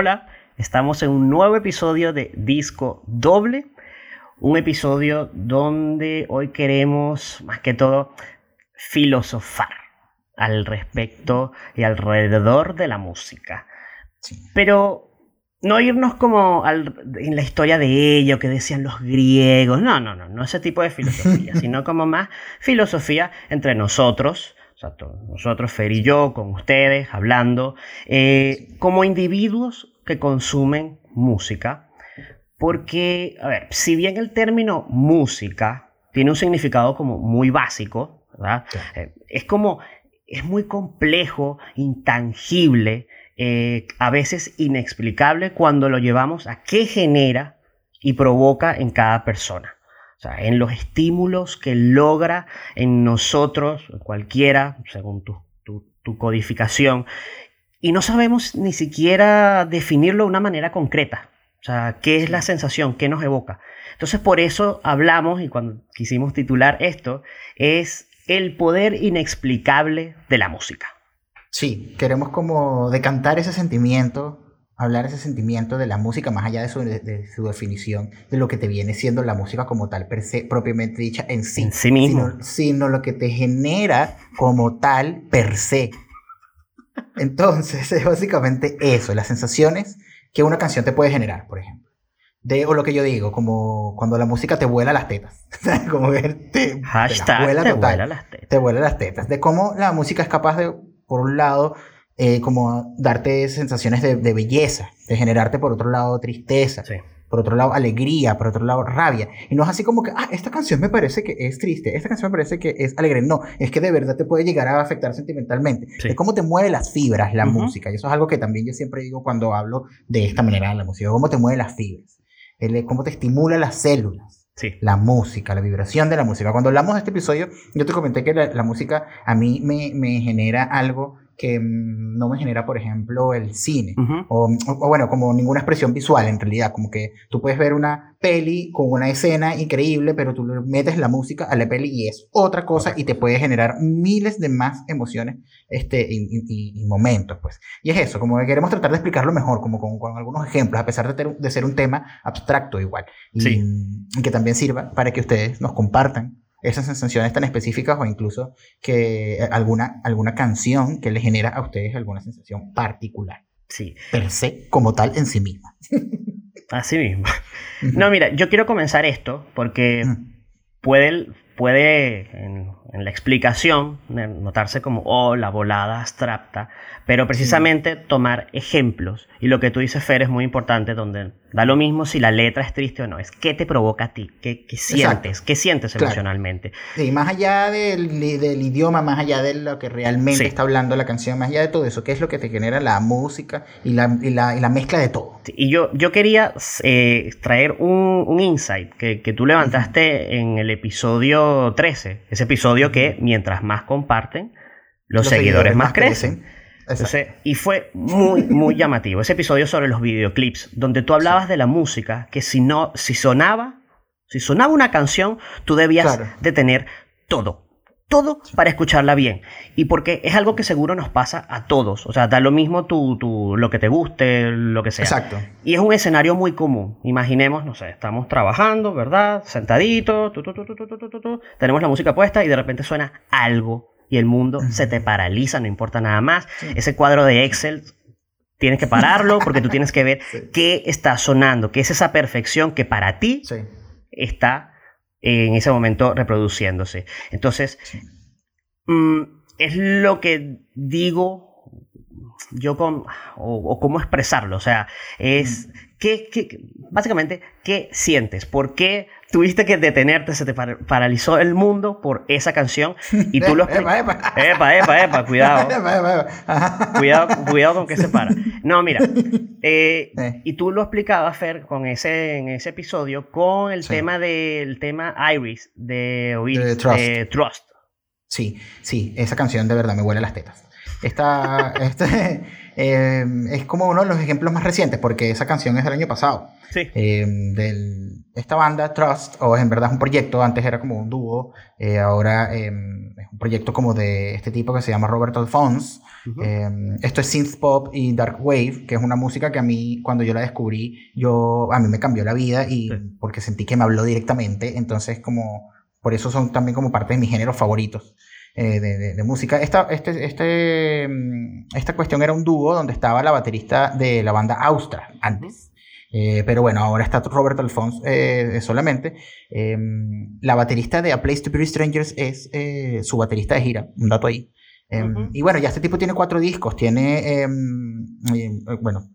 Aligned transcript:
Hola, 0.00 0.28
estamos 0.56 1.02
en 1.02 1.10
un 1.10 1.28
nuevo 1.28 1.56
episodio 1.56 2.14
de 2.14 2.30
Disco 2.34 3.02
Doble, 3.06 3.66
un 4.38 4.56
episodio 4.56 5.28
donde 5.34 6.24
hoy 6.30 6.52
queremos 6.52 7.42
más 7.44 7.60
que 7.60 7.74
todo 7.74 8.14
filosofar 8.72 9.68
al 10.38 10.64
respecto 10.64 11.52
y 11.74 11.82
alrededor 11.82 12.76
de 12.76 12.88
la 12.88 12.96
música. 12.96 13.66
Pero 14.54 15.10
no 15.60 15.78
irnos 15.80 16.14
como 16.14 16.64
en 16.66 17.36
la 17.36 17.42
historia 17.42 17.76
de 17.76 18.16
ello 18.16 18.38
que 18.38 18.48
decían 18.48 18.82
los 18.82 19.02
griegos, 19.02 19.82
no, 19.82 20.00
no, 20.00 20.16
no, 20.16 20.30
no 20.30 20.44
ese 20.44 20.60
tipo 20.60 20.80
de 20.80 20.88
filosofía, 20.88 21.54
sino 21.60 21.84
como 21.84 22.06
más 22.06 22.30
filosofía 22.58 23.32
entre 23.50 23.74
nosotros, 23.74 24.56
nosotros, 25.28 25.72
Fer 25.72 25.92
y 25.92 26.02
yo, 26.02 26.32
con 26.32 26.50
ustedes, 26.52 27.08
hablando, 27.12 27.74
eh, 28.06 28.68
como 28.78 29.04
individuos 29.04 29.89
que 30.04 30.18
consumen 30.18 31.00
música. 31.12 31.88
Porque, 32.58 33.36
a 33.40 33.48
ver, 33.48 33.68
si 33.70 33.96
bien 33.96 34.16
el 34.16 34.32
término 34.32 34.86
música 34.88 35.92
tiene 36.12 36.30
un 36.30 36.36
significado 36.36 36.96
como 36.96 37.18
muy 37.18 37.50
básico, 37.50 38.26
¿verdad? 38.38 38.64
Eh, 38.94 39.14
es 39.28 39.44
como, 39.44 39.80
es 40.26 40.44
muy 40.44 40.64
complejo, 40.64 41.58
intangible, 41.74 43.08
eh, 43.36 43.86
a 43.98 44.10
veces 44.10 44.54
inexplicable 44.58 45.52
cuando 45.52 45.88
lo 45.88 45.98
llevamos 45.98 46.46
a 46.46 46.62
qué 46.62 46.84
genera 46.84 47.56
y 48.00 48.12
provoca 48.12 48.76
en 48.76 48.90
cada 48.90 49.24
persona. 49.24 49.76
O 50.18 50.20
sea, 50.20 50.42
en 50.42 50.58
los 50.58 50.70
estímulos 50.70 51.56
que 51.56 51.74
logra 51.74 52.46
en 52.74 53.04
nosotros, 53.04 53.86
cualquiera, 54.00 54.76
según 54.92 55.24
tu, 55.24 55.38
codificación, 56.18 57.06
y 57.80 57.92
no 57.92 58.02
sabemos 58.02 58.54
ni 58.54 58.72
siquiera 58.72 59.64
definirlo 59.64 60.24
de 60.24 60.28
una 60.28 60.40
manera 60.40 60.72
concreta. 60.72 61.30
O 61.60 61.64
sea, 61.64 61.98
¿qué 62.00 62.22
es 62.22 62.30
la 62.30 62.42
sensación? 62.42 62.94
¿Qué 62.94 63.08
nos 63.08 63.22
evoca? 63.22 63.60
Entonces, 63.92 64.20
por 64.20 64.40
eso 64.40 64.80
hablamos, 64.82 65.42
y 65.42 65.48
cuando 65.48 65.82
quisimos 65.94 66.32
titular 66.32 66.78
esto, 66.80 67.22
es 67.56 68.08
el 68.26 68.56
poder 68.56 68.94
inexplicable 68.94 70.14
de 70.28 70.38
la 70.38 70.48
música. 70.48 70.86
Sí, 71.50 71.94
queremos 71.98 72.30
como 72.30 72.90
decantar 72.90 73.38
ese 73.38 73.52
sentimiento 73.52 74.50
hablar 74.80 75.04
ese 75.04 75.18
sentimiento 75.18 75.76
de 75.76 75.86
la 75.86 75.98
música 75.98 76.30
más 76.30 76.46
allá 76.46 76.62
de 76.62 76.68
su, 76.70 77.44
definición, 77.44 78.12
de 78.30 78.38
lo 78.38 78.48
que 78.48 78.56
te 78.56 78.66
viene 78.66 78.94
siendo 78.94 79.22
la 79.22 79.34
música 79.34 79.66
como 79.66 79.90
tal, 79.90 80.08
per 80.08 80.22
se, 80.22 80.42
propiamente 80.44 81.02
dicha 81.02 81.26
en 81.28 81.44
sí. 81.44 81.64
En 81.64 81.72
sí 81.72 81.92
mismo. 81.92 82.32
Sino, 82.40 82.88
lo 82.88 83.02
que 83.02 83.12
te 83.12 83.28
genera 83.28 84.16
como 84.38 84.78
tal 84.78 85.24
per 85.30 85.58
se. 85.58 85.90
Entonces, 87.20 87.92
es 87.92 88.04
básicamente 88.04 88.76
eso, 88.80 89.14
las 89.14 89.26
sensaciones 89.26 89.98
que 90.32 90.42
una 90.42 90.58
canción 90.58 90.84
te 90.84 90.92
puede 90.92 91.10
generar, 91.10 91.46
por 91.46 91.58
ejemplo. 91.58 91.90
De, 92.42 92.64
o 92.64 92.72
lo 92.72 92.84
que 92.84 92.94
yo 92.94 93.02
digo, 93.02 93.32
como 93.32 93.94
cuando 93.96 94.16
la 94.16 94.24
música 94.24 94.58
te 94.58 94.64
vuela 94.64 94.94
las 94.94 95.08
tetas. 95.08 95.44
como 95.90 96.10
ver, 96.10 96.50
te, 96.50 96.80
vuela 97.40 97.62
te 97.62 97.72
vuela 97.74 98.06
las 98.06 98.30
tetas. 98.30 98.48
Te 98.48 98.58
vuela 98.58 98.80
las 98.80 98.96
tetas. 98.96 99.28
De 99.28 99.38
cómo 99.38 99.74
la 99.76 99.92
música 99.92 100.22
es 100.22 100.28
capaz 100.28 100.56
de, 100.56 100.72
por 101.06 101.20
un 101.20 101.36
lado, 101.36 101.76
eh, 102.16 102.40
como 102.40 102.94
darte 102.96 103.48
sensaciones 103.50 104.00
de, 104.00 104.32
belleza, 104.32 104.90
de 105.06 105.16
generarte 105.16 105.58
por 105.58 105.72
otro 105.72 105.90
lado 105.90 106.18
tristeza, 106.18 106.82
por 107.30 107.40
otro 107.40 107.54
lado 107.56 107.72
alegría, 107.72 108.36
por 108.36 108.48
otro 108.48 108.64
lado 108.64 108.82
rabia. 108.82 109.28
Y 109.48 109.54
no 109.54 109.62
es 109.62 109.68
así 109.68 109.84
como 109.84 110.02
que, 110.02 110.10
ah, 110.14 110.28
esta 110.32 110.50
canción 110.50 110.80
me 110.80 110.88
parece 110.88 111.22
que 111.22 111.36
es 111.38 111.58
triste, 111.58 111.96
esta 111.96 112.08
canción 112.08 112.30
me 112.30 112.36
parece 112.36 112.58
que 112.58 112.74
es 112.76 112.92
alegre. 112.98 113.22
No, 113.22 113.40
es 113.58 113.70
que 113.70 113.80
de 113.80 113.92
verdad 113.92 114.16
te 114.16 114.24
puede 114.24 114.44
llegar 114.44 114.66
a 114.66 114.80
afectar 114.80 115.14
sentimentalmente. 115.14 115.86
Es 116.02 116.14
cómo 116.16 116.34
te 116.34 116.42
mueve 116.42 116.70
las 116.70 116.92
fibras 116.92 117.32
la 117.32 117.46
música. 117.46 117.90
Y 117.90 117.94
eso 117.94 118.08
es 118.08 118.12
algo 118.12 118.26
que 118.26 118.36
también 118.36 118.66
yo 118.66 118.72
siempre 118.72 119.02
digo 119.02 119.22
cuando 119.22 119.54
hablo 119.54 119.84
de 120.08 120.26
esta 120.26 120.42
manera 120.42 120.70
de 120.70 120.74
la 120.74 120.84
música, 120.84 121.08
cómo 121.10 121.30
te 121.30 121.36
mueve 121.36 121.56
las 121.56 121.76
fibras, 121.76 122.18
cómo 122.86 123.04
te 123.04 123.10
estimula 123.10 123.56
las 123.56 123.76
células. 123.76 124.48
La 124.82 124.96
música, 124.96 125.54
la 125.54 125.62
vibración 125.62 126.10
de 126.10 126.16
la 126.16 126.24
música. 126.24 126.52
Cuando 126.52 126.68
hablamos 126.68 126.94
de 126.94 126.98
este 126.98 127.12
episodio, 127.12 127.48
yo 127.74 127.86
te 127.86 127.94
comenté 127.94 128.24
que 128.24 128.34
la, 128.34 128.62
música 128.62 129.06
a 129.24 129.34
mí 129.34 129.60
me, 129.64 129.92
me 129.94 130.20
genera 130.20 130.64
algo 130.64 131.16
que 131.40 131.58
mm, 131.58 132.18
no 132.18 132.28
me 132.28 132.38
genera, 132.38 132.66
por 132.66 132.76
ejemplo, 132.76 133.32
el 133.32 133.54
cine. 133.54 133.94
o, 134.28 134.48
bueno, 134.86 135.08
como 135.08 135.32
ninguna 135.32 135.60
expresión 135.60 135.94
visual 135.94 136.28
en 136.28 136.38
realidad. 136.38 136.70
Como 136.70 136.90
que 136.90 137.14
tú 137.30 137.40
puedes 137.40 137.58
ver 137.58 137.72
una 137.72 138.18
peli 138.20 138.70
con 138.72 138.90
una 138.90 139.08
escena 139.08 139.56
increíble, 139.56 140.12
pero 140.12 140.34
tú 140.34 140.44
metes 140.66 140.98
la 140.98 141.08
música 141.08 141.46
a 141.46 141.56
la 141.56 141.66
peli 141.66 141.88
y 141.90 142.08
es 142.08 142.28
otra 142.30 142.66
cosa 142.66 142.92
y 142.94 143.04
te 143.04 143.14
puede 143.14 143.38
generar 143.38 143.76
miles 143.80 144.38
de 144.38 144.50
más 144.50 144.84
emociones 144.86 145.38
este, 145.70 146.06
y, 146.10 146.84
momentos. 146.86 147.38
Pues. 147.40 147.58
Y 147.82 147.88
es 147.88 147.98
eso, 147.98 148.20
como 148.20 148.38
que 148.38 148.44
queremos 148.44 148.68
tratar 148.68 148.90
de 148.90 148.98
explicarlo 148.98 149.32
mejor, 149.32 149.62
como 149.62 149.80
con, 149.80 150.18
algunos 150.18 150.46
ejemplos, 150.46 150.78
a 150.78 150.84
pesar 150.84 151.16
de, 151.16 151.36
de, 151.38 151.50
ser 151.50 151.64
un 151.64 151.74
tema 151.74 152.20
abstracto 152.22 152.78
igual. 152.78 153.06
Y, 153.32 153.48
y 153.48 154.22
que 154.22 154.30
también 154.30 154.54
sirva 154.54 154.92
para 154.92 155.10
que 155.10 155.20
ustedes 155.20 155.62
nos 155.62 155.72
compartan 155.72 156.39
esas 156.62 156.86
sensaciones 156.86 157.32
tan 157.32 157.44
específicas 157.44 157.98
o 157.98 158.04
incluso 158.04 158.54
que 158.80 159.34
eh, 159.34 159.48
alguna, 159.50 160.00
alguna 160.04 160.34
canción 160.34 161.00
que 161.00 161.10
le 161.10 161.20
genera 161.20 161.50
a 161.50 161.62
ustedes 161.62 161.94
alguna 161.94 162.20
sensación 162.20 162.72
particular. 162.72 163.44
Sí. 163.68 163.94
Per 164.10 164.30
se, 164.30 164.68
como 164.68 164.94
tal, 164.94 165.16
en 165.16 165.26
sí 165.26 165.40
misma. 165.40 165.76
Así 166.70 166.98
mismo. 166.98 167.24
No, 167.82 168.10
mira, 168.10 168.32
yo 168.34 168.48
quiero 168.48 168.66
comenzar 168.66 169.04
esto 169.04 169.46
porque 169.54 170.04
puede, 170.80 171.28
puede 171.56 172.30
en, 172.44 172.70
la 172.92 173.10
explicación 173.10 173.98
notarse 174.08 174.80
como, 174.80 175.02
oh, 175.04 175.36
la 175.36 175.50
volada 175.50 176.00
abstracta, 176.00 176.68
pero 177.06 177.26
precisamente 177.26 177.96
tomar 177.96 178.48
ejemplos. 178.52 179.28
Y 179.40 179.48
lo 179.48 179.58
que 179.58 179.70
tú 179.70 179.80
dices, 179.80 180.04
Fer, 180.04 180.22
es 180.22 180.28
muy 180.28 180.44
importante, 180.44 180.94
donde 180.94 181.32
da 181.52 181.64
lo 181.64 181.76
mismo 181.76 182.06
si 182.06 182.20
la 182.20 182.30
letra 182.30 182.62
es 182.62 182.72
triste 182.72 183.02
o 183.02 183.06
no, 183.06 183.18
es 183.18 183.30
qué 183.30 183.54
te 183.54 183.66
provoca 183.66 184.04
a 184.04 184.14
ti, 184.14 184.30
qué, 184.40 184.64
sientes, 184.76 185.40
qué 185.40 185.56
sientes 185.56 185.96
emocionalmente. 185.96 186.72
Sí, 186.94 187.10
más 187.10 187.28
allá 187.28 187.70
del, 187.70 188.20
del, 188.20 188.62
idioma, 188.62 189.02
más 189.02 189.18
allá 189.18 189.42
de 189.42 189.54
lo 189.54 189.78
que 189.78 189.88
realmente 189.88 190.46
está 190.46 190.62
hablando 190.62 190.94
la 190.94 191.06
canción, 191.06 191.38
más 191.38 191.48
allá 191.48 191.62
de 191.62 191.68
todo 191.68 191.84
eso, 191.84 192.04
qué 192.04 192.12
es 192.12 192.20
lo 192.20 192.28
que 192.28 192.38
te 192.38 192.48
genera 192.48 192.80
la 192.80 193.00
música 193.00 193.64
y 193.82 193.94
la, 193.94 194.18
y 194.22 194.30
la, 194.30 194.56
y 194.56 194.60
la 194.60 194.68
mezcla 194.68 194.98
de 194.98 195.08
todo. 195.08 195.40
y 195.46 195.70
yo, 195.70 195.90
yo 195.94 196.12
quería 196.12 196.52
eh, 196.82 197.30
traer 197.40 197.72
un, 197.78 198.24
un, 198.26 198.40
insight 198.40 198.92
que, 198.94 199.22
que 199.22 199.32
tú 199.32 199.46
levantaste 199.46 200.36
en 200.36 200.58
el 200.58 200.70
episodio 200.70 201.74
13, 201.76 202.22
ese 202.30 202.44
episodio 202.44 202.92
que 202.92 203.16
mientras 203.20 203.62
más 203.62 203.82
comparten, 203.82 204.52
los, 205.08 205.26
seguidores, 205.26 205.74
más 205.74 205.92
crecen 205.92 206.44
y 207.44 207.54
fue 207.54 207.90
muy, 207.94 208.42
muy 208.42 208.76
llamativo. 208.76 209.20
Ese 209.20 209.34
episodio 209.34 209.66
sobre 209.66 209.88
los 209.88 210.00
videoclips, 210.00 210.70
donde 210.72 211.02
tú 211.02 211.14
hablabas 211.14 211.48
de 211.48 211.56
la 211.56 211.66
música, 211.66 212.28
que 212.30 212.42
si 212.42 212.60
no, 212.60 212.92
si 212.94 213.14
sonaba, 213.14 213.80
si 214.26 214.40
sonaba 214.40 214.72
una 214.72 214.90
canción, 214.90 215.38
tú 215.64 215.76
debías 215.76 216.20
de 216.40 216.52
tener 216.52 216.86
todo. 217.28 217.66
Todo 218.08 218.40
para 218.56 218.70
escucharla 218.70 219.14
bien. 219.14 219.42
Y 219.76 219.84
porque 219.84 220.20
es 220.24 220.34
algo 220.34 220.56
que 220.56 220.64
seguro 220.64 220.96
nos 220.96 221.08
pasa 221.08 221.46
a 221.48 221.66
todos. 221.66 222.06
O 222.06 222.12
sea, 222.12 222.26
da 222.26 222.40
lo 222.40 222.50
mismo 222.50 222.86
tu, 222.86 223.54
lo 223.56 223.70
que 223.70 223.78
te 223.78 223.86
guste, 223.86 224.50
lo 224.50 224.82
que 224.82 224.90
sea. 224.90 225.04
Exacto. 225.04 225.36
Y 225.62 225.74
es 225.74 225.80
un 225.80 225.92
escenario 225.92 226.34
muy 226.34 226.52
común. 226.52 226.98
Imaginemos, 227.04 227.64
no 227.64 227.76
sé, 227.76 227.90
estamos 227.90 228.26
trabajando, 228.26 228.94
¿verdad? 228.94 229.44
Sentaditos, 229.44 230.32
tenemos 231.58 231.82
la 231.82 231.88
música 231.88 232.12
puesta 232.12 232.44
y 232.44 232.48
de 232.48 232.56
repente 232.56 232.82
suena 232.82 233.12
algo 233.30 233.90
y 234.10 234.18
el 234.18 234.26
mundo 234.26 234.60
se 234.70 234.86
te 234.86 235.00
paraliza, 235.00 235.60
no 235.60 235.68
importa 235.68 236.00
nada 236.00 236.20
más. 236.20 236.46
Ese 236.74 236.96
cuadro 236.96 237.24
de 237.24 237.44
Excel 237.44 237.84
tienes 238.58 238.78
que 238.78 238.88
pararlo 238.88 239.38
porque 239.44 239.62
tú 239.62 239.68
tienes 239.70 239.92
que 239.92 240.04
ver 240.04 240.20
qué 240.52 240.82
está 240.86 241.16
sonando, 241.16 241.72
qué 241.72 241.80
es 241.80 241.90
esa 241.90 242.12
perfección 242.12 242.72
que 242.72 242.84
para 242.84 243.20
ti 243.20 243.42
está 244.10 244.74
en 245.22 245.54
ese 245.54 245.70
momento 245.70 246.12
reproduciéndose. 246.12 247.06
Entonces, 247.30 247.78
mm, 248.86 249.22
es 249.58 249.76
lo 249.76 250.20
que 250.20 250.58
digo 250.74 251.48
yo 252.50 252.76
con, 252.76 253.04
o, 253.36 253.78
cómo 253.80 254.00
expresarlo, 254.00 254.56
o 254.56 254.60
sea, 254.60 254.88
es, 255.18 255.68
¿qué, 255.98 256.28
básicamente, 256.90 257.42
¿qué 257.62 257.88
sientes? 257.92 258.46
¿Por 258.46 258.74
qué 258.74 259.08
tuviste 259.30 259.64
que 259.64 259.76
detenerte, 259.76 260.34
se 260.34 260.44
te 260.44 260.54
paralizó 260.54 261.38
el 261.38 261.54
mundo 261.54 262.00
por 262.00 262.24
esa 262.28 262.52
canción 262.52 262.96
y 263.12 263.40
tú 263.40 263.54
lo 263.54 263.64
epa, 263.68 263.98
epa, 263.98 264.32
epa, 264.36 264.76
epa, 264.76 265.04
epa, 265.04 265.24
cuidado. 265.24 265.68
cuidado, 266.98 267.44
cuidado 267.46 267.74
con 267.74 267.86
que 267.86 267.96
se 267.96 268.08
para. 268.08 268.30
No, 268.62 268.82
mira, 268.82 269.00
eh, 269.62 270.12
y 270.44 270.54
tú 270.54 270.70
lo 270.70 270.82
explicabas, 270.82 271.36
Fer, 271.36 271.62
con 271.62 271.86
ese, 271.86 272.38
en 272.38 272.48
ese 272.48 272.70
episodio, 272.70 273.30
con 273.30 273.72
el 273.72 273.86
tema 273.86 274.18
del 274.18 274.78
tema 274.78 275.14
Iris 275.32 275.70
de 275.74 276.36
oír 276.38 276.76
Trust. 276.76 277.64
Sí, 278.28 278.60
sí, 278.82 279.14
esa 279.16 279.34
canción 279.34 279.66
de 279.66 279.74
verdad 279.74 279.96
me 279.96 280.02
huele 280.02 280.20
las 280.20 280.34
tetas. 280.34 280.64
Esta, 281.02 281.72
este, 281.80 282.42
eh, 282.76 283.24
es 283.50 283.64
como 283.64 283.88
uno 283.88 284.02
de 284.02 284.08
los 284.08 284.18
ejemplos 284.20 284.52
más 284.52 284.64
recientes, 284.64 284.98
porque 284.98 285.30
esa 285.30 285.46
canción 285.46 285.76
es 285.78 285.84
del 285.84 285.92
año 285.92 286.06
pasado. 286.06 286.48
Sí. 286.70 286.88
Eh, 286.94 287.26
del 287.54 288.20
esta 288.34 288.56
banda, 288.56 288.94
Trust, 288.94 289.36
o 289.40 289.56
en 289.56 289.68
verdad 289.68 289.88
es 289.88 289.92
un 289.92 289.98
proyecto, 289.98 290.42
antes 290.42 290.64
era 290.64 290.80
como 290.80 290.98
un 290.98 291.10
dúo, 291.10 291.52
eh, 291.78 291.98
ahora 291.98 292.54
em, 292.54 293.10
es 293.18 293.26
un 293.32 293.38
proyecto 293.38 293.72
como 293.72 293.92
de 293.92 294.34
este 294.34 294.50
tipo 294.50 294.72
que 294.72 294.82
se 294.82 294.90
llama 294.90 295.06
Robert 295.06 295.36
Alphonse. 295.36 296.00
Em, 296.42 296.96
esto 297.02 297.22
es 297.22 297.26
synth 297.28 297.58
pop 297.58 297.88
y 297.92 298.14
dark 298.14 298.38
wave, 298.40 298.84
que 298.86 298.94
es 298.94 299.02
una 299.02 299.16
música 299.16 299.50
que 299.50 299.58
a 299.58 299.62
mí, 299.62 300.00
cuando 300.02 300.22
yo 300.22 300.34
la 300.34 300.42
descubrí, 300.42 301.12
yo, 301.14 301.72
a 301.72 301.80
mí 301.80 301.88
me 301.88 301.98
cambió 301.98 302.24
la 302.24 302.34
vida 302.34 302.66
y 302.68 302.90
porque 303.18 303.40
sentí 303.40 303.64
que 303.64 303.76
me 303.76 303.84
habló 303.84 304.04
directamente, 304.04 304.76
entonces 304.76 305.20
como, 305.20 305.72
por 306.00 306.14
eso 306.14 306.30
son 306.30 306.52
también 306.52 306.74
como 306.74 306.92
parte 306.92 307.14
de 307.14 307.20
mis 307.20 307.30
géneros 307.30 307.56
favoritos. 307.56 308.14
Eh, 308.56 308.80
de, 308.80 309.22
música. 309.22 309.60
Esta, 309.62 309.86
este, 309.90 310.24
este, 310.24 311.04
em, 311.04 311.66
esta 311.74 311.94
cuestión 311.94 312.22
era 312.22 312.32
un 312.32 312.44
dúo 312.44 312.74
donde 312.74 312.92
estaba 312.92 313.22
la 313.22 313.30
baterista 313.30 313.90
de 313.96 314.22
la 314.22 314.32
banda 314.32 314.54
Austra 314.54 315.14
antes. 315.20 315.70
Eh, 316.12 316.42
pero 316.44 316.60
bueno, 316.62 316.80
ahora 316.80 317.04
está 317.04 317.20
Robert 317.20 317.58
Alphonse 317.60 318.00
eh, 318.04 318.60
solamente. 318.60 319.14
Em, 319.48 320.38
la 320.40 320.54
baterista 320.54 321.02
de 321.02 321.12
A 321.12 321.22
Place 321.22 321.42
to 321.42 321.50
Be 321.50 321.64
Strangers 321.64 322.14
es 322.16 322.50
eh, 322.52 323.00
su 323.04 323.16
baterista 323.16 323.54
de 323.54 323.62
gira, 323.62 323.88
un 323.96 324.08
dato 324.08 324.26
ahí. 324.26 324.52
Em, 324.88 325.30
y 325.32 325.42
bueno, 325.42 325.60
ya 325.60 325.68
este 325.68 325.80
tipo 325.80 325.98
tiene 325.98 326.14
cuatro 326.14 326.40
discos, 326.40 326.74
tiene, 326.74 327.42
em, 327.42 328.18
bueno, 328.82 329.08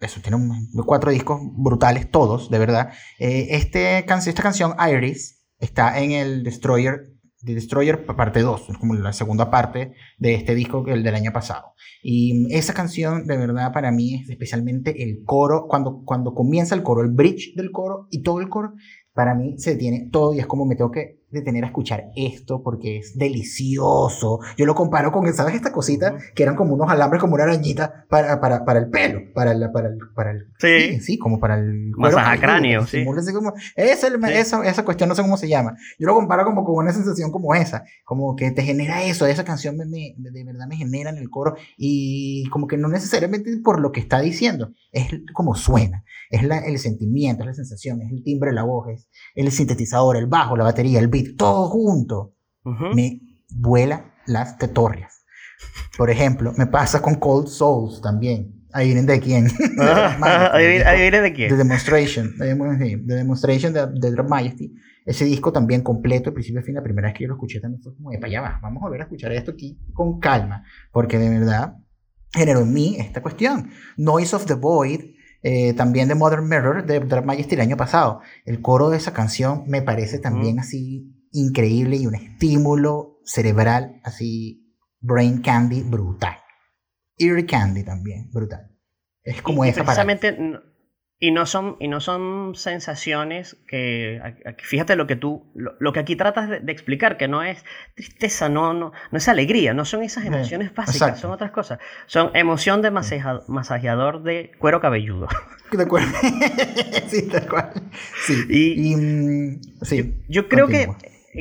eso, 0.00 0.20
tiene 0.20 0.38
cuatro 0.84 1.12
discos 1.12 1.40
brutales, 1.52 2.10
todos, 2.10 2.50
de 2.50 2.58
verdad. 2.58 2.92
este 3.18 3.98
esta 3.98 4.42
canción, 4.42 4.74
Iris, 4.80 5.46
está 5.60 6.00
en 6.00 6.10
el 6.10 6.42
Destroyer 6.42 7.09
The 7.42 7.54
Destroyer 7.54 8.04
parte 8.04 8.40
2, 8.40 8.70
es 8.70 8.78
como 8.78 8.94
la 8.94 9.12
segunda 9.12 9.50
parte 9.50 9.92
de 10.18 10.34
este 10.34 10.54
disco 10.54 10.84
el 10.88 11.02
del 11.02 11.14
año 11.14 11.32
pasado. 11.32 11.74
Y 12.02 12.54
esa 12.54 12.74
canción 12.74 13.26
de 13.26 13.36
verdad 13.36 13.72
para 13.72 13.90
mí 13.92 14.16
es 14.16 14.28
especialmente 14.28 15.02
el 15.02 15.22
coro, 15.24 15.66
cuando, 15.68 16.02
cuando 16.04 16.34
comienza 16.34 16.74
el 16.74 16.82
coro, 16.82 17.02
el 17.02 17.10
bridge 17.10 17.54
del 17.54 17.70
coro 17.70 18.08
y 18.10 18.22
todo 18.22 18.40
el 18.40 18.48
coro, 18.48 18.74
para 19.12 19.34
mí 19.34 19.58
se 19.58 19.72
detiene 19.72 20.08
todo 20.10 20.34
y 20.34 20.38
es 20.38 20.46
como 20.46 20.66
me 20.66 20.76
tengo 20.76 20.90
que 20.90 21.19
detener 21.30 21.64
a 21.64 21.68
escuchar 21.68 22.10
esto 22.16 22.62
porque 22.62 22.98
es 22.98 23.16
delicioso. 23.16 24.40
Yo 24.56 24.66
lo 24.66 24.74
comparo 24.74 25.12
con, 25.12 25.32
¿sabes? 25.32 25.54
Esta 25.54 25.72
cosita 25.72 26.16
que 26.34 26.42
eran 26.42 26.56
como 26.56 26.74
unos 26.74 26.90
alambres, 26.90 27.20
como 27.20 27.34
una 27.34 27.44
arañita 27.44 28.06
para, 28.08 28.40
para, 28.40 28.64
para 28.64 28.80
el 28.80 28.90
pelo, 28.90 29.20
para, 29.34 29.54
la, 29.54 29.72
para, 29.72 29.88
el, 29.88 29.98
para 30.14 30.32
el... 30.32 30.48
Sí. 30.58 31.00
sí, 31.00 31.18
como 31.18 31.38
para 31.38 31.58
el... 31.58 31.92
cráneo, 32.40 32.86
sí. 32.86 33.04
Como, 33.04 33.54
es 33.76 34.04
el, 34.04 34.24
esa, 34.24 34.64
esa 34.68 34.84
cuestión, 34.84 35.08
no 35.08 35.14
sé 35.14 35.22
cómo 35.22 35.36
se 35.36 35.48
llama. 35.48 35.76
Yo 35.98 36.06
lo 36.06 36.14
comparo 36.14 36.44
como 36.44 36.64
con 36.64 36.76
una 36.76 36.92
sensación 36.92 37.30
como 37.30 37.54
esa, 37.54 37.84
como 38.04 38.36
que 38.36 38.50
te 38.50 38.62
genera 38.62 39.02
eso, 39.04 39.26
esa 39.26 39.44
canción 39.44 39.76
me, 39.76 39.86
me, 39.86 40.14
de 40.16 40.44
verdad 40.44 40.66
me 40.66 40.76
genera 40.76 41.10
en 41.10 41.18
el 41.18 41.30
coro 41.30 41.54
y 41.76 42.48
como 42.50 42.66
que 42.66 42.76
no 42.76 42.88
necesariamente 42.88 43.56
por 43.62 43.80
lo 43.80 43.92
que 43.92 44.00
está 44.00 44.20
diciendo, 44.20 44.72
es 44.92 45.08
como 45.32 45.54
suena, 45.54 46.04
es 46.30 46.42
la, 46.42 46.58
el 46.58 46.78
sentimiento, 46.78 47.42
es 47.42 47.46
la 47.46 47.54
sensación, 47.54 48.02
es 48.02 48.10
el 48.10 48.22
timbre 48.22 48.50
de 48.50 48.56
la 48.56 48.62
voz, 48.62 48.88
es 48.88 49.08
el 49.34 49.50
sintetizador, 49.50 50.16
el 50.16 50.26
bajo, 50.26 50.56
la 50.56 50.64
batería, 50.64 51.00
el 51.00 51.08
beat, 51.08 51.19
todo 51.36 51.68
junto, 51.68 52.34
me 52.94 53.20
vuela 53.50 54.14
las 54.26 54.58
tetorrias. 54.58 55.24
Por 55.96 56.10
ejemplo, 56.10 56.52
me 56.56 56.66
pasa 56.66 57.02
con 57.02 57.16
Cold 57.16 57.48
Souls 57.48 58.00
también. 58.00 58.66
Ahí 58.72 58.86
vienen 58.86 59.06
de 59.06 59.20
quién. 59.20 59.48
Ahí 59.80 61.00
vienen 61.00 61.22
de 61.22 61.32
quién. 61.32 61.48
The 61.48 61.56
Demonstration. 61.56 62.36
The 62.38 63.14
Demonstration 63.14 63.72
de, 63.72 63.86
de 63.86 64.10
Drop 64.12 64.28
Majesty. 64.28 64.72
Ese 65.04 65.24
disco 65.24 65.52
también 65.52 65.82
completo, 65.82 66.30
de 66.30 66.34
principio 66.34 66.60
a 66.60 66.62
fin, 66.62 66.74
la 66.74 66.82
primera 66.82 67.08
vez 67.08 67.16
que 67.16 67.24
yo 67.24 67.28
lo 67.28 67.34
escuché 67.34 67.60
también 67.60 67.82
fue 67.82 67.94
como, 67.96 68.10
para 68.10 68.26
allá 68.26 68.40
va, 68.42 68.60
vamos 68.62 68.82
a 68.82 68.86
volver 68.86 69.00
a 69.00 69.04
escuchar 69.04 69.32
esto 69.32 69.52
aquí 69.52 69.78
con 69.92 70.20
calma, 70.20 70.64
porque 70.92 71.18
de 71.18 71.30
verdad 71.30 71.78
generó 72.32 72.60
en 72.60 72.72
mí 72.72 72.96
esta 72.98 73.22
cuestión. 73.22 73.70
Noise 73.96 74.36
of 74.36 74.46
the 74.46 74.54
Void, 74.54 75.00
eh, 75.42 75.72
también 75.74 76.08
de 76.08 76.14
Modern 76.14 76.48
Mirror, 76.48 76.86
de 76.86 77.00
Drop 77.00 77.24
Majesty 77.24 77.54
el 77.54 77.62
año 77.62 77.76
pasado. 77.76 78.20
El 78.44 78.60
coro 78.60 78.90
de 78.90 78.98
esa 78.98 79.12
canción 79.12 79.64
me 79.66 79.82
parece 79.82 80.18
también 80.18 80.58
así 80.58 81.16
increíble 81.32 81.96
y 81.96 82.06
un 82.06 82.14
estímulo 82.14 83.20
cerebral 83.24 84.00
así, 84.04 84.76
brain 85.00 85.40
candy 85.42 85.82
brutal. 85.82 86.36
Ear 87.16 87.44
candy 87.46 87.84
también, 87.84 88.30
brutal. 88.32 88.70
Es 89.22 89.42
como 89.42 89.64
esa 89.64 89.84
precisamente, 89.84 90.36
y 91.22 91.32
no 91.32 91.44
son, 91.44 91.76
y 91.78 91.88
no 91.88 92.00
son 92.00 92.54
sensaciones 92.54 93.58
que, 93.68 94.22
fíjate 94.56 94.96
lo 94.96 95.06
que 95.06 95.16
tú, 95.16 95.44
lo, 95.54 95.92
que 95.92 96.00
aquí 96.00 96.16
tratas 96.16 96.48
de, 96.48 96.72
explicar, 96.72 97.18
que 97.18 97.28
no 97.28 97.42
es 97.42 97.62
tristeza, 97.94 98.48
no, 98.48 98.72
no, 98.72 98.92
no 99.10 99.18
es 99.18 99.28
alegría, 99.28 99.74
no 99.74 99.84
son 99.84 100.02
esas 100.02 100.24
emociones 100.24 100.74
básicas, 100.74 101.20
son 101.20 101.30
otras 101.30 101.50
cosas. 101.50 101.78
Son 102.06 102.30
emoción 102.32 102.80
de 102.80 102.90
masajeador 102.90 104.22
de 104.22 104.52
cuero 104.58 104.80
cabelludo. 104.80 105.28
De 105.70 105.84
acuerdo. 105.84 106.08
sí, 107.06 107.28
tal 107.28 107.48
cual. 107.48 107.70
Sí. 108.26 108.44
Y, 108.48 108.96
mm, 108.96 109.60
sí. 109.82 110.16
Yo, 110.26 110.48
creo 110.48 110.66
que, 110.66 110.88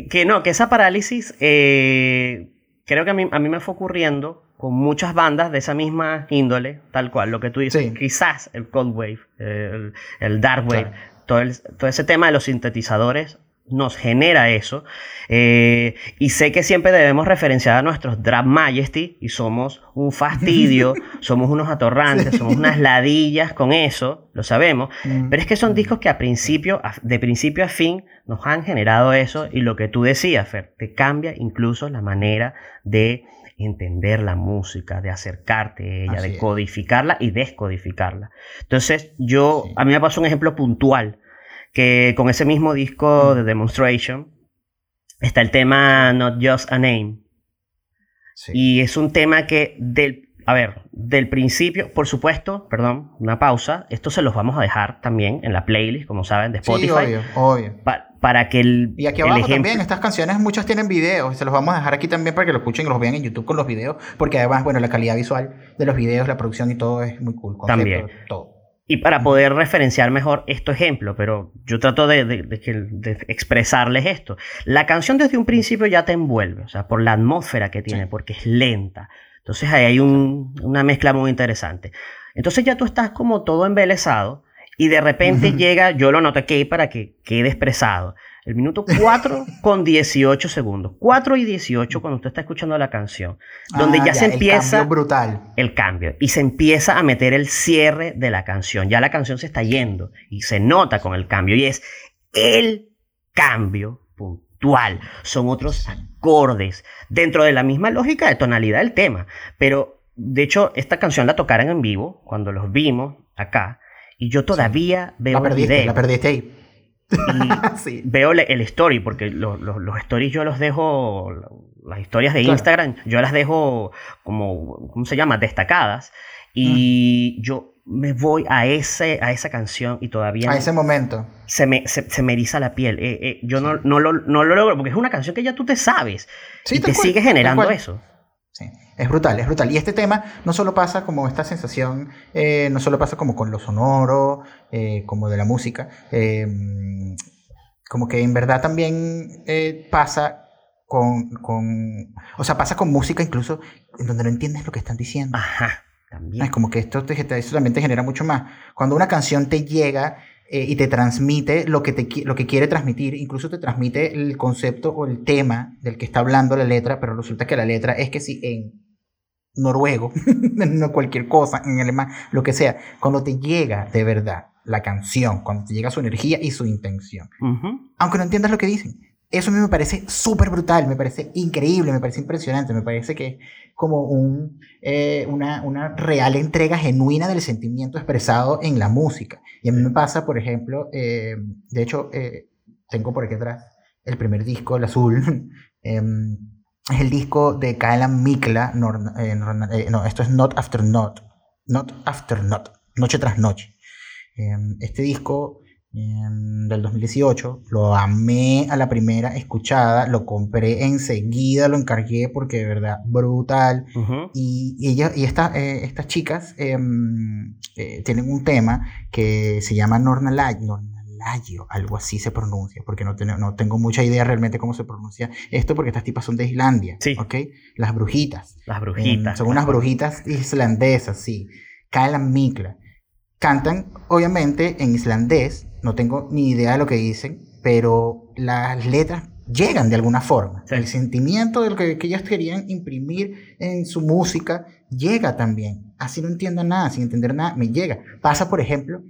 que 0.07 0.23
no, 0.23 0.43
que 0.43 0.51
esa 0.51 0.69
parálisis, 0.69 1.33
eh, 1.39 2.51
creo 2.85 3.05
que 3.05 3.09
a 3.09 3.15
mí, 3.15 3.27
a 3.31 3.39
mí 3.39 3.49
me 3.49 3.59
fue 3.59 3.73
ocurriendo 3.73 4.43
con 4.59 4.73
muchas 4.73 5.13
bandas 5.13 5.53
de 5.53 5.59
esa 5.59 5.73
misma 5.73 6.27
índole, 6.29 6.81
tal 6.91 7.11
cual, 7.11 7.31
lo 7.31 7.39
que 7.39 7.49
tú 7.49 7.61
dices, 7.61 7.93
quizás 7.97 8.49
el 8.51 8.67
Cold 8.67 8.93
Wave, 8.93 9.19
el, 9.37 10.41
Dark 10.41 10.67
Wave, 10.67 10.91
todo, 11.25 11.39
todo 11.77 11.89
ese 11.89 12.03
tema 12.03 12.25
de 12.25 12.33
los 12.33 12.43
sintetizadores 12.43 13.39
nos 13.71 13.95
genera 13.95 14.49
eso. 14.49 14.83
Eh, 15.29 15.95
y 16.17 16.31
sé 16.31 16.51
que 16.51 16.61
siempre 16.61 16.91
debemos 16.91 17.25
referenciar 17.25 17.77
a 17.77 17.81
nuestros 17.81 18.21
Drag 18.21 18.45
Majesty 18.45 19.17
y 19.21 19.29
somos 19.29 19.81
un 19.93 20.11
fastidio, 20.11 20.93
somos 21.21 21.49
unos 21.49 21.69
atorrantes, 21.69 22.35
somos 22.35 22.57
unas 22.57 22.79
ladillas 22.79 23.53
con 23.53 23.71
eso, 23.71 24.29
lo 24.33 24.43
sabemos. 24.43 24.89
Mm. 25.05 25.29
Pero 25.29 25.41
es 25.41 25.47
que 25.47 25.55
son 25.55 25.73
discos 25.73 25.99
que 25.99 26.09
a 26.09 26.17
principio, 26.17 26.81
de 27.01 27.17
principio 27.17 27.63
a 27.63 27.69
fin 27.69 28.03
nos 28.25 28.45
han 28.45 28.63
generado 28.63 29.13
eso 29.13 29.47
y 29.49 29.61
lo 29.61 29.77
que 29.77 29.87
tú 29.87 30.03
decías, 30.03 30.49
Fer, 30.49 30.73
te 30.77 30.93
cambia 30.93 31.33
incluso 31.35 31.89
la 31.89 32.01
manera 32.01 32.55
de 32.83 33.23
entender 33.65 34.21
la 34.21 34.35
música, 34.35 35.01
de 35.01 35.09
acercarte 35.09 35.83
a 35.83 36.03
ella, 36.03 36.21
de 36.21 36.37
codificarla 36.37 37.17
y 37.19 37.31
descodificarla. 37.31 38.31
Entonces, 38.61 39.13
yo, 39.17 39.65
a 39.75 39.85
mí 39.85 39.91
me 39.91 39.99
pasó 39.99 40.21
un 40.21 40.27
ejemplo 40.27 40.55
puntual, 40.55 41.19
que 41.73 42.13
con 42.17 42.29
ese 42.29 42.45
mismo 42.45 42.73
disco 42.73 43.31
mm. 43.31 43.35
de 43.37 43.43
Demonstration 43.43 44.33
está 45.19 45.41
el 45.41 45.51
tema 45.51 46.13
Not 46.13 46.35
Just 46.41 46.71
a 46.71 46.79
Name. 46.79 47.19
Y 48.53 48.79
es 48.79 48.95
un 48.95 49.11
tema 49.11 49.47
que 49.47 49.75
del, 49.79 50.28
a 50.45 50.53
ver, 50.53 50.81
del 50.91 51.29
principio, 51.29 51.93
por 51.93 52.07
supuesto, 52.07 52.67
perdón, 52.69 53.11
una 53.19 53.39
pausa, 53.39 53.85
esto 53.89 54.09
se 54.09 54.21
los 54.21 54.33
vamos 54.33 54.57
a 54.57 54.61
dejar 54.61 55.01
también 55.01 55.41
en 55.43 55.53
la 55.53 55.65
playlist, 55.65 56.07
como 56.07 56.23
saben, 56.23 56.51
de 56.51 56.59
Spotify. 56.59 56.87
Sí, 56.87 56.91
obvio, 56.91 57.21
obvio 57.35 57.73
para 58.19 58.49
que 58.49 58.59
el. 58.59 58.93
Y 58.97 59.07
aquí 59.07 59.21
abajo 59.21 59.47
también, 59.47 59.79
estas 59.79 59.99
canciones 59.99 60.39
muchas 60.39 60.65
tienen 60.65 60.87
videos, 60.87 61.37
se 61.37 61.45
los 61.45 61.53
vamos 61.53 61.73
a 61.73 61.77
dejar 61.77 61.93
aquí 61.93 62.07
también 62.07 62.35
para 62.35 62.45
que 62.45 62.51
lo 62.51 62.59
escuchen 62.59 62.85
y 62.85 62.89
los 62.89 62.99
vean 62.99 63.15
en 63.15 63.23
YouTube 63.23 63.45
con 63.45 63.57
los 63.57 63.67
videos, 63.67 63.97
porque 64.17 64.37
además, 64.39 64.63
bueno, 64.63 64.79
la 64.79 64.89
calidad 64.89 65.15
visual 65.15 65.55
de 65.77 65.85
los 65.85 65.95
videos, 65.95 66.27
la 66.27 66.37
producción 66.37 66.71
y 66.71 66.75
todo 66.75 67.03
es 67.03 67.19
muy 67.21 67.35
cool. 67.35 67.57
también. 67.65 68.07
Todo. 68.27 68.55
Y 68.91 68.97
para 68.97 69.21
poder 69.21 69.53
referenciar 69.53 70.09
mejor 70.09 70.43
este 70.47 70.71
ejemplo, 70.71 71.15
pero 71.15 71.53
yo 71.63 71.79
trato 71.79 72.07
de, 72.07 72.25
de, 72.25 73.17
expresarles 73.27 74.07
esto. 74.07 74.35
La 74.65 74.87
canción 74.87 75.19
desde 75.19 75.37
un 75.37 75.45
principio 75.45 75.85
ya 75.85 76.05
te 76.05 76.13
envuelve, 76.13 76.63
o 76.63 76.67
sea, 76.67 76.87
por 76.87 76.99
la 77.03 77.13
atmósfera 77.13 77.69
que 77.69 77.83
tiene, 77.83 78.07
porque 78.07 78.33
es 78.33 78.47
lenta. 78.47 79.09
Entonces 79.39 79.69
ahí 79.71 79.85
hay 79.85 79.99
una 79.99 80.83
mezcla 80.83 81.13
muy 81.13 81.29
interesante. 81.29 81.91
Entonces 82.35 82.63
ya 82.63 82.77
tú 82.77 82.85
estás 82.85 83.11
como 83.11 83.43
todo 83.43 83.65
embelesado 83.65 84.43
y 84.77 84.87
de 84.87 85.01
repente 85.01 85.53
llega, 85.53 85.91
yo 85.91 86.11
lo 86.11 86.21
noté 86.21 86.39
aquí 86.39 86.65
para 86.65 86.89
que 86.89 87.17
quede 87.23 87.49
expresado. 87.49 88.15
El 88.45 88.55
minuto 88.55 88.85
4 88.99 89.45
con 89.61 89.83
18 89.83 90.47
segundos. 90.47 90.93
4 90.99 91.35
y 91.35 91.45
18 91.45 92.01
cuando 92.01 92.15
usted 92.15 92.29
está 92.29 92.41
escuchando 92.41 92.77
la 92.77 92.89
canción. 92.89 93.37
Donde 93.77 93.99
ah, 93.99 94.05
ya, 94.05 94.13
se 94.13 94.25
empieza... 94.25 94.77
El 94.77 94.83
cambio 94.83 94.89
brutal. 94.89 95.41
El 95.57 95.73
cambio. 95.73 96.15
Y 96.19 96.29
se 96.29 96.39
empieza 96.39 96.97
a 96.97 97.03
meter 97.03 97.33
el 97.33 97.47
cierre 97.47 98.13
de 98.15 98.31
la 98.31 98.45
canción. 98.45 98.89
Ya 98.89 99.01
la 99.01 99.11
canción 99.11 99.37
se 99.37 99.47
está 99.47 99.61
yendo. 99.63 100.11
Y 100.29 100.41
se 100.41 100.59
nota 100.59 100.99
con 100.99 101.13
el 101.13 101.27
cambio. 101.27 101.55
Y 101.55 101.65
es 101.65 101.83
el 102.33 102.89
cambio 103.33 104.01
Son 105.23 105.49
otros 105.49 105.87
acordes. 105.87 106.83
Dentro 107.09 107.43
de 107.43 107.53
la 107.53 107.63
misma 107.63 107.89
lógica 107.91 108.27
de 108.27 108.35
tonalidad 108.35 108.79
del 108.79 108.93
tema. 108.93 109.27
Pero, 109.57 110.01
de 110.15 110.43
hecho, 110.43 110.71
esta 110.75 110.97
canción 110.97 111.27
la 111.27 111.35
tocaron 111.35 111.69
en 111.69 111.81
vivo. 111.81 112.21
Cuando 112.25 112.51
los 112.51 112.71
vimos 112.71 113.15
acá 113.35 113.79
y 114.17 114.29
yo 114.29 114.43
todavía 114.45 115.15
veo 115.17 115.39
la 115.39 115.41
perdiste, 115.41 115.85
La 115.85 115.93
perdiste 115.93 116.27
ahí. 116.27 116.55
sí. 117.77 118.01
Veo 118.05 118.33
el 118.33 118.61
story, 118.61 118.99
porque 118.99 119.29
los, 119.29 119.59
stories 120.01 120.31
yo 120.31 120.43
los 120.43 120.59
dejo, 120.59 121.31
las 121.85 121.99
historias 121.99 122.33
de 122.33 122.41
Instagram, 122.43 122.95
yo 123.05 123.21
las 123.21 123.31
dejo 123.31 123.91
como, 124.23 124.89
¿cómo 124.91 125.05
se 125.05 125.15
llama? 125.15 125.37
Destacadas. 125.37 126.11
Y 126.53 127.37
mm. 127.39 127.43
yo 127.43 127.73
me 127.89 128.13
voy 128.13 128.45
a, 128.47 128.67
ese, 128.67 129.17
a 129.21 129.31
esa 129.31 129.49
canción 129.49 129.97
y 129.99 130.09
todavía... 130.09 130.51
A 130.51 130.55
ese 130.55 130.71
momento. 130.71 131.25
Se 131.47 131.65
me, 131.65 131.87
se, 131.87 132.21
me 132.21 132.33
eriza 132.33 132.59
la 132.59 132.75
piel. 132.75 132.99
Eh, 132.99 133.19
eh, 133.21 133.39
yo 133.41 133.61
no, 133.61 133.77
no, 133.77 133.99
lo, 133.99 134.13
no, 134.13 134.43
lo, 134.43 134.55
logro, 134.55 134.77
porque 134.77 134.91
es 134.91 134.95
una 134.95 135.09
canción 135.09 135.33
que 135.33 135.41
ya 135.41 135.55
tú 135.55 135.65
te 135.65 135.75
sabes. 135.75 136.27
y 136.69 136.79
te 136.79 136.93
sigue 136.93 137.21
generando 137.23 137.67
eso. 137.71 137.99
Sí, 138.51 138.65
es 138.95 139.09
brutal, 139.09 139.39
es 139.39 139.47
brutal. 139.47 139.71
Y 139.71 139.77
este 139.77 139.91
tema 139.93 140.23
no 140.45 140.53
solo 140.53 140.75
pasa 140.75 141.03
como 141.03 141.27
esta 141.27 141.43
sensación, 141.43 142.09
eh, 142.35 142.69
no 142.71 142.79
solo 142.79 142.99
pasa 142.99 143.17
como 143.17 143.35
con 143.35 143.49
lo 143.49 143.57
sonoro, 143.57 144.43
como 145.07 145.29
de 145.29 145.37
la 145.37 145.45
música, 145.45 145.89
eh, 146.11 146.45
Como 147.89 148.07
que 148.07 148.21
en 148.21 148.35
verdad 148.35 148.61
también 148.61 149.43
pasa 149.89 150.45
con, 150.85 151.31
con, 151.41 152.13
o 152.37 152.43
sea, 152.43 152.55
pasa 152.55 152.75
con 152.75 152.91
música 152.91 153.23
incluso 153.23 153.61
en 153.97 154.05
donde 154.05 154.23
no 154.23 154.29
entiendes 154.29 154.63
lo 154.63 154.71
que 154.71 154.79
están 154.79 154.97
diciendo. 154.97 155.35
Ajá, 155.35 155.85
también. 156.09 156.45
Es 156.45 156.51
como 156.51 156.69
que 156.69 156.79
esto, 156.79 157.03
te, 157.03 157.15
también 157.23 157.73
te 157.73 157.81
genera 157.81 158.03
mucho 158.03 158.23
más. 158.23 158.51
Cuando 158.73 158.95
una 158.95 159.07
canción 159.07 159.47
te 159.47 159.63
llega 159.63 160.17
eh, 160.49 160.65
y 160.67 160.75
te 160.75 160.87
transmite 160.87 161.67
lo 161.67 161.83
que, 161.83 161.93
te, 161.93 162.07
lo 162.25 162.35
que 162.35 162.47
quiere 162.47 162.67
transmitir, 162.67 163.13
incluso 163.13 163.49
te 163.49 163.59
transmite 163.59 164.13
el 164.13 164.35
concepto 164.37 164.91
o 164.91 165.05
el 165.05 165.23
tema 165.23 165.77
del 165.81 165.97
que 165.97 166.05
está 166.05 166.21
hablando 166.21 166.55
la 166.55 166.63
letra, 166.63 166.99
pero 166.99 167.15
resulta 167.15 167.45
que 167.45 167.55
la 167.55 167.65
letra 167.65 167.93
es 167.93 168.09
que 168.09 168.19
si 168.19 168.39
en 168.43 168.89
noruego, 169.55 170.11
no 170.25 170.91
cualquier 170.91 171.27
cosa, 171.27 171.61
en 171.65 171.79
alemán, 171.79 172.09
lo 172.31 172.43
que 172.43 172.53
sea, 172.53 172.77
cuando 172.99 173.23
te 173.23 173.37
llega 173.37 173.85
de 173.85 174.03
verdad 174.03 174.47
la 174.63 174.81
canción, 174.81 175.43
cuando 175.43 175.65
te 175.65 175.73
llega 175.73 175.91
su 175.91 175.99
energía 175.99 176.39
y 176.41 176.51
su 176.51 176.65
intención, 176.65 177.29
aunque 177.97 178.17
no 178.17 178.23
entiendas 178.23 178.51
lo 178.51 178.57
que 178.57 178.67
dicen, 178.67 178.99
eso 179.31 179.51
a 179.51 179.53
mí 179.53 179.59
me 179.59 179.67
parece 179.67 180.03
súper 180.07 180.49
brutal, 180.49 180.87
me 180.87 180.95
parece 180.95 181.31
increíble, 181.35 181.91
me 181.91 181.99
parece 181.99 182.19
impresionante, 182.19 182.73
me 182.73 182.81
parece 182.81 183.13
que 183.13 183.39
como 183.79 184.01
un, 184.01 184.59
eh, 184.81 185.25
una, 185.29 185.63
una, 185.63 185.95
real 185.95 186.35
entrega 186.35 186.77
genuina 186.77 187.29
del 187.29 187.39
sentimiento 187.39 187.97
expresado 187.97 188.59
en 188.61 188.77
la 188.77 188.89
música. 188.89 189.41
Y 189.63 189.69
a 189.69 189.71
mí 189.71 189.81
me 189.81 189.91
pasa, 189.91 190.25
por 190.25 190.37
ejemplo, 190.37 190.89
eh, 190.91 191.37
de 191.69 191.81
hecho, 191.81 192.09
eh, 192.11 192.49
tengo 192.89 193.13
por 193.13 193.23
aquí 193.23 193.35
atrás 193.35 193.63
el 194.03 194.17
primer 194.17 194.43
disco, 194.43 194.75
el 194.75 194.83
azul, 194.83 195.49
em, 195.81 196.37
es 196.91 196.99
el 196.99 197.09
disco 197.09 197.53
de 197.53 197.77
Kaelan 197.77 198.21
Mikla, 198.21 198.73
no, 198.75 198.91
esto 200.05 200.23
es 200.23 200.29
Not 200.29 200.59
After 200.59 200.83
Not, 200.83 201.21
Not 201.65 201.93
After 202.03 202.43
Not, 202.43 202.73
Noche 202.97 203.17
tras 203.17 203.37
Noche. 203.37 203.77
Em, 204.35 204.75
este 204.81 205.03
disco 205.03 205.58
del 205.91 206.81
2018. 206.81 207.63
Lo 207.69 207.95
amé 207.95 208.67
a 208.69 208.77
la 208.77 208.89
primera 208.89 209.35
escuchada, 209.35 210.07
lo 210.07 210.25
compré 210.25 210.85
enseguida, 210.85 211.67
lo 211.67 211.77
encargué 211.77 212.29
porque 212.29 212.57
de 212.57 212.65
verdad 212.65 212.97
brutal. 213.05 213.85
Y, 214.33 214.77
ella, 214.87 215.11
y 215.15 215.23
esta, 215.23 215.51
eh, 215.55 215.83
estas 215.83 216.07
chicas 216.07 216.53
em, 216.57 217.55
eh, 217.75 218.03
tienen 218.03 218.31
un 218.31 218.43
tema 218.43 218.87
que 219.11 219.61
se 219.61 219.75
llama 219.75 219.99
Nornalayo, 219.99 220.79
algo 221.69 221.97
así 221.97 222.19
se 222.19 222.31
pronuncia, 222.31 222.81
porque 222.85 223.03
no, 223.03 223.15
no 223.37 223.55
tengo 223.55 223.77
mucha 223.77 224.03
idea 224.03 224.23
realmente 224.23 224.57
cómo 224.57 224.73
se 224.73 224.83
pronuncia 224.85 225.29
esto, 225.51 225.75
porque 225.75 225.89
estas 225.89 226.03
tipas 226.03 226.25
son 226.25 226.37
de 226.37 226.45
Islandia, 226.45 226.97
sí. 226.99 227.15
Las 227.75 227.93
brujitas. 227.93 228.55
Las 228.65 228.79
brujitas. 228.79 229.33
Em, 229.33 229.37
son 229.37 229.47
unas 229.47 229.65
brujitas 229.65 230.25
islandesas, 230.27 231.17
sí. 231.19 231.47
Kaelan 231.89 232.31
Mikla. 232.31 232.77
Cantan, 233.39 233.91
obviamente, 234.09 234.83
en 234.83 234.93
islandés, 234.93 235.68
no 235.81 235.95
tengo 235.95 236.27
ni 236.31 236.49
idea 236.49 236.73
de 236.73 236.77
lo 236.77 236.85
que 236.85 236.95
dicen, 236.95 237.45
pero 237.61 238.31
las 238.35 238.85
letras 238.85 239.23
llegan 239.51 239.89
de 239.89 239.95
alguna 239.95 240.21
forma. 240.21 240.63
El 240.69 240.87
sentimiento 240.87 241.61
de 241.61 241.69
lo 241.71 241.75
que, 241.75 241.97
ellas 242.01 242.21
querían 242.21 242.69
imprimir 242.69 243.55
en 243.59 243.85
su 243.85 244.01
música 244.01 244.65
llega 244.89 245.35
también. 245.35 245.93
Así 245.97 246.21
no 246.21 246.27
entiendo 246.27 246.63
nada, 246.63 246.89
sin 246.89 247.03
entender 247.03 247.33
nada, 247.33 247.55
me 247.55 247.69
llega. 247.69 247.99
Pasa, 248.21 248.49
por 248.49 248.61
ejemplo, 248.61 249.01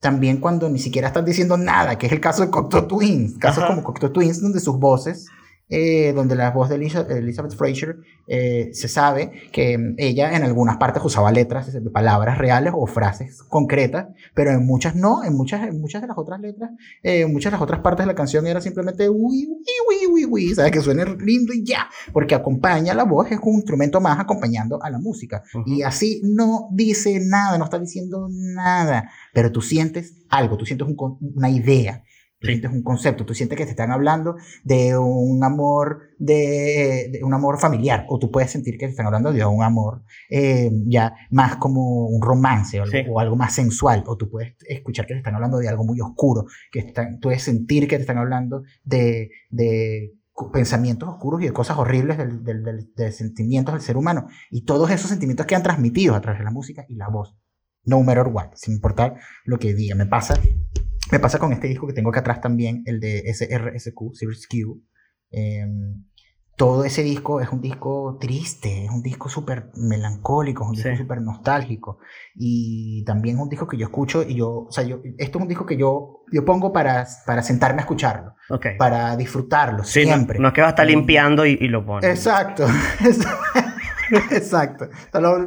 también 0.00 0.38
cuando 0.38 0.68
ni 0.68 0.78
siquiera 0.78 1.08
están 1.08 1.24
diciendo 1.24 1.56
nada, 1.56 1.98
que 1.98 2.06
es 2.06 2.12
el 2.12 2.20
caso 2.20 2.42
de 2.42 2.50
Cocteau 2.50 2.86
Twins. 2.86 3.38
Casos 3.38 3.64
como 3.64 3.82
Cocteau 3.82 4.12
Twins, 4.12 4.40
donde 4.40 4.60
sus 4.60 4.78
voces 4.78 5.26
eh, 5.68 6.12
donde 6.14 6.36
la 6.36 6.52
voz 6.52 6.68
de 6.68 6.76
Elizabeth 6.76 7.56
Fraser 7.56 7.96
eh, 8.28 8.70
se 8.72 8.86
sabe 8.86 9.32
que 9.52 9.94
ella 9.96 10.36
en 10.36 10.44
algunas 10.44 10.76
partes 10.76 11.02
usaba 11.04 11.32
letras, 11.32 11.76
palabras 11.92 12.38
reales 12.38 12.72
o 12.76 12.86
frases 12.86 13.42
concretas, 13.42 14.06
pero 14.34 14.52
en 14.52 14.64
muchas 14.64 14.94
no, 14.94 15.24
en 15.24 15.36
muchas, 15.36 15.66
en 15.66 15.80
muchas 15.80 16.02
de 16.02 16.08
las 16.08 16.18
otras 16.18 16.40
letras, 16.40 16.70
eh, 17.02 17.22
en 17.22 17.32
muchas 17.32 17.50
de 17.50 17.56
las 17.56 17.62
otras 17.62 17.80
partes 17.80 18.04
de 18.04 18.12
la 18.12 18.14
canción 18.14 18.46
era 18.46 18.60
simplemente 18.60 19.08
uy, 19.08 19.48
uy, 19.48 20.06
uy, 20.08 20.24
uy, 20.24 20.54
¿sabes? 20.54 20.70
Que 20.70 20.80
suene 20.80 21.04
lindo 21.18 21.52
y 21.52 21.64
ya, 21.64 21.88
porque 22.12 22.34
acompaña 22.34 22.94
la 22.94 23.04
voz, 23.04 23.30
es 23.32 23.38
un 23.42 23.54
instrumento 23.54 24.00
más 24.00 24.20
acompañando 24.20 24.82
a 24.82 24.90
la 24.90 24.98
música. 24.98 25.42
Y 25.64 25.82
así 25.82 26.20
no 26.24 26.68
dice 26.72 27.18
nada, 27.20 27.58
no 27.58 27.64
está 27.64 27.78
diciendo 27.78 28.28
nada, 28.30 29.10
pero 29.32 29.50
tú 29.50 29.60
sientes 29.60 30.14
algo, 30.28 30.56
tú 30.56 30.64
sientes 30.64 30.86
una 31.20 31.50
idea 31.50 32.04
Tú 32.38 32.48
sientes 32.48 32.70
un 32.70 32.82
concepto, 32.82 33.24
tú 33.24 33.34
sientes 33.34 33.56
que 33.56 33.64
te 33.64 33.70
están 33.70 33.90
hablando 33.90 34.36
de 34.62 34.96
un 34.96 35.42
amor, 35.42 36.02
de, 36.18 37.18
un 37.22 37.32
amor 37.32 37.58
familiar, 37.58 38.04
o 38.08 38.18
tú 38.18 38.30
puedes 38.30 38.50
sentir 38.50 38.76
que 38.76 38.84
te 38.86 38.90
están 38.90 39.06
hablando 39.06 39.32
de 39.32 39.42
un 39.46 39.62
amor 39.62 40.02
eh, 40.28 40.70
ya 40.86 41.14
más 41.30 41.56
como 41.56 42.06
un 42.06 42.20
romance 42.20 42.78
o 43.08 43.20
algo, 43.20 43.36
más 43.36 43.54
sensual, 43.54 44.04
o 44.06 44.16
tú 44.16 44.28
puedes 44.28 44.54
escuchar 44.68 45.06
que 45.06 45.14
te 45.14 45.18
están 45.18 45.34
hablando 45.34 45.56
de 45.58 45.68
algo 45.68 45.84
muy 45.84 45.98
oscuro, 46.02 46.44
que 46.70 46.80
están, 46.80 47.20
tú 47.20 47.28
puedes 47.28 47.42
sentir 47.42 47.88
que 47.88 47.96
te 47.96 48.02
están 48.02 48.18
hablando 48.18 48.64
de, 48.84 49.30
de 49.48 50.12
pensamientos 50.52 51.08
oscuros 51.08 51.40
y 51.40 51.46
de 51.46 51.52
cosas 51.52 51.78
horribles 51.78 52.18
del, 52.18 52.44
del, 52.44 52.92
de 52.94 53.12
sentimientos 53.12 53.74
del 53.74 53.82
ser 53.82 53.96
humano. 53.96 54.28
Y 54.50 54.64
todos 54.64 54.90
esos 54.90 55.08
sentimientos 55.08 55.46
quedan 55.46 55.62
transmitidos 55.62 56.16
a 56.16 56.20
través 56.20 56.40
de 56.40 56.44
la 56.44 56.50
música 56.50 56.84
y 56.88 56.96
la 56.96 57.08
voz. 57.08 57.34
No 57.86 58.02
matter 58.02 58.26
what, 58.28 58.50
sin 58.54 58.74
importar 58.74 59.16
lo 59.44 59.58
que 59.58 59.74
diga. 59.74 59.94
Me 59.94 60.06
pasa 60.06 60.34
me 61.10 61.20
pasa 61.20 61.38
con 61.38 61.52
este 61.52 61.68
disco 61.68 61.86
que 61.86 61.92
tengo 61.92 62.10
acá 62.10 62.20
atrás 62.20 62.40
también, 62.40 62.82
el 62.86 63.00
de 63.00 63.22
SRSQ, 63.32 64.14
Series 64.14 64.48
Q. 64.48 64.82
Em, 65.30 66.04
todo 66.56 66.84
ese 66.84 67.02
disco 67.02 67.40
es 67.40 67.50
un 67.50 67.60
disco 67.60 68.16
triste, 68.20 68.86
es 68.86 68.90
un 68.90 69.02
disco 69.02 69.28
súper 69.28 69.70
melancólico, 69.74 70.64
es 70.64 70.70
un 70.70 70.74
disco 70.74 70.96
súper 70.96 71.20
nostálgico. 71.20 71.98
Y 72.34 73.04
también 73.04 73.36
es 73.36 73.42
un 73.42 73.48
disco 73.48 73.68
que 73.68 73.76
yo 73.76 73.86
escucho 73.86 74.22
y 74.22 74.36
yo, 74.36 74.66
o 74.68 74.72
sea, 74.72 74.82
yo, 74.84 75.00
esto 75.18 75.38
es 75.38 75.42
un 75.42 75.48
disco 75.48 75.66
que 75.66 75.76
yo, 75.76 76.24
yo 76.32 76.44
pongo 76.44 76.72
para, 76.72 77.06
para 77.26 77.42
sentarme 77.42 77.80
a 77.80 77.82
escucharlo, 77.82 78.34
para 78.78 79.16
disfrutarlo 79.16 79.84
siempre. 79.84 80.38
No, 80.40 80.48
es 80.48 80.54
que 80.54 80.62
va 80.62 80.68
a 80.68 80.70
estar 80.70 80.86
limpiando 80.86 81.46
y, 81.46 81.58
y 81.60 81.68
lo 81.68 81.84
pone. 81.84 82.08
Exacto. 82.08 82.66
Exacto. 83.04 83.70
Está 84.30 84.76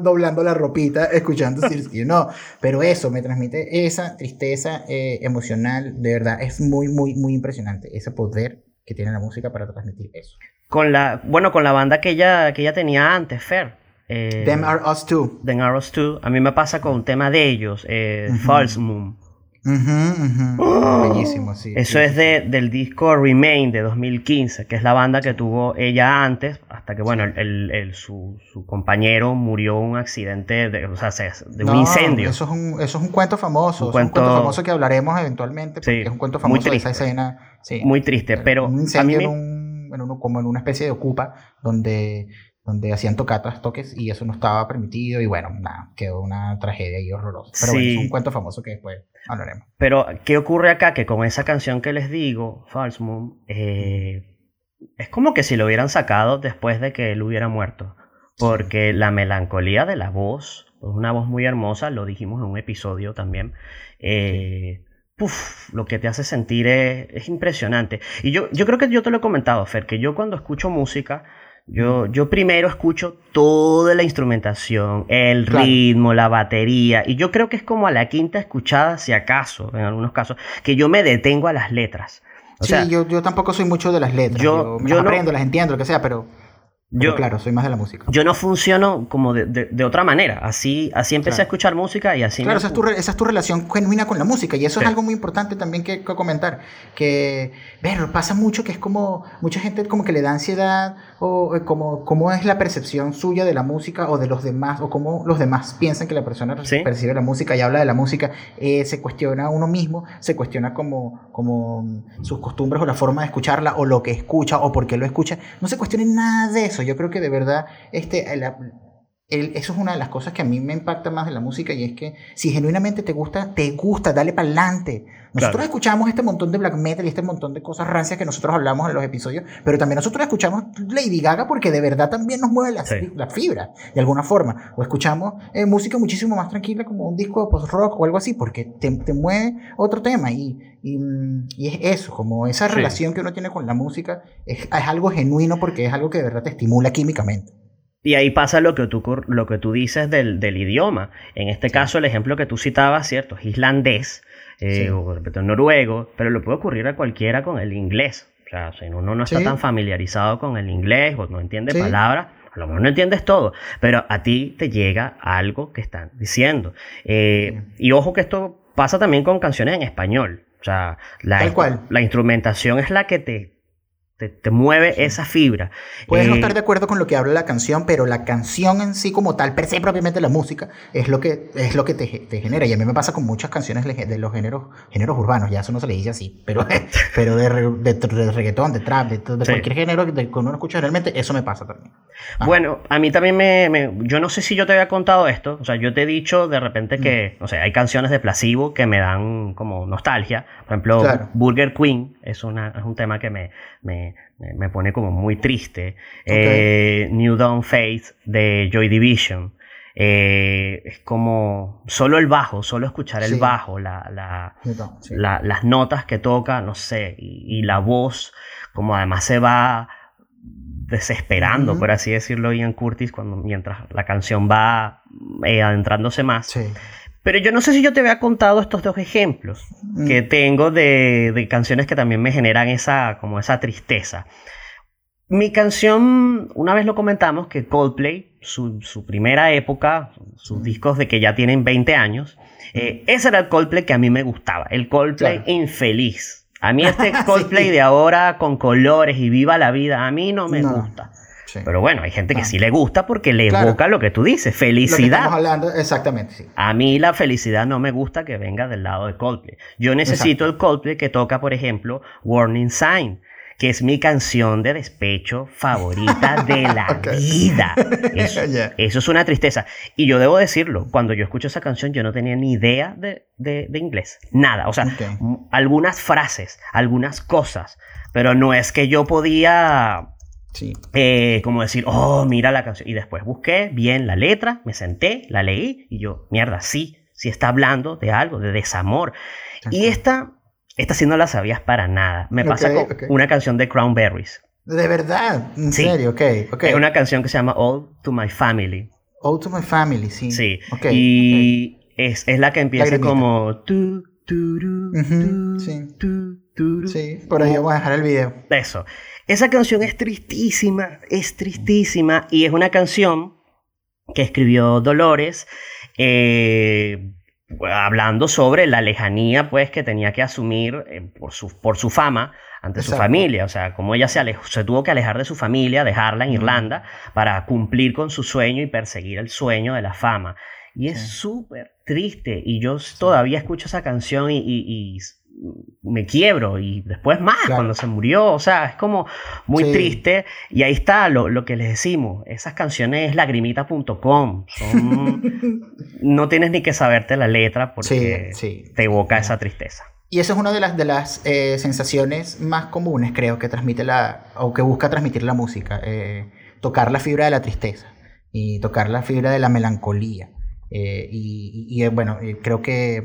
doblando 0.01 0.43
la 0.43 0.53
ropita, 0.53 1.05
escuchando 1.05 1.67
Sirsky. 1.67 2.05
No, 2.05 2.29
pero 2.61 2.83
eso 2.83 3.09
me 3.09 3.21
transmite 3.21 3.85
esa 3.85 4.17
tristeza 4.17 4.83
eh, 4.87 5.19
emocional. 5.21 6.01
De 6.01 6.13
verdad, 6.13 6.41
es 6.41 6.61
muy, 6.61 6.87
muy, 6.87 7.15
muy 7.15 7.33
impresionante 7.33 7.95
ese 7.95 8.11
poder 8.11 8.63
que 8.85 8.95
tiene 8.95 9.11
la 9.11 9.19
música 9.19 9.51
para 9.51 9.71
transmitir 9.71 10.09
eso. 10.13 10.37
Con 10.67 10.91
la, 10.91 11.21
bueno, 11.23 11.51
con 11.51 11.63
la 11.63 11.71
banda 11.71 12.01
que 12.01 12.11
ella, 12.11 12.53
que 12.53 12.61
ella 12.61 12.73
tenía 12.73 13.15
antes, 13.15 13.43
Fer. 13.43 13.73
Eh, 14.07 14.43
Them 14.45 14.63
Are 14.63 14.81
Us 14.83 15.05
Too. 15.05 15.41
Them 15.45 15.61
Are 15.61 15.77
Us 15.77 15.91
Too. 15.91 16.19
A 16.23 16.29
mí 16.29 16.39
me 16.39 16.51
pasa 16.51 16.81
con 16.81 16.93
un 16.93 17.05
tema 17.05 17.29
de 17.29 17.47
ellos, 17.47 17.85
eh, 17.87 18.29
False 18.45 18.79
Moon. 18.79 19.17
¡Oh! 20.57 21.09
Bellísimo, 21.09 21.53
sí. 21.55 21.73
Eso 21.75 21.99
es 21.99 22.15
de, 22.15 22.41
del 22.41 22.69
disco 22.69 23.15
Remain 23.15 23.71
de 23.71 23.81
2015, 23.81 24.67
que 24.67 24.75
es 24.75 24.83
la 24.83 24.93
banda 24.93 25.21
que 25.21 25.33
tuvo 25.33 25.75
ella 25.75 26.23
antes, 26.23 26.61
hasta 26.69 26.95
que, 26.95 27.01
bueno, 27.01 27.23
el, 27.23 27.71
el, 27.71 27.93
su, 27.93 28.37
su, 28.51 28.65
compañero 28.65 29.35
murió 29.35 29.77
en 29.79 29.85
un 29.89 29.97
accidente, 29.97 30.69
de, 30.69 30.85
o 30.85 30.95
sea, 30.95 31.09
de 31.47 31.65
un 31.65 31.75
incendio. 31.75 32.29
Eso 32.29 32.45
es 32.45 32.49
un, 32.51 32.81
eso 32.81 32.97
es 32.97 33.03
un 33.03 33.09
cuento 33.09 33.37
famoso, 33.37 33.87
un 33.87 33.91
cuento, 33.91 34.21
famoso 34.21 34.63
que 34.63 34.71
hablaremos 34.71 35.19
eventualmente, 35.19 35.81
porque 35.81 36.03
es 36.03 36.09
un 36.09 36.17
cuento 36.17 36.39
famoso 36.39 36.69
de 36.69 36.77
esa 36.77 36.91
escena. 36.91 37.57
Sí, 37.61 37.81
muy 37.83 38.01
triste, 38.01 38.37
pero... 38.37 38.65
Un 38.65 38.79
incendio 38.79 39.19
en, 39.19 39.27
un, 39.27 39.91
en 39.93 40.01
un, 40.01 40.19
como 40.19 40.39
en 40.39 40.45
una 40.45 40.59
especie 40.59 40.85
de 40.85 40.91
ocupa, 40.91 41.33
donde 41.61 42.29
donde 42.69 42.93
hacían 42.93 43.15
tocatas, 43.15 43.61
toques, 43.61 43.97
y 43.97 44.11
eso 44.11 44.25
no 44.25 44.33
estaba 44.33 44.67
permitido, 44.67 45.21
y 45.21 45.25
bueno, 45.25 45.49
nada, 45.59 45.91
quedó 45.95 46.21
una 46.21 46.57
tragedia 46.59 46.99
y 46.99 47.11
horrorosa. 47.11 47.51
Pero 47.59 47.73
bueno, 47.73 47.89
es 47.89 47.97
un 47.97 48.09
cuento 48.09 48.31
famoso 48.31 48.61
que 48.61 48.71
después 48.71 48.99
hablaremos. 49.27 49.67
Pero, 49.77 50.05
¿qué 50.25 50.37
ocurre 50.37 50.69
acá? 50.69 50.93
Que 50.93 51.05
con 51.05 51.25
esa 51.25 51.43
canción 51.43 51.81
que 51.81 51.93
les 51.93 52.09
digo, 52.09 52.65
False 52.67 53.03
Moon, 53.03 53.43
eh, 53.47 54.37
es 54.97 55.09
como 55.09 55.33
que 55.33 55.43
si 55.43 55.57
lo 55.57 55.65
hubieran 55.65 55.89
sacado 55.89 56.37
después 56.37 56.79
de 56.81 56.93
que 56.93 57.11
él 57.11 57.21
hubiera 57.21 57.47
muerto. 57.47 57.95
Porque 58.37 58.93
la 58.93 59.11
melancolía 59.11 59.85
de 59.85 59.97
la 59.97 60.09
voz, 60.09 60.67
es 60.77 60.87
una 60.87 61.11
voz 61.11 61.27
muy 61.27 61.45
hermosa, 61.45 61.89
lo 61.89 62.05
dijimos 62.05 62.41
en 62.41 62.49
un 62.49 62.57
episodio 62.57 63.13
también. 63.13 63.53
Eh, 63.99 64.85
lo 65.73 65.85
que 65.85 65.99
te 65.99 66.07
hace 66.07 66.23
sentir 66.23 66.67
es, 66.67 67.07
es, 67.11 67.27
impresionante. 67.27 67.99
Y 68.23 68.31
yo, 68.31 68.49
yo 68.51 68.65
creo 68.65 68.77
que 68.77 68.89
yo 68.89 69.03
te 69.03 69.09
lo 69.09 69.17
he 69.17 69.21
comentado, 69.21 69.65
Fer, 69.65 69.85
que 69.85 69.99
yo 69.99 70.15
cuando 70.15 70.37
escucho 70.37 70.69
música, 70.69 71.25
yo, 71.71 72.07
yo 72.07 72.29
primero 72.29 72.67
escucho 72.67 73.17
toda 73.31 73.93
la 73.95 74.03
instrumentación, 74.03 75.05
el 75.07 75.45
ritmo, 75.45 76.13
la 76.13 76.27
batería, 76.27 77.03
y 77.05 77.15
yo 77.15 77.31
creo 77.31 77.49
que 77.49 77.57
es 77.57 77.63
como 77.63 77.87
a 77.87 77.91
la 77.91 78.09
quinta 78.09 78.39
escuchada, 78.39 78.97
si 78.97 79.13
acaso, 79.13 79.71
en 79.73 79.81
algunos 79.81 80.11
casos, 80.11 80.37
que 80.63 80.75
yo 80.75 80.89
me 80.89 81.03
detengo 81.03 81.47
a 81.47 81.53
las 81.53 81.71
letras. 81.71 82.23
sí, 82.61 82.75
yo, 82.89 83.07
yo 83.07 83.21
tampoco 83.21 83.53
soy 83.53 83.65
mucho 83.65 83.91
de 83.91 83.99
las 83.99 84.13
letras. 84.13 84.41
Yo, 84.41 84.77
yo, 84.83 84.99
aprendo, 84.99 85.31
las 85.31 85.41
entiendo, 85.41 85.73
lo 85.73 85.77
que 85.77 85.85
sea, 85.85 86.01
pero 86.01 86.25
yo, 86.91 87.15
claro, 87.15 87.37
soy 87.37 87.51
más 87.51 87.63
de 87.63 87.69
la 87.69 87.75
música. 87.75 88.05
Yo 88.09 88.23
no 88.23 88.33
funciono 88.33 89.07
como 89.09 89.35
de, 89.35 89.45
de, 89.45 89.83
otra 89.83 90.03
manera. 90.03 90.39
Así, 90.41 90.89
así 90.95 91.13
empecé 91.13 91.41
a 91.41 91.43
escuchar 91.43 91.75
música 91.75 92.17
y 92.17 92.23
así. 92.23 92.41
Claro, 92.41 92.57
esa, 92.57 92.67
es 92.67 92.73
tu, 92.73 92.83
esa, 92.83 93.11
es 93.11 93.17
tu, 93.17 93.25
relación 93.25 93.69
genuina 93.69 94.07
con 94.07 94.17
la 94.17 94.23
música. 94.23 94.57
Y 94.57 94.65
eso 94.65 94.81
es 94.81 94.87
algo 94.87 95.03
muy 95.03 95.13
importante 95.13 95.55
también 95.55 95.83
que, 95.83 96.03
comentar. 96.03 96.61
Que, 96.95 97.51
ver, 97.83 98.11
pasa 98.11 98.33
mucho 98.33 98.63
que 98.63 98.71
es 98.71 98.79
como. 98.79 99.23
Mucha 99.41 99.59
gente 99.59 99.85
como 99.85 100.03
que 100.03 100.11
le 100.11 100.23
da 100.23 100.31
ansiedad 100.31 100.95
o 101.19 101.53
como 101.63 102.05
cómo 102.05 102.31
es 102.31 102.43
la 102.43 102.57
percepción 102.57 103.13
suya 103.13 103.45
de 103.45 103.53
la 103.53 103.61
música 103.61 104.09
o 104.09 104.17
de 104.17 104.25
los 104.25 104.43
demás 104.43 104.81
o 104.81 104.89
cómo 104.89 105.23
los 105.27 105.37
demás 105.37 105.75
piensan 105.79 106.07
que 106.07 106.15
la 106.15 106.25
persona 106.25 106.55
percibe 106.55 107.13
la 107.13 107.21
música 107.21 107.55
y 107.55 107.61
habla 107.61 107.77
de 107.77 107.85
la 107.85 107.93
música. 107.93 108.31
Eh, 108.57 108.83
se 108.85 108.99
cuestiona 108.99 109.45
a 109.45 109.49
uno 109.49 109.67
mismo, 109.67 110.05
se 110.21 110.35
cuestiona 110.35 110.73
como, 110.73 111.29
como 111.31 112.03
sus 112.23 112.39
costumbres 112.39 112.81
o 112.81 112.87
la 112.87 112.95
forma 112.95 113.21
de 113.21 113.27
escucharla 113.27 113.75
o 113.75 113.85
lo 113.85 114.01
que 114.01 114.09
escucha 114.09 114.57
o 114.57 114.71
por 114.71 114.87
qué 114.87 114.97
lo 114.97 115.05
escucha. 115.05 115.37
No 115.61 115.67
se 115.67 115.77
cuestione 115.77 116.05
nada 116.05 116.51
de 116.51 116.65
eso 116.65 116.78
yo 116.83 116.95
creo 116.95 117.09
que 117.09 117.21
de 117.21 117.29
verdad 117.29 117.65
este, 117.91 118.25
eso 119.29 119.73
es 119.73 119.79
una 119.79 119.93
de 119.93 119.99
las 119.99 120.09
cosas 120.09 120.33
que 120.33 120.41
a 120.41 120.45
mí 120.45 120.59
me 120.59 120.73
impacta 120.73 121.11
más 121.11 121.25
de 121.25 121.31
la 121.31 121.39
música 121.39 121.73
y 121.73 121.83
es 121.83 121.93
que 121.93 122.15
si 122.35 122.51
genuinamente 122.51 123.03
te 123.03 123.13
gusta, 123.13 123.53
te 123.53 123.71
gusta, 123.71 124.13
dale 124.13 124.33
para 124.33 124.47
adelante. 124.47 125.05
Nosotros 125.33 125.63
escuchamos 125.63 126.09
este 126.09 126.23
montón 126.23 126.51
de 126.51 126.57
black 126.57 126.75
metal 126.75 127.05
y 127.05 127.09
este 127.09 127.21
montón 127.21 127.53
de 127.53 127.61
cosas 127.61 127.87
rancias 127.87 128.17
que 128.17 128.25
nosotros 128.25 128.55
hablamos 128.55 128.89
en 128.89 128.95
los 128.95 129.03
episodios, 129.03 129.43
pero 129.63 129.77
también 129.77 129.97
nosotros 129.97 130.23
escuchamos 130.23 130.63
Lady 130.87 131.19
Gaga 131.19 131.47
porque 131.47 131.71
de 131.71 131.81
verdad 131.81 132.09
también 132.09 132.41
nos 132.41 132.51
mueve 132.51 132.75
la, 133.15 133.27
fibra 133.27 133.69
de 133.93 133.99
alguna 133.99 134.23
forma. 134.23 134.73
O 134.75 134.81
escuchamos 134.81 135.35
eh, 135.53 135.65
música 135.65 135.97
muchísimo 135.97 136.35
más 136.35 136.49
tranquila 136.49 136.83
como 136.83 137.09
un 137.09 137.15
disco 137.15 137.45
de 137.45 137.51
post-rock 137.51 137.99
o 137.99 138.05
algo 138.05 138.17
así 138.17 138.33
porque 138.33 138.65
te, 138.65 138.91
te 138.91 139.13
mueve 139.13 139.55
otro 139.77 140.01
tema 140.01 140.31
y, 140.31 140.57
y, 140.81 140.97
y, 141.57 141.67
es 141.67 141.99
eso, 141.99 142.13
como 142.13 142.47
esa 142.47 142.67
relación 142.67 143.13
que 143.13 143.21
uno 143.21 143.33
tiene 143.33 143.49
con 143.49 143.65
la 143.65 143.73
música 143.73 144.23
es, 144.45 144.63
es 144.63 144.87
algo 144.87 145.09
genuino 145.09 145.59
porque 145.59 145.85
es 145.85 145.93
algo 145.93 146.09
que 146.09 146.19
de 146.19 146.25
verdad 146.25 146.43
te 146.43 146.49
estimula 146.49 146.91
químicamente. 146.91 147.53
Y 148.01 148.13
ahí 148.15 148.31
pasa 148.31 148.61
lo 148.61 148.75
que 148.75 148.87
tú, 148.87 149.03
lo 149.27 149.45
que 149.45 149.57
tú 149.57 149.73
dices 149.73 150.09
del, 150.09 150.39
del 150.39 150.55
idioma. 150.55 151.11
En 151.35 151.49
este 151.49 151.69
caso, 151.69 151.97
el 151.97 152.05
ejemplo 152.05 152.37
que 152.37 152.45
tú 152.45 152.57
citabas, 152.57 153.07
¿cierto? 153.07 153.35
Es 153.35 153.45
islandés 153.45 154.21
eh, 154.61 154.91
o 154.91 155.41
noruego, 155.41 156.11
pero 156.15 156.29
lo 156.29 156.41
puede 156.41 156.57
ocurrir 156.57 156.87
a 156.87 156.95
cualquiera 156.95 157.43
con 157.43 157.59
el 157.59 157.73
inglés. 157.73 158.31
O 158.45 158.49
sea, 158.49 158.73
si 158.73 158.85
uno 158.85 159.13
no 159.13 159.23
está 159.23 159.43
tan 159.43 159.57
familiarizado 159.57 160.39
con 160.39 160.57
el 160.57 160.69
inglés 160.69 161.15
o 161.17 161.27
no 161.27 161.39
entiende 161.39 161.73
palabras, 161.79 162.27
a 162.51 162.59
lo 162.59 162.67
mejor 162.67 162.81
no 162.81 162.89
entiendes 162.89 163.23
todo, 163.23 163.53
pero 163.79 164.05
a 164.09 164.23
ti 164.23 164.55
te 164.57 164.69
llega 164.69 165.17
algo 165.21 165.71
que 165.71 165.81
están 165.81 166.09
diciendo. 166.15 166.73
Eh, 167.05 167.61
y 167.77 167.91
ojo 167.91 168.11
que 168.11 168.21
esto 168.21 168.59
pasa 168.73 168.97
también 168.97 169.23
con 169.23 169.39
canciones 169.39 169.75
en 169.75 169.83
español. 169.83 170.45
O 170.61 170.63
sea, 170.63 170.97
la, 171.21 171.41
la 171.89 172.01
instrumentación 172.01 172.79
es 172.79 172.89
la 172.89 173.05
que 173.05 173.19
te 173.19 173.58
te, 174.27 174.51
mueve 174.51 175.05
esa 175.05 175.25
fibra. 175.25 175.71
Puedes 176.07 176.27
no 176.27 176.33
eh, 176.33 176.37
estar 176.37 176.53
de 176.53 176.59
acuerdo 176.59 176.87
con 176.87 176.99
lo 176.99 177.07
que 177.07 177.15
habla 177.15 177.33
la 177.33 177.45
canción, 177.45 177.85
pero 177.85 178.05
la 178.05 178.25
canción 178.25 178.81
en 178.81 178.93
sí 178.93 179.11
como 179.11 179.35
tal, 179.35 179.55
per 179.55 179.65
se 179.67 179.79
propiamente 179.79 180.19
la 180.19 180.29
música, 180.29 180.69
es 180.93 181.07
lo 181.07 181.19
que, 181.19 181.51
es 181.55 181.75
lo 181.75 181.85
que 181.85 181.93
te, 181.93 182.07
te 182.07 182.41
genera. 182.41 182.65
Y 182.65 182.73
a 182.73 182.77
mí 182.77 182.85
me 182.85 182.93
pasa 182.93 183.13
con 183.13 183.25
muchas 183.25 183.49
canciones 183.49 183.85
de 183.85 184.17
los 184.17 184.33
géneros, 184.33 184.63
géneros 184.91 185.17
urbanos, 185.17 185.49
ya 185.49 185.61
eso 185.61 185.71
no 185.71 185.79
se 185.79 185.87
le 185.87 185.93
dice 185.93 186.09
así, 186.09 186.43
pero, 186.45 186.67
pero 187.15 187.35
de, 187.35 187.93
de, 187.93 188.31
reggaetón, 188.31 188.73
de 188.73 188.79
trap, 188.81 189.09
de, 189.09 189.19
cualquier 189.21 189.73
género 189.73 190.05
que 190.13 190.29
uno 190.35 190.51
escucha 190.51 190.81
realmente, 190.81 191.17
eso 191.17 191.33
me 191.33 191.43
pasa 191.43 191.65
también. 191.65 191.93
Bueno, 192.45 192.79
a 192.89 192.99
mí 192.99 193.11
también 193.11 193.37
me, 193.37 193.91
Yo 194.03 194.19
no 194.19 194.29
sé 194.29 194.41
si 194.41 194.55
yo 194.55 194.65
te 194.65 194.73
había 194.73 194.87
contado 194.87 195.27
esto, 195.27 195.57
o 195.61 195.65
sea, 195.65 195.75
yo 195.75 195.93
te 195.93 196.03
he 196.03 196.05
dicho 196.05 196.47
de 196.47 196.59
repente 196.59 196.99
que, 196.99 197.37
mm. 197.39 197.43
o 197.43 197.47
sea, 197.47 197.63
hay 197.63 197.71
canciones 197.71 198.11
de 198.11 198.19
Placebo 198.19 198.73
que 198.73 198.85
me 198.85 198.99
dan 198.99 199.53
como 199.53 199.85
nostalgia. 199.85 200.45
Por 200.69 200.77
ejemplo, 200.77 201.29
Burger 201.33 201.73
Queen 201.73 202.17
es, 202.21 202.43
una, 202.43 202.69
es 202.69 202.83
un 202.83 202.95
tema 202.95 203.17
que 203.17 203.29
me 203.29 203.51
me, 204.39 204.69
pone 204.69 204.93
como 204.93 205.11
muy 205.11 205.35
triste. 205.35 205.95
Eh, 206.25 207.07
New 207.11 207.35
Dawn 207.35 207.63
Faith 207.63 208.15
de 208.25 208.69
Joy 208.71 208.89
Division. 208.89 209.53
Eh, 209.95 210.81
es 210.85 210.99
como 210.99 211.83
solo 211.87 212.19
el 212.19 212.27
bajo, 212.27 212.63
solo 212.63 212.85
escuchar 212.85 213.23
el 213.23 213.35
bajo, 213.35 213.79
la, 213.79 214.55
las 215.09 215.63
notas 215.63 216.05
que 216.05 216.19
toca, 216.19 216.61
no 216.61 216.73
sé, 216.73 217.15
y, 217.17 217.63
la 217.63 217.79
voz, 217.79 218.31
como 218.73 218.95
además 218.95 219.25
se 219.25 219.39
va 219.39 219.89
desesperando, 220.41 221.77
por 221.77 221.91
así 221.91 222.11
decirlo, 222.11 222.53
Ian 222.53 222.73
Curtis, 222.73 223.11
cuando, 223.11 223.35
mientras 223.35 223.91
la 223.91 224.05
canción 224.05 224.49
va 224.49 225.03
eh, 225.43 225.61
adentrándose 225.61 226.23
más. 226.23 226.57
Pero 227.29 227.37
yo 227.37 227.51
no 227.51 227.61
sé 227.61 227.73
si 227.73 227.83
yo 227.83 227.93
te 227.93 227.99
había 227.99 228.17
contado 228.17 228.59
estos 228.59 228.81
dos 228.81 228.97
ejemplos 228.97 229.63
mm. 229.83 230.07
que 230.07 230.23
tengo 230.23 230.71
de, 230.71 231.47
canciones 231.47 231.85
que 231.85 231.95
también 231.95 232.23
me 232.23 232.31
generan 232.31 232.69
esa, 232.69 233.19
como 233.21 233.37
esa 233.37 233.59
tristeza. 233.59 234.25
Mi 235.27 235.51
canción, 235.51 236.49
una 236.55 236.73
vez 236.73 236.87
lo 236.87 236.95
comentamos, 236.95 237.45
que 237.45 237.67
Coldplay, 237.67 238.35
su, 238.41 238.79
primera 239.05 239.51
época, 239.51 240.09
sus 240.37 240.63
discos 240.63 240.97
de 240.97 241.07
que 241.07 241.19
ya 241.19 241.35
tienen 241.35 241.63
20 241.63 241.93
años, 241.93 242.35
eh, 242.73 243.03
ese 243.05 243.27
era 243.27 243.37
el 243.37 243.47
Coldplay 243.47 243.85
que 243.85 243.93
a 243.93 243.99
mí 243.99 244.09
me 244.09 244.23
gustaba, 244.23 244.65
el 244.71 244.89
Coldplay 244.89 245.43
infeliz. 245.45 246.47
A 246.61 246.73
mí 246.73 246.83
este 246.83 247.11
Coldplay 247.27 247.69
de 247.69 247.81
ahora 247.81 248.39
con 248.39 248.57
colores 248.57 249.19
y 249.19 249.29
viva 249.29 249.59
la 249.59 249.69
vida, 249.69 250.07
a 250.07 250.09
mí 250.09 250.33
no 250.33 250.47
me 250.47 250.63
gusta. 250.63 251.11
Pero 251.63 251.81
bueno, 251.81 252.03
hay 252.03 252.11
gente 252.11 252.35
que 252.35 252.41
ah. 252.41 252.45
sí 252.45 252.59
le 252.59 252.69
gusta 252.69 253.05
porque 253.05 253.33
le 253.33 253.47
evoca 253.47 253.87
lo 253.87 253.99
que 253.99 254.11
tú 254.11 254.23
dices, 254.23 254.55
felicidad. 254.55 255.19
estamos 255.19 255.33
hablando, 255.33 255.73
exactamente, 255.73 256.33
sí. 256.33 256.45
A 256.55 256.73
mí 256.73 256.99
la 256.99 257.13
felicidad 257.13 257.65
no 257.65 257.79
me 257.79 257.91
gusta 257.91 258.25
que 258.25 258.37
venga 258.37 258.67
del 258.67 258.83
lado 258.83 259.07
de 259.07 259.17
Coldplay. 259.17 259.57
Yo 259.77 259.95
necesito 259.95 260.45
el 260.45 260.57
Coldplay 260.57 260.97
que 260.97 261.09
toca, 261.09 261.39
por 261.41 261.53
ejemplo, 261.53 262.01
Warning 262.23 262.69
Sign 262.69 263.21
que 263.59 263.69
es 263.69 263.83
mi 263.83 263.99
canción 263.99 264.63
de 264.63 264.73
despecho 264.73 265.47
favorita 265.53 266.43
de 266.47 266.63
la 266.63 267.01
vida. 267.17 267.75
Eso, 268.15 268.41
eso, 268.77 268.99
es 268.99 269.07
una 269.09 269.25
tristeza. 269.25 269.65
Y 269.97 270.07
yo 270.07 270.17
debo 270.17 270.37
decirlo, 270.37 270.87
cuando 270.89 271.13
yo 271.13 271.25
escucho 271.25 271.47
esa 271.47 271.59
canción 271.59 271.93
yo 271.93 272.01
no 272.01 272.13
tenía 272.13 272.35
ni 272.35 272.53
idea 272.53 272.95
de, 272.97 273.27
de, 273.37 273.67
inglés. 273.77 274.19
Nada. 274.31 274.69
O 274.69 274.73
sea, 274.73 274.85
algunas 275.51 276.01
frases, 276.01 276.59
algunas 276.71 277.21
cosas. 277.21 277.77
Pero 278.13 278.33
no 278.33 278.53
es 278.53 278.71
que 278.71 278.87
yo 278.87 279.05
podía 279.05 280.15
Sí. 280.53 280.73
Eh, 280.93 281.41
como 281.43 281.61
decir, 281.61 281.83
oh, 281.87 282.25
mira 282.25 282.51
la 282.51 282.63
canción. 282.63 282.89
Y 282.89 282.93
después 282.93 283.23
busqué 283.23 283.69
bien 283.73 284.07
la 284.07 284.15
letra, 284.15 284.61
me 284.65 284.73
senté, 284.73 285.23
la 285.29 285.43
leí 285.43 285.87
y 285.89 285.99
yo, 285.99 286.27
mierda, 286.31 286.61
sí, 286.61 286.97
sí 287.13 287.29
está 287.29 287.49
hablando 287.49 287.97
de 287.97 288.11
algo, 288.11 288.39
de 288.39 288.51
desamor. 288.51 289.13
Y 289.71 289.85
esta, 289.85 290.33
esta 290.77 290.93
sí 290.93 291.05
no 291.05 291.17
la 291.17 291.27
sabías 291.27 291.61
para 291.61 291.87
nada. 291.87 292.27
Me 292.31 292.45
pasa 292.45 292.73
con 292.73 292.87
una 293.09 293.27
canción 293.27 293.57
de 293.57 293.69
Crownberries. 293.69 294.41
De 294.65 294.87
verdad, 294.87 295.47
en 295.57 295.73
serio, 295.73 296.11
ok, 296.11 296.21
Es 296.61 296.75
una 296.75 296.93
canción 296.93 297.23
que 297.23 297.29
se 297.29 297.37
llama 297.37 297.53
All 297.53 297.89
to 298.03 298.11
My 298.11 298.29
Family. 298.29 298.89
All 299.21 299.39
to 299.39 299.49
My 299.49 299.61
Family, 299.61 300.09
sí. 300.09 300.31
Sí. 300.31 300.59
y 300.91 301.79
es, 301.97 302.27
es, 302.27 302.39
la 302.39 302.53
que 302.53 302.61
empieza 302.61 302.99
como... 302.99 303.63
Tu, 303.63 304.03
sí. 305.59 305.87
sí, 306.85 307.19
por 307.27 307.41
ahí 307.41 307.55
vamos 307.55 307.71
a 307.71 307.75
dejar 307.75 307.93
el 307.93 308.03
video. 308.03 308.33
Eso. 308.49 308.85
Esa 309.29 309.51
canción 309.51 309.83
es 309.83 309.95
tristísima, 309.95 311.01
es 311.11 311.37
tristísima 311.37 312.27
y 312.31 312.45
es 312.45 312.51
una 312.51 312.69
canción 312.69 313.35
que 314.15 314.23
escribió 314.23 314.81
Dolores 314.81 315.47
eh, 315.99 317.11
hablando 317.61 318.27
sobre 318.27 318.65
la 318.65 318.81
lejanía 318.81 319.51
pues 319.51 319.69
que 319.69 319.83
tenía 319.83 320.13
que 320.13 320.23
asumir 320.23 320.83
eh, 320.87 321.01
por, 321.19 321.31
su, 321.31 321.55
por 321.61 321.77
su 321.77 321.91
fama 321.91 322.33
ante 322.63 322.81
su 322.81 322.95
familia, 322.95 323.45
o 323.45 323.49
sea, 323.49 323.75
como 323.75 323.93
ella 323.93 324.07
se, 324.07 324.19
alejó, 324.19 324.47
se 324.47 324.63
tuvo 324.63 324.81
que 324.81 324.89
alejar 324.89 325.19
de 325.19 325.25
su 325.25 325.35
familia, 325.35 325.83
dejarla 325.83 326.25
en 326.25 326.33
Irlanda 326.33 326.81
para 327.13 327.45
cumplir 327.45 327.93
con 327.93 328.09
su 328.09 328.23
sueño 328.23 328.63
y 328.63 328.65
perseguir 328.65 329.19
el 329.19 329.29
sueño 329.29 329.75
de 329.75 329.83
la 329.83 329.93
fama. 329.93 330.37
Y 330.73 330.87
es 330.87 331.07
súper 331.07 331.75
triste 331.85 332.41
y 332.43 332.59
yo 332.59 332.77
todavía 332.97 333.37
escucho 333.37 333.67
esa 333.67 333.83
canción 333.83 334.31
y 334.31 334.97
me 335.81 336.05
quiebro 336.05 336.59
y 336.59 336.81
después 336.81 337.21
más 337.21 337.37
cuando 337.47 337.73
se 337.73 337.87
murió, 337.87 338.33
o 338.33 338.39
sea, 338.39 338.65
es 338.65 338.75
como 338.75 339.07
muy 339.47 339.71
triste. 339.71 340.25
Y 340.49 340.63
ahí 340.63 340.73
está 340.73 341.09
lo, 341.09 341.45
que 341.45 341.55
les 341.55 341.69
decimos, 341.69 342.23
esas 342.27 342.53
canciones 342.53 343.15
lagrimita.com, 343.15 344.45
no 346.01 346.29
tienes 346.29 346.51
ni 346.51 346.61
que 346.61 346.73
saberte 346.73 347.15
la 347.17 347.27
letra 347.27 347.73
porque 347.73 348.31
te 348.75 348.83
evoca 348.83 349.17
esa 349.17 349.37
tristeza. 349.37 349.83
Y 350.11 350.19
esa 350.19 350.33
es 350.33 350.39
una 350.39 350.51
de 350.51 350.59
las, 350.59 350.75
de 350.75 350.85
las 350.85 351.21
eh, 351.25 351.59
sensaciones 351.59 352.41
más 352.41 352.65
comunes, 352.67 353.11
creo, 353.13 353.37
que 353.37 353.47
transmite 353.47 353.83
la, 353.83 354.25
o 354.35 354.53
que 354.53 354.63
busca 354.63 354.89
transmitir 354.89 355.21
la 355.21 355.35
música, 355.35 355.79
eh, 355.83 356.31
tocar 356.61 356.91
la 356.91 356.99
fibra 356.99 357.25
de 357.25 357.31
la 357.31 357.41
tristeza 357.43 357.93
y 358.31 358.59
tocar 358.59 358.89
la 358.89 359.03
fibra 359.03 359.29
de 359.29 359.37
la 359.37 359.49
melancolía. 359.49 360.31
Eh, 360.71 361.07
y, 361.11 361.67
y, 361.69 361.87
bueno, 361.89 362.17
creo 362.41 362.63
que 362.63 363.03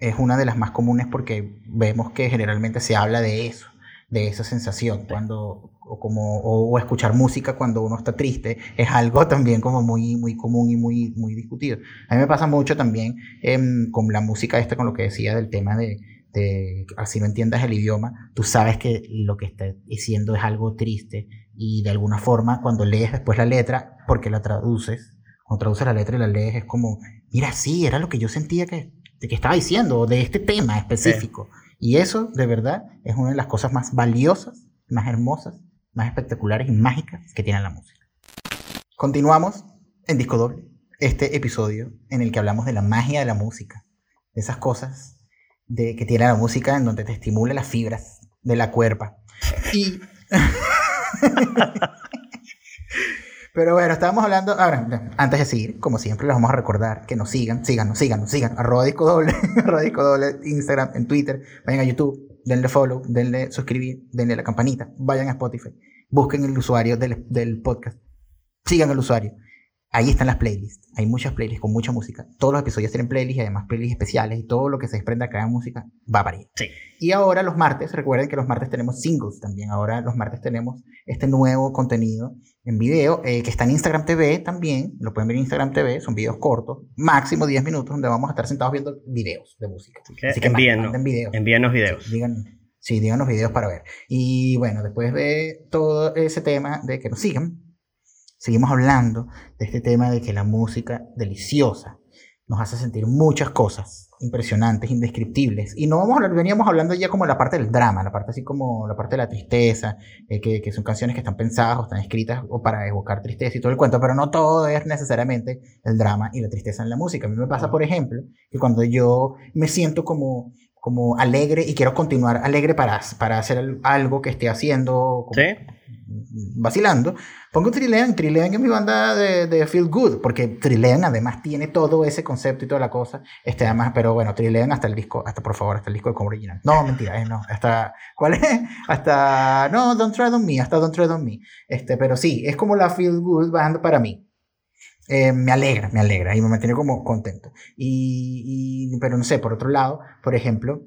es 0.00 0.16
una 0.18 0.36
de 0.36 0.44
las 0.44 0.56
más 0.56 0.70
comunes 0.70 1.06
porque 1.10 1.60
vemos 1.66 2.12
que 2.12 2.30
generalmente 2.30 2.80
se 2.80 2.96
habla 2.96 3.20
de 3.20 3.46
eso, 3.46 3.66
de 4.10 4.28
esa 4.28 4.44
sensación, 4.44 5.06
cuando, 5.08 5.72
o, 5.80 5.98
como, 5.98 6.40
o, 6.40 6.78
escuchar 6.78 7.14
música 7.14 7.56
cuando 7.56 7.82
uno 7.82 7.96
está 7.96 8.16
triste, 8.16 8.58
es 8.76 8.88
algo 8.90 9.26
también 9.28 9.60
como 9.60 9.82
muy, 9.82 10.16
muy 10.16 10.36
común 10.36 10.70
y 10.70 10.76
muy, 10.76 11.12
muy 11.16 11.34
discutido. 11.34 11.78
A 12.08 12.14
mí 12.14 12.20
me 12.20 12.26
pasa 12.26 12.46
mucho 12.46 12.76
también 12.76 13.16
em, 13.42 13.90
con 13.90 14.08
la 14.08 14.20
música 14.20 14.58
esta, 14.58 14.76
con 14.76 14.86
lo 14.86 14.94
que 14.94 15.04
decía 15.04 15.34
del 15.34 15.50
tema 15.50 15.76
de, 15.76 15.98
de, 16.32 16.86
así 16.96 17.20
no 17.20 17.26
entiendas 17.26 17.62
el 17.64 17.72
idioma, 17.72 18.30
tú 18.34 18.42
sabes 18.42 18.76
que 18.78 19.02
lo 19.10 19.36
que 19.36 19.46
está 19.46 19.66
diciendo 19.86 20.34
es 20.34 20.42
algo 20.42 20.74
triste 20.74 21.28
y 21.56 21.82
de 21.82 21.90
alguna 21.90 22.18
forma 22.18 22.60
cuando 22.62 22.84
lees 22.84 23.12
después 23.12 23.38
la 23.38 23.46
letra, 23.46 23.96
porque 24.06 24.30
la 24.30 24.42
traduces, 24.42 25.14
cuando 25.44 25.60
traduces 25.60 25.86
la 25.86 25.94
letra 25.94 26.16
y 26.16 26.20
la 26.20 26.28
lees 26.28 26.54
es 26.54 26.64
como, 26.64 26.98
mira, 27.32 27.52
sí, 27.52 27.86
era 27.86 27.98
lo 27.98 28.08
que 28.08 28.18
yo 28.18 28.28
sentía 28.28 28.66
que, 28.66 28.92
que 29.26 29.34
estaba 29.34 29.54
diciendo, 29.54 30.06
de 30.06 30.20
este 30.20 30.38
tema 30.38 30.78
específico. 30.78 31.50
Y 31.80 31.96
eso, 31.96 32.26
de 32.26 32.46
verdad, 32.46 32.84
es 33.04 33.16
una 33.16 33.30
de 33.30 33.36
las 33.36 33.46
cosas 33.46 33.72
más 33.72 33.94
valiosas, 33.94 34.66
más 34.88 35.08
hermosas, 35.08 35.54
más 35.92 36.08
espectaculares 36.08 36.68
y 36.68 36.72
mágicas 36.72 37.32
que 37.34 37.42
tiene 37.42 37.60
la 37.60 37.70
música. 37.70 38.06
Continuamos 38.96 39.64
en 40.06 40.18
Disco 40.18 40.36
Doble, 40.36 40.64
este 41.00 41.36
episodio 41.36 41.92
en 42.10 42.22
el 42.22 42.30
que 42.30 42.38
hablamos 42.38 42.66
de 42.66 42.72
la 42.72 42.82
magia 42.82 43.20
de 43.20 43.26
la 43.26 43.34
música, 43.34 43.84
de 44.34 44.40
esas 44.40 44.58
cosas 44.58 45.16
de, 45.66 45.96
que 45.96 46.04
tiene 46.04 46.24
la 46.24 46.34
música 46.34 46.76
en 46.76 46.84
donde 46.84 47.04
te 47.04 47.12
estimula 47.12 47.54
las 47.54 47.66
fibras 47.66 48.20
de 48.42 48.56
la 48.56 48.70
cuerpa. 48.70 49.16
Y... 49.72 50.00
Pero 53.54 53.74
bueno, 53.74 53.92
estábamos 53.92 54.24
hablando. 54.24 54.52
Ahora, 54.52 55.10
antes 55.16 55.38
de 55.38 55.44
seguir, 55.44 55.78
como 55.78 55.98
siempre, 55.98 56.26
les 56.26 56.36
vamos 56.36 56.50
a 56.50 56.56
recordar 56.56 57.06
que 57.06 57.16
nos 57.16 57.30
sigan, 57.30 57.64
síganos, 57.64 57.98
síganos, 57.98 58.30
sigan. 58.30 58.58
Arroba 58.58 58.84
disco 58.84 59.06
doble, 59.06 59.34
arroba 59.56 59.82
disco 59.82 60.02
doble, 60.02 60.38
Instagram, 60.44 60.90
en 60.94 61.06
Twitter. 61.06 61.42
Vayan 61.66 61.80
a 61.80 61.84
YouTube, 61.84 62.40
denle 62.44 62.68
follow, 62.68 63.02
denle 63.06 63.50
suscribir, 63.50 64.08
denle 64.12 64.36
la 64.36 64.44
campanita. 64.44 64.90
Vayan 64.98 65.28
a 65.28 65.32
Spotify, 65.32 65.70
busquen 66.08 66.44
el 66.44 66.56
usuario 66.56 66.96
del, 66.96 67.26
del 67.28 67.60
podcast. 67.62 67.98
Sigan 68.64 68.90
al 68.90 68.98
usuario. 68.98 69.32
Ahí 69.90 70.10
están 70.10 70.26
las 70.26 70.36
playlists. 70.36 70.86
Hay 70.96 71.06
muchas 71.06 71.32
playlists 71.32 71.62
con 71.62 71.72
mucha 71.72 71.92
música. 71.92 72.26
Todos 72.38 72.52
los 72.52 72.60
episodios 72.60 72.92
tienen 72.92 73.08
playlists 73.08 73.38
y 73.38 73.40
además 73.40 73.64
playlists 73.68 73.92
especiales 73.92 74.38
y 74.38 74.46
todo 74.46 74.68
lo 74.68 74.78
que 74.78 74.86
se 74.86 74.96
desprenda 74.96 75.26
acá 75.26 75.42
en 75.42 75.50
música 75.50 75.86
va 76.14 76.22
para 76.22 76.36
ahí. 76.36 76.50
Sí. 76.56 76.66
Y 77.00 77.12
ahora 77.12 77.42
los 77.42 77.56
martes, 77.56 77.92
recuerden 77.92 78.28
que 78.28 78.36
los 78.36 78.46
martes 78.46 78.68
tenemos 78.68 79.00
singles 79.00 79.40
también. 79.40 79.70
Ahora 79.70 80.02
los 80.02 80.14
martes 80.14 80.42
tenemos 80.42 80.82
este 81.06 81.26
nuevo 81.26 81.72
contenido 81.72 82.34
en 82.68 82.78
video 82.78 83.22
eh, 83.24 83.42
que 83.42 83.48
está 83.48 83.64
en 83.64 83.70
Instagram 83.70 84.04
TV 84.04 84.40
también. 84.40 84.92
Lo 85.00 85.14
pueden 85.14 85.28
ver 85.28 85.36
en 85.36 85.40
Instagram 85.40 85.72
TV. 85.72 86.02
Son 86.02 86.14
videos 86.14 86.36
cortos, 86.36 86.82
máximo 86.96 87.46
10 87.46 87.64
minutos, 87.64 87.88
donde 87.88 88.08
vamos 88.08 88.28
a 88.28 88.32
estar 88.32 88.46
sentados 88.46 88.72
viendo 88.72 88.98
videos 89.06 89.56
de 89.58 89.68
música. 89.68 90.02
Así 90.28 90.40
que, 90.40 90.48
envíenos, 90.48 90.92
videos. 91.02 91.32
envíenos 91.32 91.72
videos. 91.72 92.04
Sí, 92.04 92.12
digan, 92.12 92.44
sí, 92.78 93.00
díganos 93.00 93.26
videos 93.26 93.52
para 93.52 93.68
ver. 93.68 93.84
Y 94.06 94.58
bueno, 94.58 94.82
después 94.82 95.14
de 95.14 95.66
todo 95.70 96.14
ese 96.14 96.42
tema 96.42 96.82
de 96.84 96.98
que 96.98 97.08
nos 97.08 97.20
sigan, 97.20 97.62
seguimos 98.36 98.70
hablando 98.70 99.28
de 99.58 99.64
este 99.64 99.80
tema 99.80 100.10
de 100.10 100.20
que 100.20 100.34
la 100.34 100.44
música 100.44 101.06
deliciosa 101.16 101.98
nos 102.46 102.60
hace 102.60 102.76
sentir 102.76 103.06
muchas 103.06 103.48
cosas 103.48 104.07
impresionantes, 104.20 104.90
indescriptibles. 104.90 105.74
Y 105.76 105.86
no 105.86 105.98
vamos 105.98 106.12
a 106.12 106.16
hablar, 106.16 106.34
veníamos 106.34 106.66
hablando 106.66 106.94
ya 106.94 107.08
como 107.08 107.26
la 107.26 107.38
parte 107.38 107.58
del 107.58 107.70
drama, 107.70 108.02
la 108.02 108.12
parte 108.12 108.30
así 108.30 108.42
como 108.42 108.86
la 108.88 108.96
parte 108.96 109.14
de 109.14 109.18
la 109.18 109.28
tristeza, 109.28 109.96
eh, 110.28 110.40
que, 110.40 110.60
que, 110.60 110.72
son 110.72 110.84
canciones 110.84 111.14
que 111.14 111.20
están 111.20 111.36
pensadas 111.36 111.78
o 111.78 111.82
están 111.84 112.00
escritas 112.00 112.44
o 112.48 112.62
para 112.62 112.86
evocar 112.88 113.22
tristeza 113.22 113.58
y 113.58 113.60
todo 113.60 113.72
el 113.72 113.78
cuento, 113.78 114.00
pero 114.00 114.14
no 114.14 114.30
todo 114.30 114.66
es 114.68 114.86
necesariamente 114.86 115.60
el 115.84 115.98
drama 115.98 116.30
y 116.32 116.40
la 116.40 116.48
tristeza 116.48 116.82
en 116.82 116.90
la 116.90 116.96
música. 116.96 117.26
A 117.26 117.30
mí 117.30 117.36
me 117.36 117.46
pasa, 117.46 117.70
por 117.70 117.82
ejemplo, 117.82 118.22
que 118.50 118.58
cuando 118.58 118.82
yo 118.82 119.34
me 119.54 119.68
siento 119.68 120.04
como 120.04 120.52
como 120.80 121.18
alegre 121.18 121.64
y 121.66 121.74
quiero 121.74 121.94
continuar 121.94 122.38
alegre 122.44 122.74
para, 122.74 123.00
para 123.18 123.38
hacer 123.38 123.78
algo 123.82 124.22
que 124.22 124.30
esté 124.30 124.48
haciendo, 124.48 125.26
¿Sí? 125.32 125.42
vacilando, 126.56 127.14
pongo 127.52 127.70
Trilean. 127.70 128.14
Trilean 128.14 128.52
es 128.52 128.60
mi 128.60 128.68
banda 128.68 129.14
de, 129.14 129.46
de, 129.46 129.66
Feel 129.66 129.88
Good, 129.88 130.20
porque 130.20 130.48
Trilean 130.48 131.04
además 131.04 131.42
tiene 131.42 131.68
todo 131.68 132.04
ese 132.04 132.24
concepto 132.24 132.64
y 132.64 132.68
toda 132.68 132.80
la 132.80 132.90
cosa. 132.90 133.22
Este, 133.44 133.66
además, 133.66 133.92
pero 133.94 134.14
bueno, 134.14 134.34
Trilean 134.34 134.72
hasta 134.72 134.86
el 134.86 134.94
disco, 134.94 135.22
hasta 135.26 135.42
por 135.42 135.54
favor, 135.54 135.76
hasta 135.76 135.90
el 135.90 135.94
disco 135.94 136.10
de 136.10 136.14
como 136.14 136.28
original. 136.28 136.60
No, 136.64 136.82
mentira, 136.84 137.20
eh, 137.20 137.24
no, 137.24 137.40
hasta, 137.48 137.94
¿cuál 138.14 138.34
es? 138.34 138.42
Hasta, 138.88 139.68
no, 139.70 139.94
Don't 139.94 140.14
Tread 140.14 140.32
on 140.32 140.44
Me, 140.44 140.60
hasta 140.60 140.78
Don't 140.78 140.94
Tread 140.94 141.10
on 141.10 141.24
Me. 141.24 141.40
Este, 141.68 141.96
pero 141.96 142.16
sí, 142.16 142.44
es 142.46 142.56
como 142.56 142.76
la 142.76 142.90
Feel 142.90 143.20
Good 143.20 143.50
banda 143.50 143.82
para 143.82 143.98
mí. 143.98 144.27
Eh, 145.08 145.32
me 145.32 145.52
alegra, 145.52 145.88
me 145.90 146.00
alegra 146.00 146.36
y 146.36 146.40
me 146.40 146.48
mantiene 146.48 146.74
como 146.74 147.02
contento. 147.02 147.52
Y, 147.76 148.92
y, 148.94 148.98
pero 149.00 149.16
no 149.16 149.24
sé, 149.24 149.38
por 149.38 149.52
otro 149.52 149.70
lado, 149.70 150.00
por 150.22 150.34
ejemplo, 150.34 150.82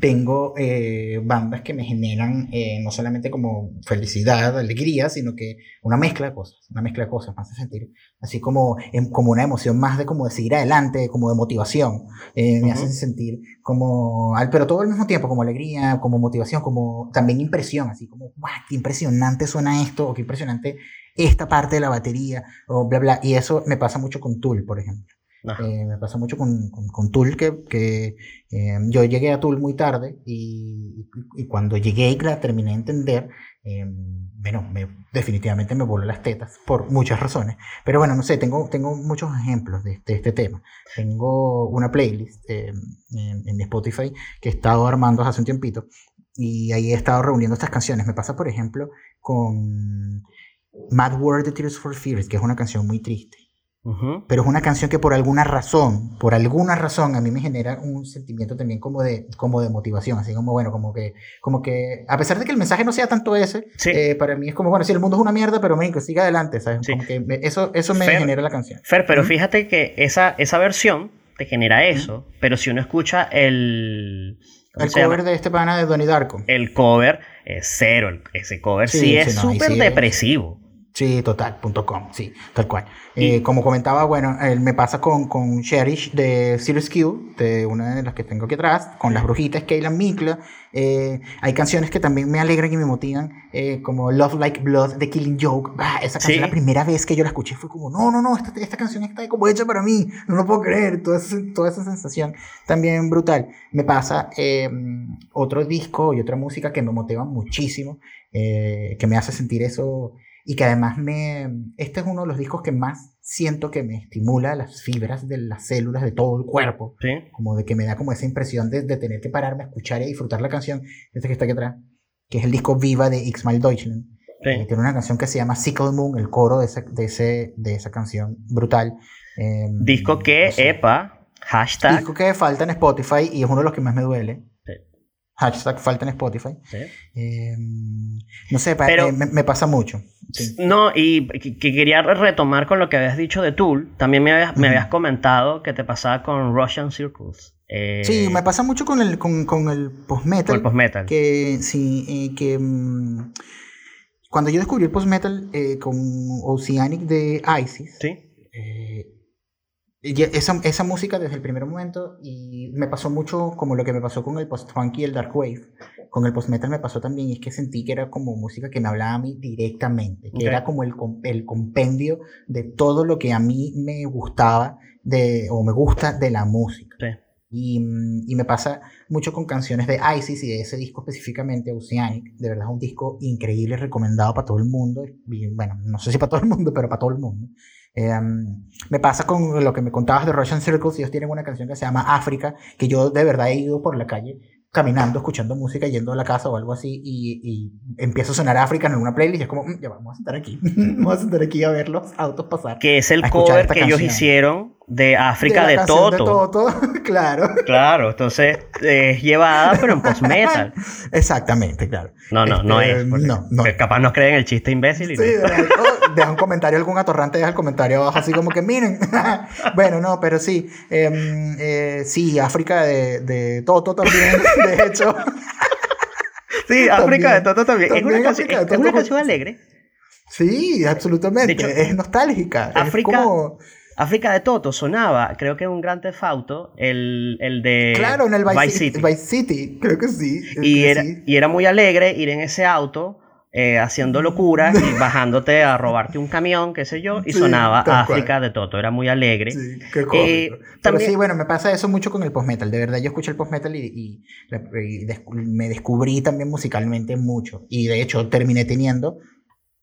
tengo 0.00 0.54
eh, 0.56 1.20
bandas 1.22 1.62
que 1.62 1.74
me 1.74 1.84
generan 1.84 2.48
eh, 2.52 2.80
no 2.82 2.90
solamente 2.90 3.30
como 3.30 3.70
felicidad, 3.86 4.58
alegría, 4.58 5.08
sino 5.08 5.34
que 5.36 5.56
una 5.82 5.96
mezcla 5.96 6.28
de 6.28 6.34
cosas, 6.34 6.58
una 6.70 6.82
mezcla 6.82 7.04
de 7.04 7.10
cosas, 7.10 7.34
más 7.36 7.48
de 7.50 7.56
sentir, 7.56 7.92
así 8.20 8.40
como, 8.40 8.76
como 9.12 9.32
una 9.32 9.44
emoción 9.44 9.78
más 9.78 9.98
de 9.98 10.06
como 10.06 10.24
de 10.24 10.32
seguir 10.32 10.54
adelante, 10.54 11.08
como 11.08 11.28
de 11.28 11.36
motivación, 11.36 12.06
eh, 12.34 12.60
me 12.60 12.72
hacen 12.72 12.92
sentir 12.92 13.40
como, 13.62 14.34
pero 14.50 14.66
todo 14.66 14.80
al 14.80 14.88
mismo 14.88 15.06
tiempo, 15.06 15.28
como 15.28 15.42
alegría, 15.42 16.00
como 16.00 16.18
motivación, 16.18 16.62
como 16.62 17.10
también 17.12 17.40
impresión, 17.40 17.88
así 17.90 18.08
como, 18.08 18.32
¡guau! 18.36 18.52
¡Qué 18.68 18.74
impresionante 18.74 19.46
suena 19.46 19.82
esto! 19.82 20.08
O 20.08 20.14
qué 20.14 20.22
impresionante 20.22 20.76
esta 21.14 21.48
parte 21.48 21.76
de 21.76 21.80
la 21.80 21.88
batería, 21.88 22.44
o 22.66 22.88
bla, 22.88 22.98
bla. 22.98 23.20
Y 23.22 23.34
eso 23.34 23.62
me 23.66 23.76
pasa 23.76 23.98
mucho 23.98 24.20
con 24.20 24.40
Tool, 24.40 24.64
por 24.64 24.78
ejemplo. 24.78 25.14
Eh, 25.60 25.84
me 25.84 25.98
pasa 25.98 26.16
mucho 26.16 26.38
con, 26.38 26.70
con, 26.70 26.88
con 26.88 27.10
Tool, 27.10 27.36
que, 27.36 27.64
que 27.68 28.16
eh, 28.50 28.78
yo 28.88 29.04
llegué 29.04 29.30
a 29.30 29.40
Tool 29.40 29.60
muy 29.60 29.74
tarde 29.74 30.18
y, 30.24 31.06
y, 31.36 31.46
cuando 31.46 31.76
llegué 31.76 32.08
y 32.08 32.18
la 32.18 32.40
terminé 32.40 32.70
de 32.70 32.76
entender, 32.76 33.28
eh, 33.62 33.84
bueno, 33.86 34.62
me, 34.62 34.88
definitivamente 35.12 35.74
me 35.74 35.84
voló 35.84 36.06
las 36.06 36.22
tetas 36.22 36.58
por 36.66 36.90
muchas 36.90 37.20
razones. 37.20 37.56
Pero 37.84 37.98
bueno, 37.98 38.14
no 38.14 38.22
sé, 38.22 38.38
tengo, 38.38 38.68
tengo 38.70 38.96
muchos 38.96 39.30
ejemplos 39.38 39.84
de, 39.84 40.02
de 40.06 40.14
este 40.14 40.32
tema. 40.32 40.62
Tengo 40.96 41.68
una 41.68 41.92
playlist 41.92 42.48
en, 42.48 42.76
en 43.46 43.60
Spotify 43.60 44.12
que 44.40 44.48
he 44.48 44.52
estado 44.52 44.86
armando 44.86 45.22
hace 45.22 45.42
un 45.42 45.44
tiempito 45.44 45.88
y 46.36 46.72
ahí 46.72 46.92
he 46.92 46.96
estado 46.96 47.22
reuniendo 47.22 47.54
estas 47.54 47.70
canciones. 47.70 48.06
Me 48.06 48.14
pasa, 48.14 48.34
por 48.34 48.48
ejemplo, 48.48 48.90
con 49.20 50.22
Mad 50.90 51.20
World 51.20 51.46
de 51.46 51.52
Tears 51.52 51.78
for 51.78 51.94
Fears, 51.94 52.28
que 52.28 52.36
es 52.36 52.42
una 52.42 52.56
canción 52.56 52.86
muy 52.86 53.00
triste. 53.00 53.38
Pero 54.28 54.42
es 54.42 54.48
una 54.48 54.62
canción 54.62 54.88
que 54.88 54.98
por 54.98 55.12
alguna 55.12 55.44
razón, 55.44 56.16
por 56.18 56.32
alguna 56.32 56.74
razón, 56.74 57.16
a 57.16 57.20
mí 57.20 57.30
me 57.30 57.42
genera 57.42 57.78
un 57.82 58.06
sentimiento 58.06 58.56
también 58.56 58.80
como 58.80 59.02
de, 59.02 59.26
como 59.36 59.60
de 59.60 59.68
motivación, 59.68 60.18
así 60.18 60.32
como, 60.32 60.52
bueno, 60.52 60.72
como 60.72 60.94
que, 60.94 61.12
como 61.42 61.60
que, 61.60 62.06
a 62.08 62.16
pesar 62.16 62.38
de 62.38 62.46
que 62.46 62.52
el 62.52 62.56
mensaje 62.56 62.82
no 62.82 62.92
sea 62.92 63.08
tanto 63.08 63.36
ese, 63.36 63.66
eh, 63.84 64.14
para 64.14 64.36
mí 64.36 64.48
es 64.48 64.54
como, 64.54 64.70
bueno, 64.70 64.86
si 64.86 64.92
el 64.92 65.00
mundo 65.00 65.18
es 65.18 65.20
una 65.20 65.32
mierda, 65.32 65.60
pero 65.60 65.76
México 65.76 66.00
sigue 66.00 66.20
adelante, 66.20 66.60
¿sabes? 66.60 66.86
Como 66.88 67.04
que 67.04 67.40
eso, 67.42 67.72
eso 67.74 67.92
me 67.92 68.06
genera 68.06 68.40
la 68.40 68.48
canción. 68.48 68.80
Fer, 68.84 69.04
pero 69.04 69.22
fíjate 69.22 69.68
que 69.68 69.92
esa, 69.98 70.30
esa 70.38 70.56
versión 70.56 71.10
te 71.36 71.44
genera 71.44 71.86
eso, 71.86 72.26
pero 72.40 72.56
si 72.56 72.70
uno 72.70 72.80
escucha 72.80 73.24
el... 73.24 74.38
El 74.76 74.90
cover 74.90 75.24
de 75.24 75.34
este 75.34 75.50
pana 75.50 75.76
de 75.76 75.84
Donnie 75.84 76.06
Darko. 76.06 76.42
El 76.46 76.72
cover 76.72 77.20
es 77.44 77.76
cero, 77.78 78.18
ese 78.32 78.62
cover 78.62 78.88
sí, 78.88 79.14
es 79.18 79.34
súper 79.34 79.72
depresivo. 79.72 80.63
Sí, 80.94 81.22
total.com, 81.24 82.10
sí, 82.12 82.32
tal 82.52 82.68
cual. 82.68 82.84
Eh, 83.16 83.42
como 83.42 83.64
comentaba, 83.64 84.04
bueno, 84.04 84.38
él 84.40 84.60
me 84.60 84.74
pasa 84.74 85.00
con, 85.00 85.26
con 85.26 85.60
Cherish 85.60 86.12
de 86.12 86.56
Serious 86.60 86.88
Q, 86.88 87.34
de 87.36 87.66
una 87.66 87.96
de 87.96 88.04
las 88.04 88.14
que 88.14 88.22
tengo 88.22 88.44
aquí 88.44 88.54
atrás, 88.54 88.90
con 88.98 89.12
las 89.12 89.24
brujitas, 89.24 89.64
Kaylan 89.64 89.98
Mikla. 89.98 90.38
Eh, 90.72 91.20
hay 91.40 91.52
canciones 91.52 91.90
que 91.90 91.98
también 91.98 92.30
me 92.30 92.38
alegran 92.38 92.72
y 92.72 92.76
me 92.76 92.84
motivan, 92.84 93.42
eh, 93.52 93.82
como 93.82 94.12
Love 94.12 94.34
Like 94.34 94.60
Blood 94.60 94.94
de 94.94 95.10
Killing 95.10 95.36
Joke. 95.40 95.72
Ah, 95.78 95.98
esa 96.00 96.20
canción, 96.20 96.42
la 96.42 96.50
primera 96.50 96.84
vez 96.84 97.04
que 97.04 97.16
yo 97.16 97.24
la 97.24 97.30
escuché 97.30 97.56
fue 97.56 97.68
como, 97.68 97.90
no, 97.90 98.12
no, 98.12 98.22
no, 98.22 98.36
esta, 98.36 98.52
esta 98.60 98.76
canción 98.76 99.02
está 99.02 99.28
como 99.28 99.48
hecha 99.48 99.64
para 99.64 99.82
mí, 99.82 100.06
no 100.28 100.36
lo 100.36 100.46
puedo 100.46 100.60
creer, 100.60 101.02
toda 101.02 101.16
esa, 101.16 101.38
toda 101.56 101.70
esa 101.70 101.82
sensación 101.82 102.36
también 102.68 103.10
brutal. 103.10 103.48
Me 103.72 103.82
pasa 103.82 104.30
otro 105.32 105.64
disco 105.64 106.14
y 106.14 106.20
otra 106.20 106.36
música 106.36 106.72
que 106.72 106.82
me 106.82 106.92
motiva 106.92 107.24
muchísimo, 107.24 107.98
que 108.30 109.06
me 109.08 109.16
hace 109.16 109.32
sentir 109.32 109.64
eso 109.64 110.12
y 110.44 110.56
que 110.56 110.64
además 110.64 110.98
me... 110.98 111.50
Este 111.78 112.00
es 112.00 112.06
uno 112.06 112.22
de 112.22 112.28
los 112.28 112.36
discos 112.36 112.62
que 112.62 112.70
más 112.70 113.16
siento 113.20 113.70
que 113.70 113.82
me 113.82 113.96
estimula 113.96 114.54
las 114.54 114.82
fibras 114.82 115.26
de 115.26 115.38
las 115.38 115.66
células 115.66 116.02
de 116.02 116.12
todo 116.12 116.38
el 116.38 116.44
cuerpo. 116.44 116.96
¿Sí? 117.00 117.08
Como 117.32 117.56
de 117.56 117.64
que 117.64 117.74
me 117.74 117.86
da 117.86 117.96
como 117.96 118.12
esa 118.12 118.26
impresión 118.26 118.68
de, 118.68 118.82
de, 118.82 118.96
tener 118.98 119.20
que 119.20 119.30
pararme 119.30 119.64
a 119.64 119.66
escuchar 119.66 120.02
y 120.02 120.06
disfrutar 120.06 120.42
la 120.42 120.50
canción. 120.50 120.82
Este 121.14 121.28
que 121.28 121.32
está 121.32 121.46
aquí 121.46 121.52
atrás, 121.52 121.76
que 122.28 122.38
es 122.38 122.44
el 122.44 122.50
disco 122.50 122.76
Viva 122.76 123.08
de 123.08 123.26
X-Mal 123.28 123.60
Deutschland. 123.60 124.04
Sí. 124.42 124.50
Eh, 124.50 124.64
tiene 124.66 124.82
una 124.82 124.92
canción 124.92 125.16
que 125.16 125.26
se 125.26 125.38
llama 125.38 125.56
Sickle 125.56 125.92
Moon, 125.92 126.18
el 126.18 126.28
coro 126.28 126.58
de, 126.58 126.66
ese, 126.66 126.82
de, 126.82 127.04
ese, 127.06 127.54
de 127.56 127.74
esa 127.74 127.90
canción 127.90 128.36
brutal. 128.50 128.92
Eh, 129.38 129.68
disco 129.80 130.18
que, 130.18 130.46
no 130.46 130.52
sé, 130.52 130.68
epa, 130.68 131.26
hashtag. 131.40 131.96
Disco 131.96 132.12
que 132.12 132.34
falta 132.34 132.64
en 132.64 132.70
Spotify 132.70 133.30
y 133.32 133.42
es 133.42 133.48
uno 133.48 133.58
de 133.58 133.64
los 133.64 133.72
que 133.72 133.80
más 133.80 133.94
me 133.94 134.02
duele 134.02 134.44
hashtag 135.36 135.78
falta 135.78 136.04
en 136.04 136.10
Spotify. 136.10 136.56
Sí. 136.64 136.78
Eh, 137.14 137.54
no 138.50 138.58
sé, 138.58 138.76
Pero, 138.76 139.08
eh, 139.08 139.12
me, 139.12 139.26
me, 139.26 139.44
pasa 139.44 139.66
mucho. 139.66 140.02
Sí. 140.32 140.56
No, 140.58 140.92
y 140.94 141.26
que, 141.28 141.58
que, 141.58 141.72
quería 141.72 142.02
retomar 142.02 142.66
con 142.66 142.78
lo 142.78 142.88
que 142.88 142.96
habías 142.96 143.16
dicho 143.16 143.42
de 143.42 143.52
Tool. 143.52 143.94
También 143.96 144.22
me 144.22 144.32
habías, 144.32 144.54
-huh. 144.54 144.58
me 144.58 144.68
habías 144.68 144.86
comentado 144.86 145.62
que 145.62 145.72
te 145.72 145.84
pasaba 145.84 146.22
con 146.22 146.54
Russian 146.54 146.92
Circles. 146.92 147.54
Eh, 147.68 148.02
sí, 148.04 148.28
me 148.32 148.42
pasa 148.42 148.62
mucho 148.62 148.84
con 148.84 149.00
el, 149.00 149.18
con, 149.18 149.46
con 149.46 149.68
el 149.68 149.90
post-metal. 149.90 150.62
Post-metal. 150.62 151.06
Que, 151.06 151.58
sí, 151.60 152.34
que 152.36 152.56
um, 152.58 153.32
cuando 154.28 154.50
yo 154.50 154.58
descubrí 154.58 154.84
el 154.84 154.90
post-metal 154.90 155.50
con 155.80 155.96
Oceanic 156.44 157.02
de 157.02 157.42
ISIS, 157.62 157.98
¿Sí? 158.00 158.18
Esa, 160.04 160.60
esa, 160.62 160.84
música 160.84 161.18
desde 161.18 161.36
el 161.36 161.40
primer 161.40 161.64
momento 161.64 162.18
y 162.22 162.70
me 162.74 162.86
pasó 162.88 163.08
mucho 163.08 163.52
como 163.56 163.74
lo 163.74 163.84
que 163.84 163.92
me 163.92 164.02
pasó 164.02 164.22
con 164.22 164.38
el 164.38 164.46
post-funk 164.46 164.98
y 164.98 165.04
el 165.04 165.14
dark 165.14 165.34
wave. 165.34 165.62
Con 166.10 166.26
el 166.26 166.32
post-metal 166.32 166.68
me 166.68 166.78
pasó 166.78 167.00
también 167.00 167.30
y 167.30 167.32
es 167.32 167.40
que 167.40 167.50
sentí 167.50 167.84
que 167.84 167.92
era 167.92 168.10
como 168.10 168.36
música 168.36 168.68
que 168.68 168.80
me 168.80 168.88
hablaba 168.88 169.14
a 169.14 169.18
mí 169.18 169.36
directamente, 169.40 170.30
que 170.30 170.44
era 170.44 170.62
como 170.62 170.82
el, 170.82 170.92
el 171.22 171.46
compendio 171.46 172.20
de 172.46 172.64
todo 172.64 173.04
lo 173.04 173.18
que 173.18 173.32
a 173.32 173.38
mí 173.38 173.72
me 173.76 174.04
gustaba 174.04 174.78
de, 175.02 175.48
o 175.50 175.64
me 175.64 175.72
gusta 175.72 176.12
de 176.12 176.30
la 176.30 176.44
música. 176.44 176.96
Y, 177.50 177.78
mm, 177.78 178.24
y, 178.26 178.34
me 178.34 178.44
pasa 178.44 178.80
mucho 179.08 179.32
con 179.32 179.46
canciones 179.46 179.86
de 179.86 180.00
ISIS 180.18 180.42
y 180.42 180.48
de 180.48 180.60
ese 180.60 180.76
disco 180.76 181.02
específicamente, 181.02 181.72
Oceanic. 181.72 182.34
De 182.36 182.48
verdad 182.48 182.66
es 182.66 182.72
un 182.72 182.78
disco 182.80 183.16
increíble, 183.20 183.76
recomendado 183.76 184.34
para 184.34 184.44
todo 184.44 184.58
el 184.58 184.64
mundo. 184.64 185.04
bueno, 185.52 185.78
no 185.84 185.98
sé 185.98 186.10
si 186.10 186.18
para 186.18 186.30
todo 186.30 186.40
el 186.40 186.48
mundo, 186.48 186.72
pero 186.74 186.88
para 186.88 186.98
todo 186.98 187.10
el 187.10 187.18
mundo. 187.18 187.48
Em, 187.94 188.64
me 188.90 188.98
pasa 188.98 189.24
con 189.24 189.62
lo 189.62 189.72
que 189.72 189.80
me 189.80 189.92
contabas 189.92 190.26
de 190.26 190.32
Russian 190.32 190.60
Circles. 190.60 190.98
Ellos 190.98 191.10
tienen 191.10 191.30
una 191.30 191.44
canción 191.44 191.68
que 191.68 191.76
se 191.76 191.86
llama 191.86 192.14
África, 192.14 192.56
que 192.76 192.88
yo 192.88 193.10
de 193.10 193.24
verdad 193.24 193.48
he 193.48 193.54
ido 193.54 193.82
por 193.82 193.96
la 193.96 194.06
calle 194.06 194.40
caminando, 194.74 195.20
escuchando 195.20 195.54
música, 195.54 195.86
yendo 195.86 196.12
a 196.12 196.16
la 196.16 196.24
casa 196.24 196.48
o 196.48 196.56
algo 196.56 196.72
así, 196.72 197.00
y, 197.04 197.40
y 197.44 197.72
empiezo 197.96 198.32
a 198.32 198.34
sonar 198.34 198.56
África 198.56 198.88
en 198.88 198.96
una 198.96 199.14
playlist 199.14 199.40
y 199.40 199.42
es 199.44 199.48
como, 199.48 199.62
mm, 199.62 199.80
ya 199.80 199.88
vamos 199.88 200.14
a 200.14 200.16
sentar 200.16 200.34
aquí, 200.34 200.58
vamos 200.62 201.14
a 201.14 201.20
sentar 201.20 201.42
aquí 201.42 201.62
a 201.62 201.70
ver 201.70 201.88
los 201.88 202.12
autos 202.16 202.46
pasar. 202.46 202.80
Que 202.80 202.98
es 202.98 203.12
el 203.12 203.22
cover 203.30 203.68
que 203.68 203.84
ellos 203.84 204.00
hicieron 204.00 204.74
de 204.86 205.16
África 205.16 205.66
de, 205.66 205.78
Toto. 205.78 206.10
De 206.10 206.18
Toto, 206.18 206.92
claro. 207.04 207.54
Claro, 207.64 208.10
entonces 208.10 208.58
es 208.82 209.22
llevada, 209.22 209.78
pero 209.80 209.94
en 209.94 210.02
post-metal. 210.02 210.74
Exactamente, 211.12 211.88
claro. 211.88 212.10
No, 212.30 212.44
no, 212.44 212.62
no 212.62 212.80
es. 212.80 213.06
No, 213.06 213.46
no. 213.50 213.64
Capaz 213.78 213.98
nos 213.98 214.12
creen 214.12 214.34
el 214.34 214.44
chiste 214.44 214.70
imbécil. 214.70 215.12
Y 215.12 215.16
sí, 215.16 215.22
deja 216.14 216.30
un 216.30 216.36
comentario, 216.36 216.78
algún 216.78 216.98
atorrante 216.98 217.38
deja 217.38 217.48
el 217.48 217.54
comentario 217.54 218.02
abajo, 218.02 218.18
así 218.18 218.32
como 218.32 218.50
que 218.50 218.62
miren. 218.62 218.98
bueno, 219.74 220.00
no, 220.00 220.20
pero 220.20 220.38
sí. 220.38 220.68
Em, 220.90 221.56
eh, 221.58 222.02
sí, 222.04 222.38
África 222.38 222.82
de, 222.82 223.20
de 223.20 223.62
Toto 223.62 223.94
también, 223.94 224.42
de 224.66 224.86
hecho. 224.86 225.14
sí, 226.68 226.88
África 226.88 227.34
de 227.34 227.40
Toto 227.40 227.64
también. 227.64 227.94
es 227.94 228.02
una, 228.02 228.22
canción, 228.22 228.50
es 228.50 228.78
una 228.78 228.92
canción 228.92 229.18
alegre. 229.18 229.58
Sí, 230.28 230.84
absolutamente. 230.84 231.82
es 231.82 231.94
nostálgica. 231.94 232.72
África. 232.74 233.12
Es 233.12 233.16
como 233.16 233.58
África 233.96 234.32
de 234.32 234.40
Toto 234.40 234.72
sonaba, 234.72 235.34
creo 235.38 235.56
que 235.56 235.64
es 235.64 235.70
un 235.70 235.80
gran 235.80 236.00
tefauto, 236.00 236.72
el, 236.76 237.38
el 237.40 237.62
de 237.62 237.92
claro, 237.96 238.26
en 238.26 238.34
el 238.34 238.44
Vice, 238.44 238.70
City. 238.70 239.00
Vice 239.00 239.16
City, 239.16 239.78
creo 239.80 239.98
que 239.98 240.08
sí. 240.08 240.42
Y, 240.62 240.84
era, 240.84 241.04
y 241.04 241.36
era 241.36 241.48
muy 241.48 241.66
alegre 241.66 242.12
ir 242.12 242.28
en 242.28 242.40
ese 242.40 242.64
auto 242.64 243.20
eh, 243.56 243.78
haciendo 243.78 244.20
locuras 244.20 244.74
y 244.74 244.92
bajándote 244.98 245.62
a 245.62 245.78
robarte 245.78 246.18
un 246.18 246.26
camión, 246.26 246.74
qué 246.74 246.84
sé 246.84 247.02
yo, 247.02 247.22
y 247.24 247.32
sonaba 247.32 247.82
África 247.82 248.40
de 248.40 248.50
Toto, 248.50 248.80
era 248.80 248.90
muy 248.90 249.06
alegre. 249.06 249.52
Sí, 249.52 249.78
qué 249.92 250.46
eh, 250.46 250.50
también... 250.82 251.10
sí, 251.10 251.16
bueno, 251.16 251.36
me 251.36 251.44
pasa 251.44 251.70
eso 251.70 251.88
mucho 251.88 252.10
con 252.10 252.24
el 252.24 252.32
post-metal, 252.32 252.68
de 252.68 252.78
verdad 252.80 252.98
yo 252.98 253.10
escuché 253.10 253.30
el 253.30 253.36
post-metal 253.36 253.76
y, 253.76 253.92
y, 253.94 254.24
me 255.34 255.68
descubrí 255.68 256.20
también 256.20 256.50
musicalmente 256.50 257.16
mucho, 257.16 257.64
y 257.68 257.86
de 257.86 258.02
hecho 258.02 258.28
terminé 258.28 258.64
teniendo 258.64 259.18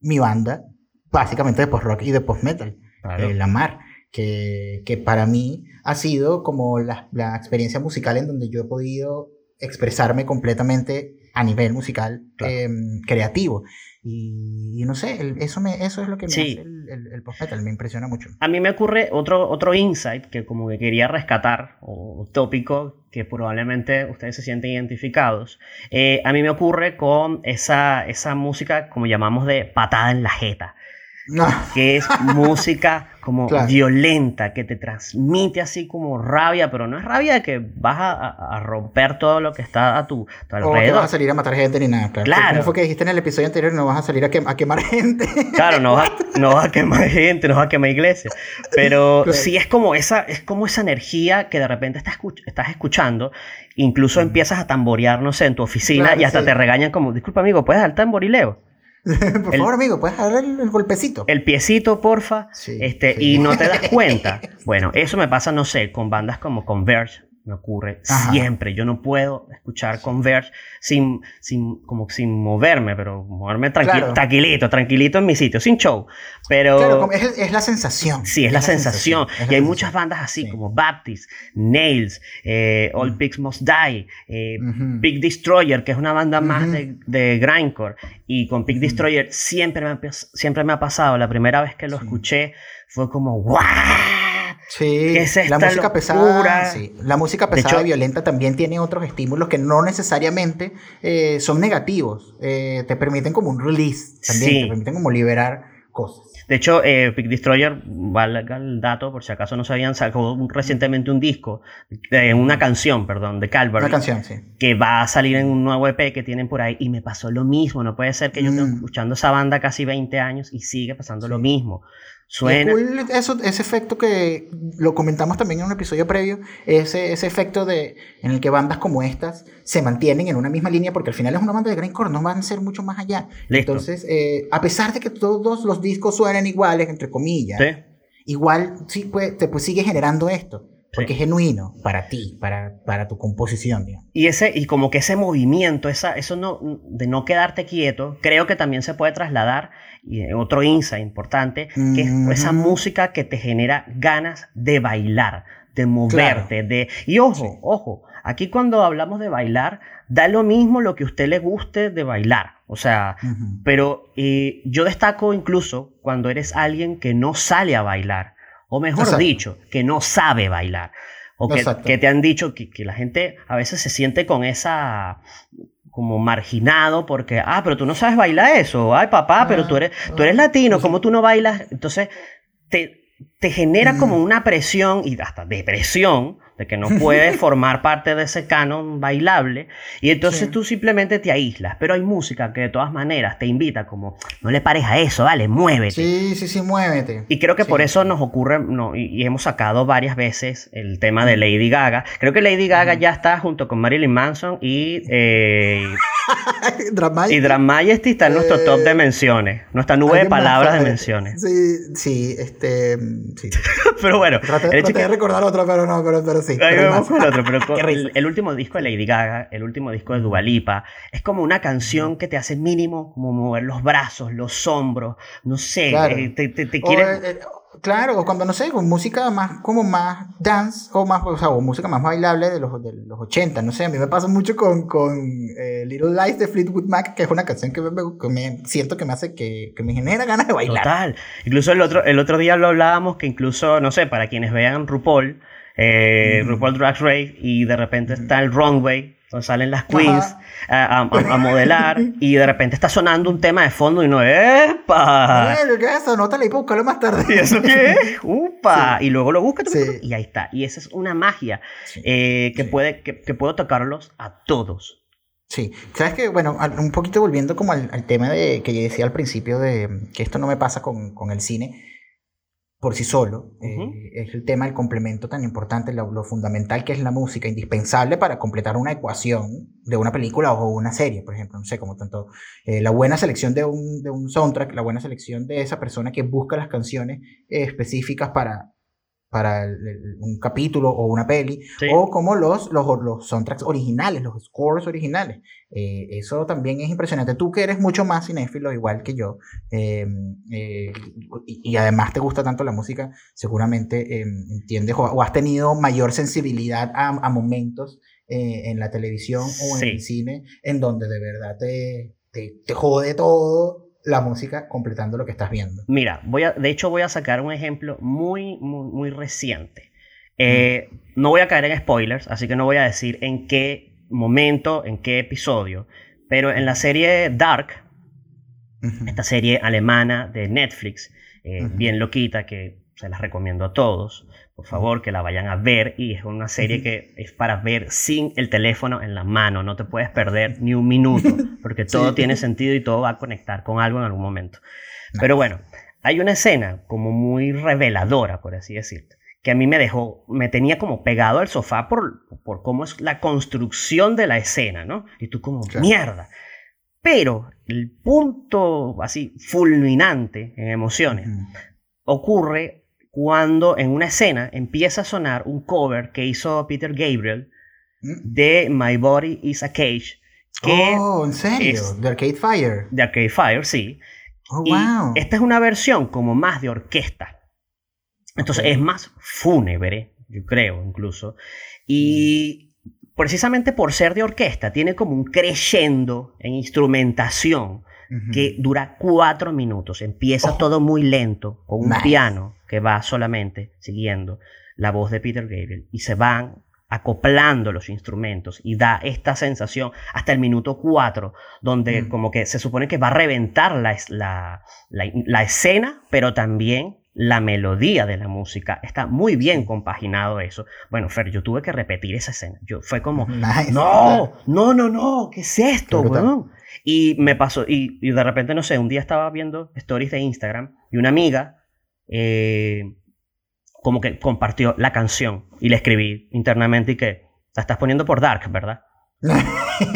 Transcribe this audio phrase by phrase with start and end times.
[0.01, 0.65] mi banda
[1.09, 2.75] básicamente de post-rock y de post-metal,
[3.19, 3.79] eh, La Mar
[4.11, 8.65] que, que para mí ha sido como la, la, experiencia musical en donde yo he
[8.65, 13.63] podido expresarme completamente a nivel musical em, creativo.
[14.03, 17.69] Y, no sé, eso, me, eso es lo que me hace el, el, post-metal, me
[17.69, 18.29] impresiona mucho.
[18.39, 23.25] A mí me ocurre otro, otro insight que como que quería rescatar, o tópico que
[23.25, 25.59] probablemente ustedes se sienten identificados.
[25.91, 30.29] Eh, a mí me ocurre con esa, esa música como llamamos de patada en la
[30.29, 30.75] jeta.
[31.73, 37.35] Que es música como violenta, que te transmite así como rabia, pero no es rabia
[37.35, 40.77] de que vas a, romper todo lo que está a tu, alrededor.
[40.77, 42.11] O que vas a salir a matar gente ni nada.
[42.11, 42.49] Claro.
[42.49, 45.27] Como fue que dijiste en el episodio anterior, no vas a salir a, quemar gente.
[45.53, 48.33] Claro, no vas, a, no a quemar gente, no vas a quemar iglesias.
[48.75, 53.31] Pero sí es como, esa, es como esa energía que de repente estás, estás escuchando,
[53.75, 57.41] incluso empiezas a tamborear, no sé, en tu oficina y hasta te regañan como, disculpa
[57.41, 58.70] amigo, ¿puedes dar tamborileo?
[59.43, 61.25] Por favor, amigo, puedes darle el, golpecito.
[61.27, 62.49] El piecito, porfa.
[62.79, 64.41] este, Y no te das cuenta.
[64.65, 68.75] bueno, eso me pasa, no sé, con bandas como Converge, me ocurre siempre.
[68.75, 75.25] Yo no puedo escuchar Converge sin, sin, como sin moverme, pero moverme tranquilito, tranquilito en
[75.25, 76.05] mi sitio, sin show.
[76.47, 78.25] Pero, claro, es, es la sensación.
[78.25, 79.27] Sí, es, la, sensación.
[79.49, 85.19] y hay muchas bandas así, como Baptist, Nails, eh, All Pigs Must Die, eh, Big
[85.19, 87.95] Destroyer, que es una banda más de, de, grindcore.
[88.27, 91.17] Y con Big Destroyer siempre me, siempre me ha pasado.
[91.17, 92.53] La primera vez que lo escuché
[92.87, 94.30] fue como, ¡guau!
[94.77, 95.15] Sí,
[95.49, 100.71] la música pesada, la música pesada y violenta también tiene otros estímulos que no necesariamente
[101.01, 106.31] eh, son negativos, eh, te permiten como un release también, te permiten como liberar cosas.
[106.47, 111.19] De hecho, eh, Destroyer, valga el dato, por si acaso no sabían, sacó recientemente un
[111.19, 111.61] disco,
[112.09, 113.85] eh, una canción, perdón, de Calvary.
[113.85, 114.35] Una canción, sí.
[114.59, 117.31] Que va a salir en un nuevo EP que tienen por ahí y me pasó
[117.31, 117.83] lo mismo.
[117.83, 118.75] No puede ser que yo esté mm.
[118.75, 121.83] escuchando esa banda casi 20 años y sigue pasando lo mismo.
[122.33, 122.71] Suena.
[123.13, 127.97] eso, ese efecto que lo comentamos también en un episodio previo, ese, ese efecto de,
[128.21, 131.35] en el que bandas como estas se mantienen en una misma línea, porque al final
[131.35, 133.27] es una banda de grindcore, no van a ser mucho más allá.
[133.49, 137.59] Entonces, eh, a pesar de que todos los discos suenan iguales, entre comillas,
[138.25, 140.69] igual sí, pues, te pues, sigue generando esto.
[140.93, 143.85] Porque es genuino para ti, para, para tu composición.
[144.11, 148.45] Y, ese, y como que ese movimiento, esa, eso no, de no quedarte quieto, creo
[148.45, 149.71] que también se puede trasladar,
[150.03, 155.85] y otro insight importante, que es esa música que te genera ganas de bailar, de
[155.85, 156.89] moverte, de...
[157.05, 161.27] Y ojo, ojo, aquí cuando hablamos de bailar, da lo mismo lo que a usted
[161.27, 162.55] le guste de bailar.
[162.67, 163.17] O sea,
[163.63, 168.35] pero eh, yo destaco incluso cuando eres alguien que no sale a bailar
[168.73, 170.93] o mejor dicho, que no sabe bailar.
[171.37, 175.19] O que, te han dicho que, la gente a veces se siente con esa
[175.89, 179.91] como marginado porque, ah, pero tú no sabes bailar eso, ay papá, pero tú eres,
[180.15, 181.69] tú eres latino, ¿cómo tú no bailas?
[181.69, 182.07] Entonces
[182.69, 183.01] te,
[183.39, 184.23] te genera como mm.
[184.23, 189.67] una presión y hasta depresión de que no puede formar parte de ese canon bailable,
[189.99, 193.87] y entonces tú simplemente te aíslas, pero hay música que de todas maneras te invita
[193.87, 195.95] como, no le pares a eso, dale, muévete.
[195.95, 197.25] Sí, sí, sí, muévete.
[197.29, 201.25] Y creo que por eso nos ocurre, no, y, hemos sacado varias veces el tema
[201.25, 202.05] de Lady Gaga.
[202.19, 205.01] Creo que Lady Gaga ya está junto con Marilyn Manson y...
[205.09, 205.87] Eh,
[207.29, 210.81] y Drum Majesty está en nuestro top de eh, menciones, nuestra nube de palabras de
[210.81, 211.41] menciones.
[211.41, 212.97] Sí, sí, este.
[213.39, 213.49] Sí.
[214.01, 214.39] pero bueno.
[214.39, 216.50] Traté, de recordar otro, pero no, pero, pero sí.
[218.13, 222.17] el, último disco de Lady Gaga, el último disco de Dualipa, es como una canción
[222.17, 226.81] que te hace mínimo como mover los brazos, los hombros, no sé, eh, te, te,
[226.81, 227.31] quiere.
[227.31, 227.39] Eh,
[227.79, 231.49] Claro, o cuando no sé, con música más como más dance o más, o sea,
[231.49, 234.27] o música más bailable de los, de los 80, no sé, a mí me pasa
[234.27, 238.61] mucho con, con eh, Little Lies de Fleetwood Mac, que es una canción que me,
[238.65, 240.83] siento que me hace que, que, me genera ganas de bailar.
[240.83, 241.15] Total.
[241.45, 244.85] Incluso el otro, el otro día lo hablábamos que incluso, no sé, para quienes vean
[244.85, 245.39] RuPaul,
[245.77, 250.35] eh, RuPaul Drag Race y de repente está el Runway salen las queens
[250.67, 251.05] a,
[251.37, 255.55] modelar y de repente está sonando un tema de fondo y no ¡epa!
[255.79, 256.17] ¿Qué es eso?
[256.17, 257.23] No te la buscarlo más tarde.
[257.29, 258.97] ¿Y eso qué ¡upa!
[258.99, 260.49] Y luego lo buscas y ahí está.
[260.51, 261.61] Y esa es una magia
[262.03, 265.05] eh, que, puede, que, puedo tocarlos a todos.
[265.47, 269.11] Sí, sabes que, bueno, un poquito volviendo como al, tema de que yo decía al
[269.11, 271.90] principio de que esto no me pasa con, con el cine
[272.81, 273.51] por sí solo.
[273.61, 278.17] Eh, es el tema del complemento tan importante, lo, fundamental que es la música, indispensable
[278.17, 281.59] para completar una ecuación de una película o una serie, por ejemplo.
[281.59, 282.27] No sé, como tanto
[282.65, 286.11] eh, la buena selección de un, de un, soundtrack, la buena selección de esa persona
[286.11, 288.73] que busca las canciones específicas para,
[289.31, 289.65] para
[290.19, 291.61] un capítulo o una peli,
[291.93, 295.39] o como los, los, los, soundtracks originales, los scores originales.
[295.69, 297.35] Eh, eso también es impresionante.
[297.35, 299.37] Tú que eres mucho más cinéfilo, igual que yo,
[299.71, 300.05] eh,
[300.51, 300.91] eh,
[301.45, 307.29] y, además te gusta tanto la música, seguramente entiendes o, has tenido mayor sensibilidad a,
[307.29, 312.73] momentos en la televisión o en el cine, en donde de verdad te, te, te
[312.73, 315.83] jode todo la música completando lo que estás viendo.
[315.87, 319.91] Mira, voy a, de hecho voy a sacar un ejemplo muy, muy, muy reciente.
[320.37, 323.93] Eh, no voy a caer en spoilers, así que no voy a decir en qué
[324.09, 325.87] momento, en qué episodio,
[326.29, 327.83] pero en la serie Dark,
[329.05, 334.27] esta serie alemana de Netflix, eh, bien loquita, que se las recomiendo a todos,
[334.61, 335.95] por favor, que la vayan a ver.
[335.97, 339.63] Y es una serie que es para ver sin el teléfono en la mano.
[339.63, 341.29] No te puedes perder ni un minuto,
[341.63, 344.59] porque todo tiene sentido y todo va a conectar con algo en algún momento.
[345.19, 345.61] Pero bueno,
[346.03, 350.47] hay una escena como muy reveladora, por así decirte, que a mí me dejó, me
[350.47, 355.07] tenía como pegado al sofá por, por cómo es la construcción de la escena, ¿no?
[355.19, 356.29] Y tú como, mierda.
[357.01, 361.27] Pero el punto así fulminante en emociones
[362.03, 362.80] ocurre
[363.11, 367.51] cuando en una escena empieza a sonar un cover que hizo Peter Gabriel
[368.01, 368.33] mm.
[368.33, 370.19] de My Body is a Cage.
[370.61, 371.81] Que oh, ¿en serio?
[371.99, 372.87] de Arcade Fire.
[372.91, 373.99] De Arcade Fire, sí.
[374.49, 375.13] Oh, wow.
[375.15, 377.39] esta es una versión como más de orquesta.
[378.35, 381.35] Entonces es más fúnebre, yo creo incluso.
[381.85, 382.75] Y
[383.15, 387.83] precisamente por ser de orquesta, tiene como un crescendo en instrumentación
[388.31, 390.01] que dura cuatro minutos.
[390.01, 390.57] Empieza oh.
[390.57, 394.39] todo muy lento, con un piano que va solamente siguiendo
[394.75, 399.91] la voz de Peter Gabriel y se van acoplando los instrumentos y da esta sensación
[400.13, 404.63] hasta el minuto cuatro donde como que se supone que va a reventar la, la,
[404.89, 408.79] la, escena, pero también la melodía de la música.
[408.83, 410.65] Está muy bien compaginado eso.
[410.89, 412.59] Bueno, Fer, yo tuve que repetir esa escena.
[412.63, 413.25] Yo, fue como,
[413.71, 416.03] no, no, no, no, ¿qué es esto?
[416.83, 420.75] Y me pasó, y, de repente, no sé, un día estaba viendo stories de Instagram
[420.91, 421.57] y una amiga
[422.07, 422.83] eh,
[423.81, 427.23] como que compartió la canción y le escribí internamente y que
[427.55, 428.81] la estás poniendo por Dark, ¿verdad?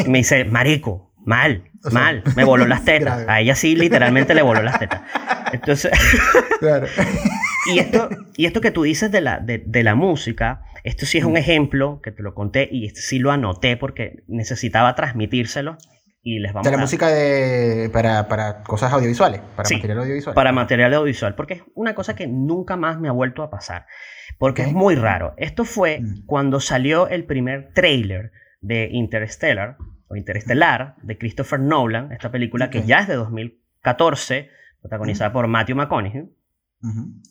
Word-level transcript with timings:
y 0.06 0.10
me 0.10 0.20
dice, 0.20 0.46
marico, 0.46 1.14
mal, 1.26 1.72
mal, 1.92 2.24
me 2.36 2.44
voló 2.44 2.68
las 2.68 2.84
tetas. 2.86 3.26
A 3.28 3.42
ella 3.42 3.56
sí, 3.56 3.76
literalmente 3.76 4.34
le 4.34 4.42
voló 4.42 4.62
las 4.62 4.80
tetas. 4.80 5.02
Entonces, 5.52 5.92
claro. 6.60 6.88
y, 7.74 7.80
esto, 7.80 8.10
y 8.36 8.46
esto 8.46 8.62
que 8.62 8.72
tú 8.72 8.84
dices 8.84 9.12
de 9.12 9.22
la, 9.22 9.40
de, 9.40 9.64
de 9.66 9.84
la 9.84 9.96
música, 9.96 10.64
esto 10.84 11.06
sí 11.06 11.18
es 11.18 11.26
un 11.26 11.34
mm. 11.34 11.38
ejemplo 11.38 12.02
que 12.02 12.12
te 12.12 12.24
lo 12.24 12.34
conté 12.34 12.70
y 12.72 12.86
este 12.86 13.02
sí 13.02 13.20
lo 13.20 13.32
anoté 13.32 13.78
porque 13.78 14.24
necesitaba 14.28 14.96
transmitírselo 14.96 15.78
y 16.28 16.40
les 16.40 16.52
vamos 16.52 16.66
de 16.66 16.72
la 16.72 16.80
música 16.80 17.08
de, 17.10 17.88
para, 17.94 18.28
para, 18.28 18.64
cosas 18.64 18.92
audiovisuales, 18.92 19.42
para 19.56 19.70
material 19.70 20.00
audiovisual. 20.00 20.34
Para 20.34 20.52
material 20.52 20.94
audiovisual, 20.96 21.36
porque 21.36 21.54
es 21.54 21.64
una 21.76 21.94
cosa 21.94 22.16
que 22.16 22.26
nunca 22.26 22.76
más 22.76 23.00
me 23.00 23.08
ha 23.10 23.12
vuelto 23.12 23.44
a 23.44 23.52
pasar, 23.52 23.86
porque 24.40 24.64
es 24.64 24.74
muy 24.74 24.96
raro. 24.96 25.36
Esto 25.38 25.66
fue 25.66 26.00
mm. 26.00 26.26
cuando 26.26 26.60
salió 26.60 27.08
el 27.08 27.26
primer 27.26 27.72
trailer 27.74 28.32
de 28.60 28.90
Interstellar, 28.92 29.78
o 30.08 30.16
Interestelar, 30.16 30.96
de 31.04 31.16
Christopher 31.16 31.60
Nolan, 31.60 32.12
esta 32.12 32.32
película 32.32 32.72
que 32.72 32.82
ya 32.82 33.02
es 33.02 33.08
de 33.08 33.14
2014, 33.14 34.50
protagonizada 34.82 35.32
por 35.32 35.46
Matthew 35.46 35.76
McConaughey. 35.76 36.24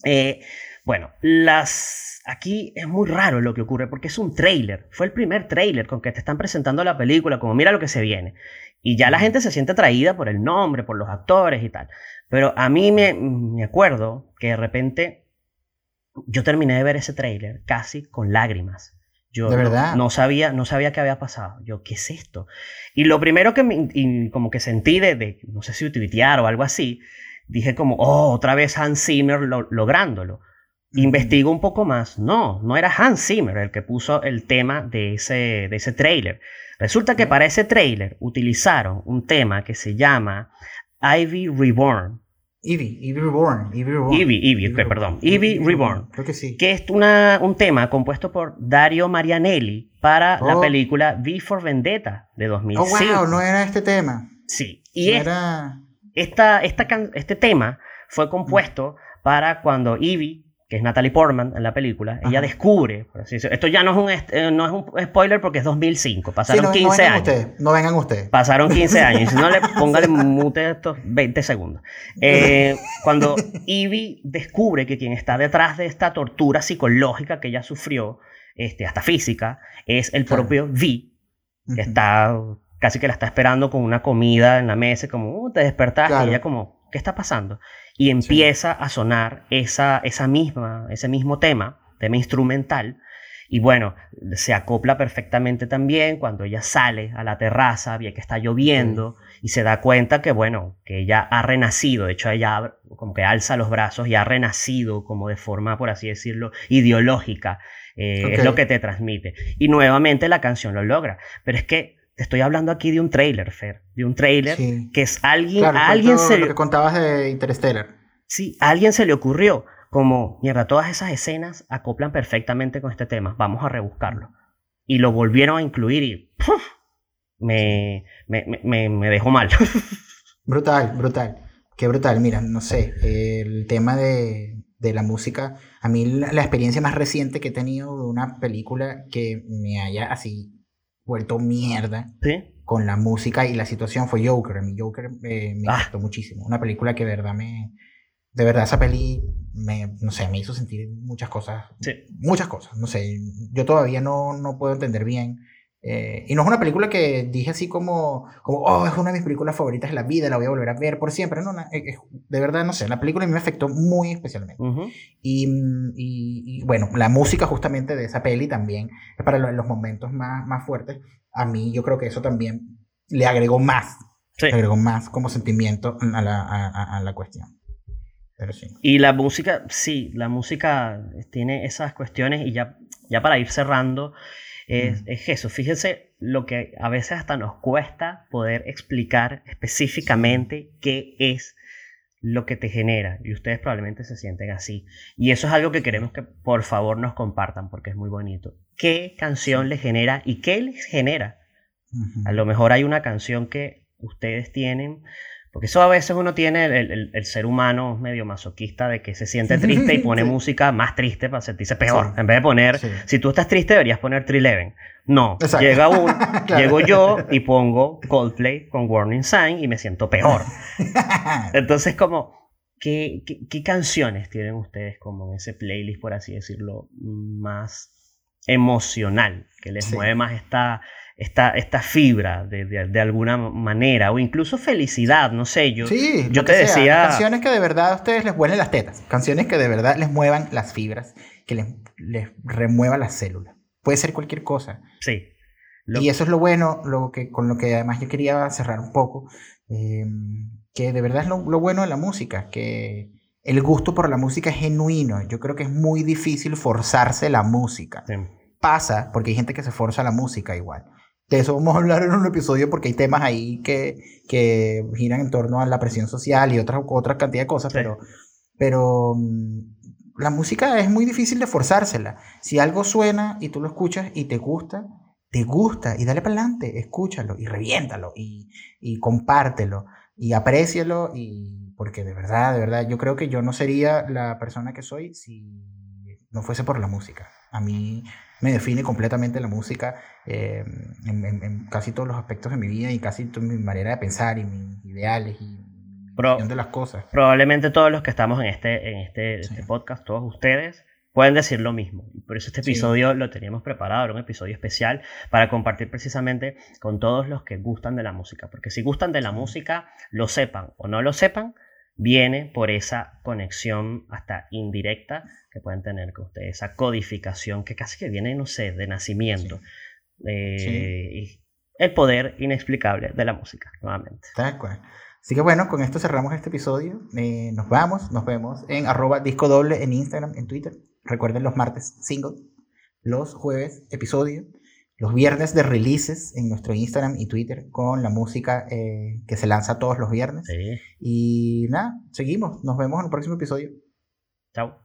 Eh, 0.05 0.41
bueno, 0.85 1.11
las... 1.21 2.21
aquí 2.27 2.73
es 2.77 2.87
muy 2.87 3.09
raro 3.09 3.41
lo 3.41 3.55
que 3.55 3.63
ocurre 3.63 3.89
porque 3.89 4.09
es 4.09 4.19
un 4.19 4.35
trailer. 4.35 4.89
Fue 4.93 5.07
el 5.07 5.13
primer 5.13 5.49
trailer 5.49 5.87
con 5.87 6.01
que 6.01 6.13
te 6.13 6.19
están 6.19 6.39
presentando 6.39 6.85
la 6.85 6.97
película, 6.97 7.41
como 7.41 7.55
mira 7.55 7.73
lo 7.73 7.81
que 7.81 7.89
se 7.89 8.03
viene. 8.03 8.35
Y 8.83 8.97
ya 8.97 9.11
la 9.11 9.19
gente 9.19 9.41
se 9.41 9.51
siente 9.51 9.73
atraída 9.73 10.17
por 10.17 10.29
el 10.29 10.43
nombre, 10.43 10.85
por 10.85 10.97
los 10.97 11.09
actores 11.09 11.65
y 11.65 11.71
tal. 11.71 11.89
Pero 12.29 12.53
a 12.57 12.69
mí 12.69 12.93
me, 12.93 13.15
me 13.15 13.65
acuerdo 13.65 14.33
que 14.39 14.49
de 14.49 14.57
repente 14.57 15.25
yo 16.27 16.45
terminé 16.45 16.77
de 16.77 16.85
ver 16.85 16.97
ese 16.97 17.13
tráiler 17.13 17.63
casi 17.65 18.05
con 18.05 18.33
lágrimas. 18.33 18.95
Yo 19.33 19.51
¿De 19.51 19.57
verdad? 19.57 19.97
No, 19.97 20.11
sabía, 20.11 20.53
no 20.53 20.65
sabía 20.65 20.93
qué 20.93 21.01
había 21.01 21.19
pasado. 21.19 21.57
Yo, 21.65 21.83
¿qué 21.83 21.95
es 21.95 22.11
esto? 22.11 22.47
Y 22.95 23.05
lo 23.05 23.19
primero 23.19 23.53
que 23.53 23.65
me, 23.65 24.31
como 24.31 24.49
que 24.51 24.61
sentí 24.61 25.01
de, 25.01 25.41
no 25.49 25.63
sé 25.63 25.73
si 25.73 25.91
tuitear 25.91 26.39
o 26.39 26.47
algo 26.47 26.63
así, 26.63 27.01
dije 27.49 27.75
como, 27.75 27.97
oh, 27.97 28.31
otra 28.31 28.55
vez 28.55 28.79
Hans 28.79 29.05
Zimmer 29.05 29.41
lográndolo. 29.41 30.41
Investigo 30.97 31.51
un 31.51 31.61
poco 31.61 31.85
más. 31.85 32.19
No, 32.19 32.61
no 32.63 32.77
era 32.77 32.93
Hans 32.97 33.27
Zimmer 33.27 33.57
el 33.59 33.71
que 33.71 33.83
puso 33.83 34.23
el 34.23 34.45
tema 34.45 34.83
de 34.83 35.15
ese, 35.15 35.69
de 35.69 35.77
ese 35.77 35.93
trailer. 35.93 36.41
Resulta 36.79 37.17
que 37.17 37.27
para 37.27 37.45
ese 37.45 37.65
trailer 37.65 38.17
utilizaron 38.21 39.03
un 39.05 39.27
tema 39.27 39.65
que 39.65 39.75
se 39.75 39.97
llama 39.97 40.51
Ivy 41.01 41.49
Reborn. 41.49 42.21
Ivy, 42.63 42.99
Ivy 43.03 43.21
Reborn. 43.21 43.71
Ivy, 43.75 43.91
Reborn. 43.91 44.15
Ivy, 44.15 44.69
perdón. 44.71 45.19
Ivy, 45.21 45.59
Reborn. 45.59 46.07
Creo 46.13 46.25
que 46.25 46.33
sí. 46.33 46.57
Que 46.57 46.73
es 46.73 46.85
una, 46.89 47.39
un 47.43 47.57
tema 47.57 47.91
compuesto 47.91 48.33
por 48.33 48.55
Dario 48.59 49.09
Marianelli 49.09 49.93
para 50.01 50.41
la 50.41 50.57
oh. 50.57 50.61
película 50.61 51.21
V 51.21 51.41
for 51.41 51.63
Vendetta 51.63 52.31
de 52.37 52.47
2005. 52.47 52.83
Oh, 52.83 53.19
wow, 53.19 53.29
no 53.29 53.41
era 53.43 53.63
este 53.65 53.83
tema. 53.83 54.31
Sí. 54.47 54.83
Y 54.95 55.11
era... 55.11 55.81
esta, 56.15 56.61
esta, 56.61 56.87
este 57.15 57.37
tema 57.37 57.81
fue 58.09 58.31
compuesto 58.31 58.97
para 59.23 59.61
cuando 59.61 59.99
Ivy 59.99 60.44
que 60.69 60.77
es 60.77 60.83
Natalie 60.83 61.11
Portman 61.11 61.53
en 61.55 61.63
la 61.63 61.75
película, 61.75 62.21
ella 62.25 62.41
descubre, 62.41 63.07
esto 63.27 63.67
ya 63.67 63.83
no 63.83 63.91
es, 63.91 63.97
un, 63.97 64.35
eh, 64.35 64.51
no 64.51 64.65
es 64.65 64.73
un 64.73 64.87
spoiler 65.03 65.41
porque 65.41 65.59
es 65.59 65.65
2005, 65.65 66.33
pasaron 66.33 66.73
15 66.73 67.03
años. 67.07 67.47
no 67.59 67.73
vengan 67.73 67.95
ustedes. 67.95 68.31
Pasaron 68.31 68.71
15 68.71 69.01
años, 69.01 69.23
y 69.23 69.27
si 69.27 69.37
no 69.37 69.51
le 69.51 69.61
póngale 69.79 70.09
mute 70.09 70.71
estos 70.71 70.97
20 71.05 71.43
segundos. 71.43 71.83
Eh, 72.21 72.77
cuando 73.03 73.37
Ivy 73.67 74.23
descubre 74.25 74.87
que 74.87 74.97
quien 74.97 75.13
está 75.13 75.37
detrás 75.37 75.77
de 75.77 75.85
esta 75.85 76.15
tortura 76.15 76.63
psicológica 76.63 77.41
que 77.41 77.49
ella 77.49 77.63
sufrió, 77.63 78.21
este, 78.55 78.87
hasta 78.87 79.03
física, 79.03 79.59
es 79.87 80.15
el 80.15 80.25
propio 80.25 80.65
V, 80.65 81.11
que 81.75 81.81
está 81.81 82.39
casi 82.79 82.99
que 82.99 83.07
la 83.07 83.15
está 83.15 83.27
esperando 83.27 83.71
con 83.71 83.83
una 83.83 84.03
comida 84.03 84.59
en 84.59 84.67
la 84.67 84.77
mesa, 84.77 85.09
como, 85.09 85.41
uh, 85.41 85.53
te 85.53 85.61
despertaste, 85.61 86.25
y 86.25 86.29
ella 86.29 86.41
como, 86.41 86.87
¿qué 86.91 86.99
está 86.99 87.15
pasando? 87.15 87.59
Y 87.97 88.11
empieza 88.11 88.73
a 88.73 88.89
sonar 88.89 89.45
esa, 89.51 90.01
esa 90.05 90.27
misma, 90.29 90.87
ese 90.91 91.09
mismo 91.09 91.39
tema, 91.39 91.79
tema 91.99 92.17
instrumental, 92.17 92.99
y 93.49 93.61
bueno, 93.61 93.95
se 94.33 94.55
acopla 94.55 94.97
perfectamente 94.97 95.67
también 95.67 96.19
cuando 96.19 96.45
ella 96.45 96.63
sale 96.63 97.13
a 97.15 97.23
la 97.23 97.39
terraza, 97.39 97.97
ve 97.99 98.13
que 98.15 98.21
está 98.21 98.39
lloviendo 98.39 99.17
y 99.43 99.49
se 99.49 99.63
da 99.63 99.81
cuenta 99.81 100.23
que, 100.23 100.33
bueno, 100.33 100.77
que 100.85 101.01
ella 101.01 101.21
ha 101.21 101.43
renacido. 101.43 102.07
De 102.07 102.15
hecho, 102.15 102.31
ella 102.31 102.75
como 102.97 103.15
que 103.15 103.23
alza 103.23 103.57
los 103.57 103.71
brazos 103.71 104.09
y 104.09 104.15
ha 104.15 104.25
renacido 104.25 105.05
como 105.05 105.29
de 105.29 105.37
forma, 105.37 105.77
por 105.77 105.91
así 105.91 106.09
decirlo, 106.09 106.53
ideológica. 106.69 107.61
Eh, 107.97 108.33
es 108.33 108.45
lo 108.45 108.55
que 108.55 108.67
te 108.67 108.79
transmite. 108.79 109.35
Y 109.59 109.69
nuevamente 109.69 110.29
la 110.29 110.41
canción 110.41 110.75
lo 110.75 110.83
logra. 110.83 111.19
Pero 111.45 111.59
es 111.59 111.65
que 111.65 111.97
estoy 112.17 112.41
hablando 112.41 112.73
aquí 112.73 112.91
de 112.91 113.01
un 113.01 113.11
trailer, 113.11 113.51
Fer. 113.53 113.83
De 113.95 114.05
un 114.05 114.15
trailer 114.15 114.57
que 114.93 115.03
es 115.03 115.23
alguien. 115.23 115.65
a 115.65 115.89
alguien 115.89 116.19
se 116.19 116.39
lo 116.39 116.49
que 116.49 116.55
contabas 116.55 116.95
de 116.95 117.31
Interstellar. 117.31 117.97
Sí, 118.27 118.57
a 118.61 118.71
alguien 118.71 118.93
se 118.93 119.07
le 119.07 119.13
ocurrió. 119.13 119.65
Como, 119.91 120.41
mierda, 120.43 120.67
todas 120.67 120.91
esas 120.91 121.13
escenas 121.13 121.67
acoplan 121.69 122.11
perfectamente 122.11 122.81
con 122.81 122.91
este 122.91 123.07
tema. 123.07 123.37
Vamos 123.39 123.65
a 123.65 123.69
rebuscarlo. 123.69 124.31
Y 124.87 124.99
lo 124.99 125.13
volvieron 125.13 125.59
a 125.59 125.63
incluir 125.63 126.03
y. 126.03 126.35
Me, 127.39 128.05
me, 128.27 129.11
dejó 129.11 129.31
mal. 129.31 129.49
brutal, 130.45 130.95
brutal. 130.97 131.45
Qué 131.77 131.89
brutal. 131.89 132.21
Mira, 132.21 132.41
no 132.41 132.61
sé. 132.61 132.95
El 133.03 133.67
tema 133.67 133.97
de, 133.97 134.65
de 134.79 134.95
la 134.95 135.03
música. 135.03 135.57
A 135.81 135.89
mí 135.89 136.07
la, 136.07 136.33
la 136.33 136.41
experiencia 136.43 136.81
más 136.81 136.95
reciente 136.95 137.41
que 137.41 137.49
he 137.49 137.53
tenido 137.53 137.97
de 137.97 138.09
una 138.09 138.39
película 138.41 139.05
que 139.11 139.45
me 139.49 139.81
haya 139.81 140.11
así 140.11 140.54
vuelto 141.05 141.39
mierda 141.39 142.13
con 142.65 142.87
la 142.87 142.97
música 142.97 143.47
y 143.47 143.55
la 143.55 143.67
situación 143.67 144.09
fue 144.09 144.27
Joker. 144.27 144.63
Mi 144.63 144.79
Joker 144.79 145.11
eh, 145.23 145.55
me 145.57 145.65
ah. 145.69 145.91
muchísimo. 145.99 146.45
Una 146.45 146.61
película 146.61 146.95
que 146.95 147.05
de 147.05 147.17
verdad 147.17 147.35
me... 147.35 147.73
De 148.33 148.45
verdad 148.45 148.65
esa 148.65 148.81
peli 148.81 149.23
me, 149.53 149.95
no 150.01 150.11
sé, 150.11 150.29
me 150.29 150.39
hizo 150.39 150.55
sentir 150.55 150.89
muchas 150.91 151.29
cosas. 151.29 151.67
Muchas 152.19 152.49
cosas. 152.49 152.77
No 152.77 152.89
sé, 152.89 153.21
yo 153.53 153.65
todavía 153.65 154.01
no, 154.01 154.37
no 154.37 154.59
puedo 154.59 154.73
entender 154.73 155.05
bien 155.05 155.39
eh, 155.87 156.25
y 156.29 156.35
no 156.35 156.43
es 156.43 156.49
una 156.49 156.59
película 156.59 156.89
que 156.89 157.29
dije 157.31 157.51
así 157.51 157.69
como, 157.69 158.27
como, 158.43 158.61
oh, 158.61 158.87
es 158.87 158.97
una 158.97 159.11
de 159.11 159.19
mis 159.19 159.25
películas 159.25 159.55
favoritas 159.55 159.91
de 159.91 159.95
la 159.95 160.03
vida, 160.03 160.31
la 160.31 160.39
voy 160.39 160.47
a 160.47 160.49
volver 160.49 160.71
a 160.71 160.79
ver 160.79 160.99
por 160.99 161.13
siempre. 161.13 161.43
No, 161.43 161.53
de 161.53 162.41
verdad, 162.41 162.65
no 162.65 162.73
sé, 162.73 162.89
la 162.89 163.01
película 163.01 163.25
a 163.25 163.29
mí 163.29 163.33
me 163.35 163.39
afectó 163.39 163.69
muy 163.69 164.13
especialmente. 164.13 164.57
y, 165.21 165.47
y, 165.95 166.65
bueno, 166.65 166.89
la 166.95 167.11
música 167.11 167.47
justamente 167.47 167.97
de 167.97 168.07
esa 168.07 168.23
peli 168.23 168.49
también, 168.49 168.89
es 169.19 169.25
para 169.27 169.39
los, 169.39 169.67
momentos 169.67 170.11
más, 170.11 170.47
más 170.47 170.65
fuertes, 170.65 171.01
a 171.35 171.45
mí 171.45 171.71
yo 171.73 171.83
creo 171.83 171.99
que 171.99 172.07
eso 172.07 172.23
también 172.23 172.79
le 173.09 173.27
agregó 173.27 173.59
más, 173.59 173.99
le 174.41 174.53
agregó 174.53 174.77
más 174.77 175.11
como 175.11 175.29
sentimiento 175.29 175.99
a 176.01 176.23
la, 176.23 176.41
a, 176.41 176.97
a 176.97 177.03
la 177.03 177.15
cuestión. 177.15 177.59
Pero 178.39 178.55
sí. 178.55 178.69
Y 178.81 179.01
la 179.01 179.13
música, 179.13 179.65
sí, 179.69 180.13
la 180.15 180.31
música 180.31 181.03
tiene 181.31 181.67
esas 181.67 181.93
cuestiones 181.93 182.47
y 182.47 182.53
ya, 182.53 182.79
ya 183.11 183.21
para 183.21 183.39
ir 183.39 183.51
cerrando, 183.51 184.15
es, 184.67 185.29
eso. 185.29 185.49
Fíjense 185.49 186.15
lo 186.19 186.47
que 186.47 186.75
a 186.79 186.89
veces 186.89 187.13
hasta 187.13 187.37
nos 187.37 187.57
cuesta 187.61 188.27
poder 188.31 188.65
explicar 188.67 189.43
específicamente 189.47 190.71
qué 190.81 191.17
es 191.19 191.57
lo 192.21 192.47
que 192.47 192.57
te 192.57 192.71
genera 192.71 193.19
y 193.23 193.35
ustedes 193.35 193.59
probablemente 193.59 194.05
se 194.05 194.17
sienten 194.17 194.51
así. 194.51 194.87
Y 195.17 195.31
eso 195.31 195.47
es 195.47 195.53
algo 195.53 195.73
que 195.73 195.83
queremos 195.83 196.13
que 196.13 196.23
por 196.23 196.63
favor 196.63 196.97
nos 196.97 197.13
compartan 197.15 197.69
porque 197.69 197.91
es 197.91 197.97
muy 197.97 198.09
bonito. 198.09 198.57
¿Qué 198.77 199.15
canción 199.19 199.69
les 199.69 199.81
genera 199.81 200.23
y 200.25 200.41
qué 200.41 200.61
les 200.63 200.87
genera? 200.87 201.39
A 202.25 202.33
lo 202.33 202.45
mejor 202.45 202.73
hay 202.73 202.83
una 202.83 203.03
canción 203.03 203.47
que 203.49 203.87
ustedes 203.99 204.53
tienen 204.53 205.03
porque 205.55 205.67
eso 205.67 205.81
a 205.81 205.87
veces 205.87 206.17
uno 206.17 206.35
tiene 206.35 206.65
el, 206.67 207.25
ser 207.25 207.47
humano 207.47 207.97
medio 207.97 208.25
masoquista 208.25 208.89
de 208.89 209.03
que 209.03 209.15
se 209.15 209.25
siente 209.25 209.57
triste 209.57 209.95
y 209.95 209.99
pone 210.03 210.25
música 210.25 210.73
más 210.73 210.97
triste 210.97 211.29
para 211.29 211.43
sentirse 211.43 211.77
peor. 211.77 212.13
En 212.17 212.27
vez 212.27 212.39
de 212.39 212.43
poner, 212.43 212.81
si 213.07 213.21
tú 213.21 213.29
estás 213.29 213.47
triste 213.47 213.75
deberías 213.75 214.01
poner 214.01 214.27
Trileven. 214.27 214.75
No, 215.07 215.39
llega 215.61 215.89
un, 215.89 216.13
llego 216.59 216.81
yo 216.81 217.19
y 217.31 217.39
pongo 217.47 218.01
Coldplay 218.09 218.69
con 218.69 218.91
Warning 218.91 219.23
Sign 219.23 219.63
y 219.63 219.69
me 219.69 219.79
siento 219.79 220.11
peor. 220.11 220.43
Entonces 221.53 221.95
como, 221.95 222.51
¿qué, 222.81 223.23
qué, 223.49 223.63
canciones 223.63 224.31
tienen 224.31 224.55
ustedes 224.55 224.99
como 224.99 225.29
en 225.29 225.37
ese 225.37 225.55
playlist, 225.55 226.01
por 226.01 226.15
así 226.15 226.35
decirlo, 226.35 226.89
más 227.01 227.93
emocional, 228.49 229.47
que 229.63 229.71
les 229.71 229.93
mueve 229.93 230.17
más 230.17 230.33
esta 230.33 230.81
esta, 231.17 231.51
esta 231.51 231.81
fibra 231.81 232.45
de, 232.45 232.65
de, 232.65 233.01
alguna 233.01 233.37
manera, 233.37 234.11
o 234.11 234.19
incluso 234.19 234.59
felicidad, 234.59 235.31
no 235.31 235.45
sé, 235.45 235.73
yo, 235.73 235.87
sí, 235.87 236.29
yo 236.31 236.45
te 236.45 236.53
decía... 236.53 237.09
Canciones 237.09 237.41
que 237.41 237.51
de 237.51 237.61
verdad 237.61 237.93
a 237.93 237.97
ustedes 237.97 238.25
les 238.25 238.35
huelen 238.37 238.59
las 238.59 238.71
tetas, 238.71 239.03
canciones 239.09 239.47
que 239.47 239.57
de 239.57 239.69
verdad 239.69 239.97
les 239.97 240.11
muevan 240.11 240.49
las 240.51 240.73
fibras, 240.73 241.15
que 241.47 241.55
les, 241.55 241.67
les 241.97 242.31
remuevan 242.43 243.01
las 243.01 243.15
células. 243.15 243.55
Puede 243.83 243.97
ser 243.97 244.13
cualquier 244.13 244.43
cosa. 244.43 244.83
Sí. 245.01 245.29
Y 245.87 246.09
eso 246.09 246.25
es 246.25 246.31
lo 246.31 246.39
bueno, 246.39 246.81
lo 246.85 247.11
que, 247.13 247.31
con 247.31 247.47
lo 247.47 247.59
que 247.59 247.75
además 247.75 248.01
yo 248.01 248.09
quería 248.09 248.49
cerrar 248.51 248.81
un 248.81 248.93
poco, 248.93 249.29
em, 249.69 250.51
que 250.73 250.93
de 250.93 251.01
verdad 251.03 251.23
es 251.23 251.29
lo, 251.29 251.49
lo 251.49 251.61
bueno 251.61 251.83
de 251.83 251.89
la 251.89 251.97
música, 251.97 252.49
que 252.49 253.13
el 253.43 253.63
gusto 253.63 253.95
por 253.95 254.09
la 254.09 254.17
música 254.17 254.51
es 254.51 254.57
genuino. 254.57 255.23
Yo 255.29 255.39
creo 255.39 255.55
que 255.55 255.65
es 255.65 255.71
muy 255.71 256.03
difícil 256.03 256.57
forzarse 256.57 257.29
la 257.29 257.43
música. 257.43 258.05
Pasa 258.59 259.11
porque 259.13 259.31
hay 259.31 259.37
gente 259.37 259.53
que 259.53 259.63
se 259.63 259.71
forza 259.71 260.03
la 260.03 260.11
música 260.11 260.57
igual. 260.57 260.87
De 261.29 261.39
eso 261.39 261.55
vamos 261.55 261.75
a 261.75 261.79
hablar 261.79 262.03
en 262.03 262.13
un 262.13 262.27
episodio 262.27 262.69
porque 262.69 262.89
hay 262.89 262.95
temas 262.95 263.23
ahí 263.23 263.63
que, 263.63 263.97
que 264.29 264.85
giran 264.95 265.21
en 265.21 265.31
torno 265.31 265.61
a 265.61 265.67
la 265.67 265.79
presión 265.79 266.07
social 266.07 266.53
y 266.53 266.59
otra, 266.59 266.83
otra 266.87 267.17
cantidad 267.17 267.45
de 267.45 267.49
cosas, 267.49 267.73
pero, 267.73 267.99
pero 268.59 269.15
mm, 269.17 269.61
la 270.19 270.31
música 270.31 270.79
es 270.79 270.91
muy 270.91 271.05
difícil 271.05 271.39
de 271.39 271.47
forzársela. 271.47 272.19
Si 272.43 272.59
algo 272.59 272.85
suena 272.85 273.39
y 273.41 273.49
tú 273.49 273.61
lo 273.61 273.69
escuchas 273.69 274.11
y 274.15 274.27
te 274.27 274.37
gusta, 274.37 274.87
te 275.31 275.45
gusta 275.45 275.97
y 275.99 276.05
dale 276.05 276.23
para 276.23 276.35
adelante, 276.35 276.79
escúchalo 276.79 277.37
y 277.39 277.47
reviéntalo 277.47 278.13
y, 278.15 278.51
y 278.81 279.01
compártelo 279.01 279.87
y 280.17 280.33
aprécialo 280.33 281.13
y 281.15 281.73
porque 281.77 282.05
de 282.05 282.15
verdad, 282.15 282.55
de 282.55 282.61
verdad, 282.61 282.89
yo 282.89 282.99
creo 282.99 283.17
que 283.17 283.29
yo 283.29 283.43
no 283.43 283.53
sería 283.53 284.09
la 284.09 284.39
persona 284.39 284.73
que 284.73 284.83
soy 284.83 285.15
si 285.15 285.65
no 286.31 286.43
fuese 286.43 286.65
por 286.65 286.79
la 286.79 286.87
música. 286.87 287.31
A 287.51 287.61
mí 287.61 288.05
me 288.41 288.53
define 288.53 288.83
completamente 288.83 289.41
la 289.41 289.49
música 289.49 289.97
eh, 290.27 290.65
en, 291.07 291.67
casi 291.71 291.93
todos 291.93 292.09
los 292.09 292.17
aspectos 292.17 292.53
de 292.53 292.59
mi 292.59 292.69
vida 292.69 292.91
y 292.91 292.99
casi 292.99 293.25
mi 293.41 293.59
manera 293.59 293.91
de 293.91 293.97
pensar 293.97 294.39
y 294.39 294.45
mis 294.45 294.85
ideales 294.85 295.37
y 295.41 295.45
mi 295.45 296.49
de 296.49 296.55
las 296.55 296.69
cosas. 296.69 297.05
Probablemente 297.11 297.71
todos 297.71 297.91
los 297.91 298.03
que 298.03 298.11
estamos 298.11 298.41
en 298.41 298.47
este, 298.47 298.91
en 298.91 298.99
este, 298.99 299.41
este 299.41 299.65
podcast, 299.65 300.05
todos 300.05 300.23
ustedes, 300.23 300.85
pueden 301.13 301.35
decir 301.35 301.61
lo 301.61 301.73
mismo. 301.73 302.05
Y 302.13 302.21
por 302.21 302.37
eso 302.37 302.49
este 302.49 302.61
episodio 302.61 303.15
lo 303.15 303.31
teníamos 303.31 303.63
preparado, 303.63 304.05
era 304.05 304.15
un 304.15 304.21
episodio 304.21 304.55
especial 304.55 305.03
para 305.31 305.49
compartir 305.49 305.91
precisamente 305.91 306.57
con 306.81 307.01
todos 307.01 307.29
los 307.29 307.43
que 307.43 307.57
gustan 307.57 307.97
de 307.97 308.03
la 308.03 308.13
música. 308.13 308.49
Porque 308.51 308.71
si 308.71 308.83
gustan 308.83 309.13
de 309.13 309.23
la 309.23 309.33
música, 309.33 309.89
lo 310.11 310.29
sepan 310.29 310.73
o 310.77 310.89
no 310.89 311.03
lo 311.03 311.13
sepan, 311.13 311.55
viene 311.97 312.51
por 312.53 312.71
esa 312.71 313.21
conexión 313.23 314.07
hasta 314.11 314.47
indirecta 314.51 315.25
que 315.51 315.61
pueden 315.61 315.83
tener 315.83 316.13
con 316.13 316.27
ustedes, 316.27 316.57
esa 316.57 316.75
codificación 316.75 317.65
que 317.65 317.77
casi 317.77 317.99
que 317.99 318.11
viene, 318.11 318.35
no 318.35 318.47
sé, 318.47 318.73
de 318.73 318.87
nacimiento. 318.87 319.61
Eh, 320.27 321.41
el 321.79 321.95
poder 321.95 322.35
inexplicable 322.39 323.11
de 323.15 323.25
la 323.25 323.33
música, 323.33 323.71
nuevamente. 323.83 324.29
Tal 324.35 324.59
cual. 324.59 324.81
Así 325.21 325.35
que 325.35 325.41
bueno, 325.41 325.69
con 325.69 325.83
esto 325.83 325.99
cerramos 325.99 326.35
este 326.35 326.51
episodio. 326.51 327.01
Eh, 327.17 327.51
nos 327.55 327.69
vamos, 327.69 328.13
nos 328.13 328.25
vemos 328.25 328.65
en 328.69 328.87
arroba 328.87 329.21
disco 329.21 329.49
doble 329.49 329.83
en 329.83 329.93
Instagram, 329.93 330.35
en 330.37 330.47
Twitter. 330.47 330.75
Recuerden 331.05 331.43
los 331.43 331.57
martes 331.57 331.97
single, 332.03 332.37
los 333.03 333.35
jueves 333.35 333.87
episodio, 333.91 334.45
los 334.97 335.15
viernes 335.15 335.55
de 335.55 335.63
releases 335.63 336.37
en 336.37 336.49
nuestro 336.49 336.75
Instagram 336.75 337.17
y 337.19 337.27
Twitter 337.27 337.67
con 337.71 338.03
la 338.03 338.11
música 338.11 338.67
eh, 338.71 339.23
que 339.27 339.37
se 339.37 339.47
lanza 339.47 339.79
todos 339.79 339.99
los 339.99 340.11
viernes. 340.11 340.47
Y 341.01 341.67
nada, 341.71 342.01
seguimos. 342.13 342.63
Nos 342.65 342.77
vemos 342.77 343.01
en 343.01 343.07
el 343.07 343.11
próximo 343.11 343.35
episodio. 343.35 343.71
Chao. 344.55 344.84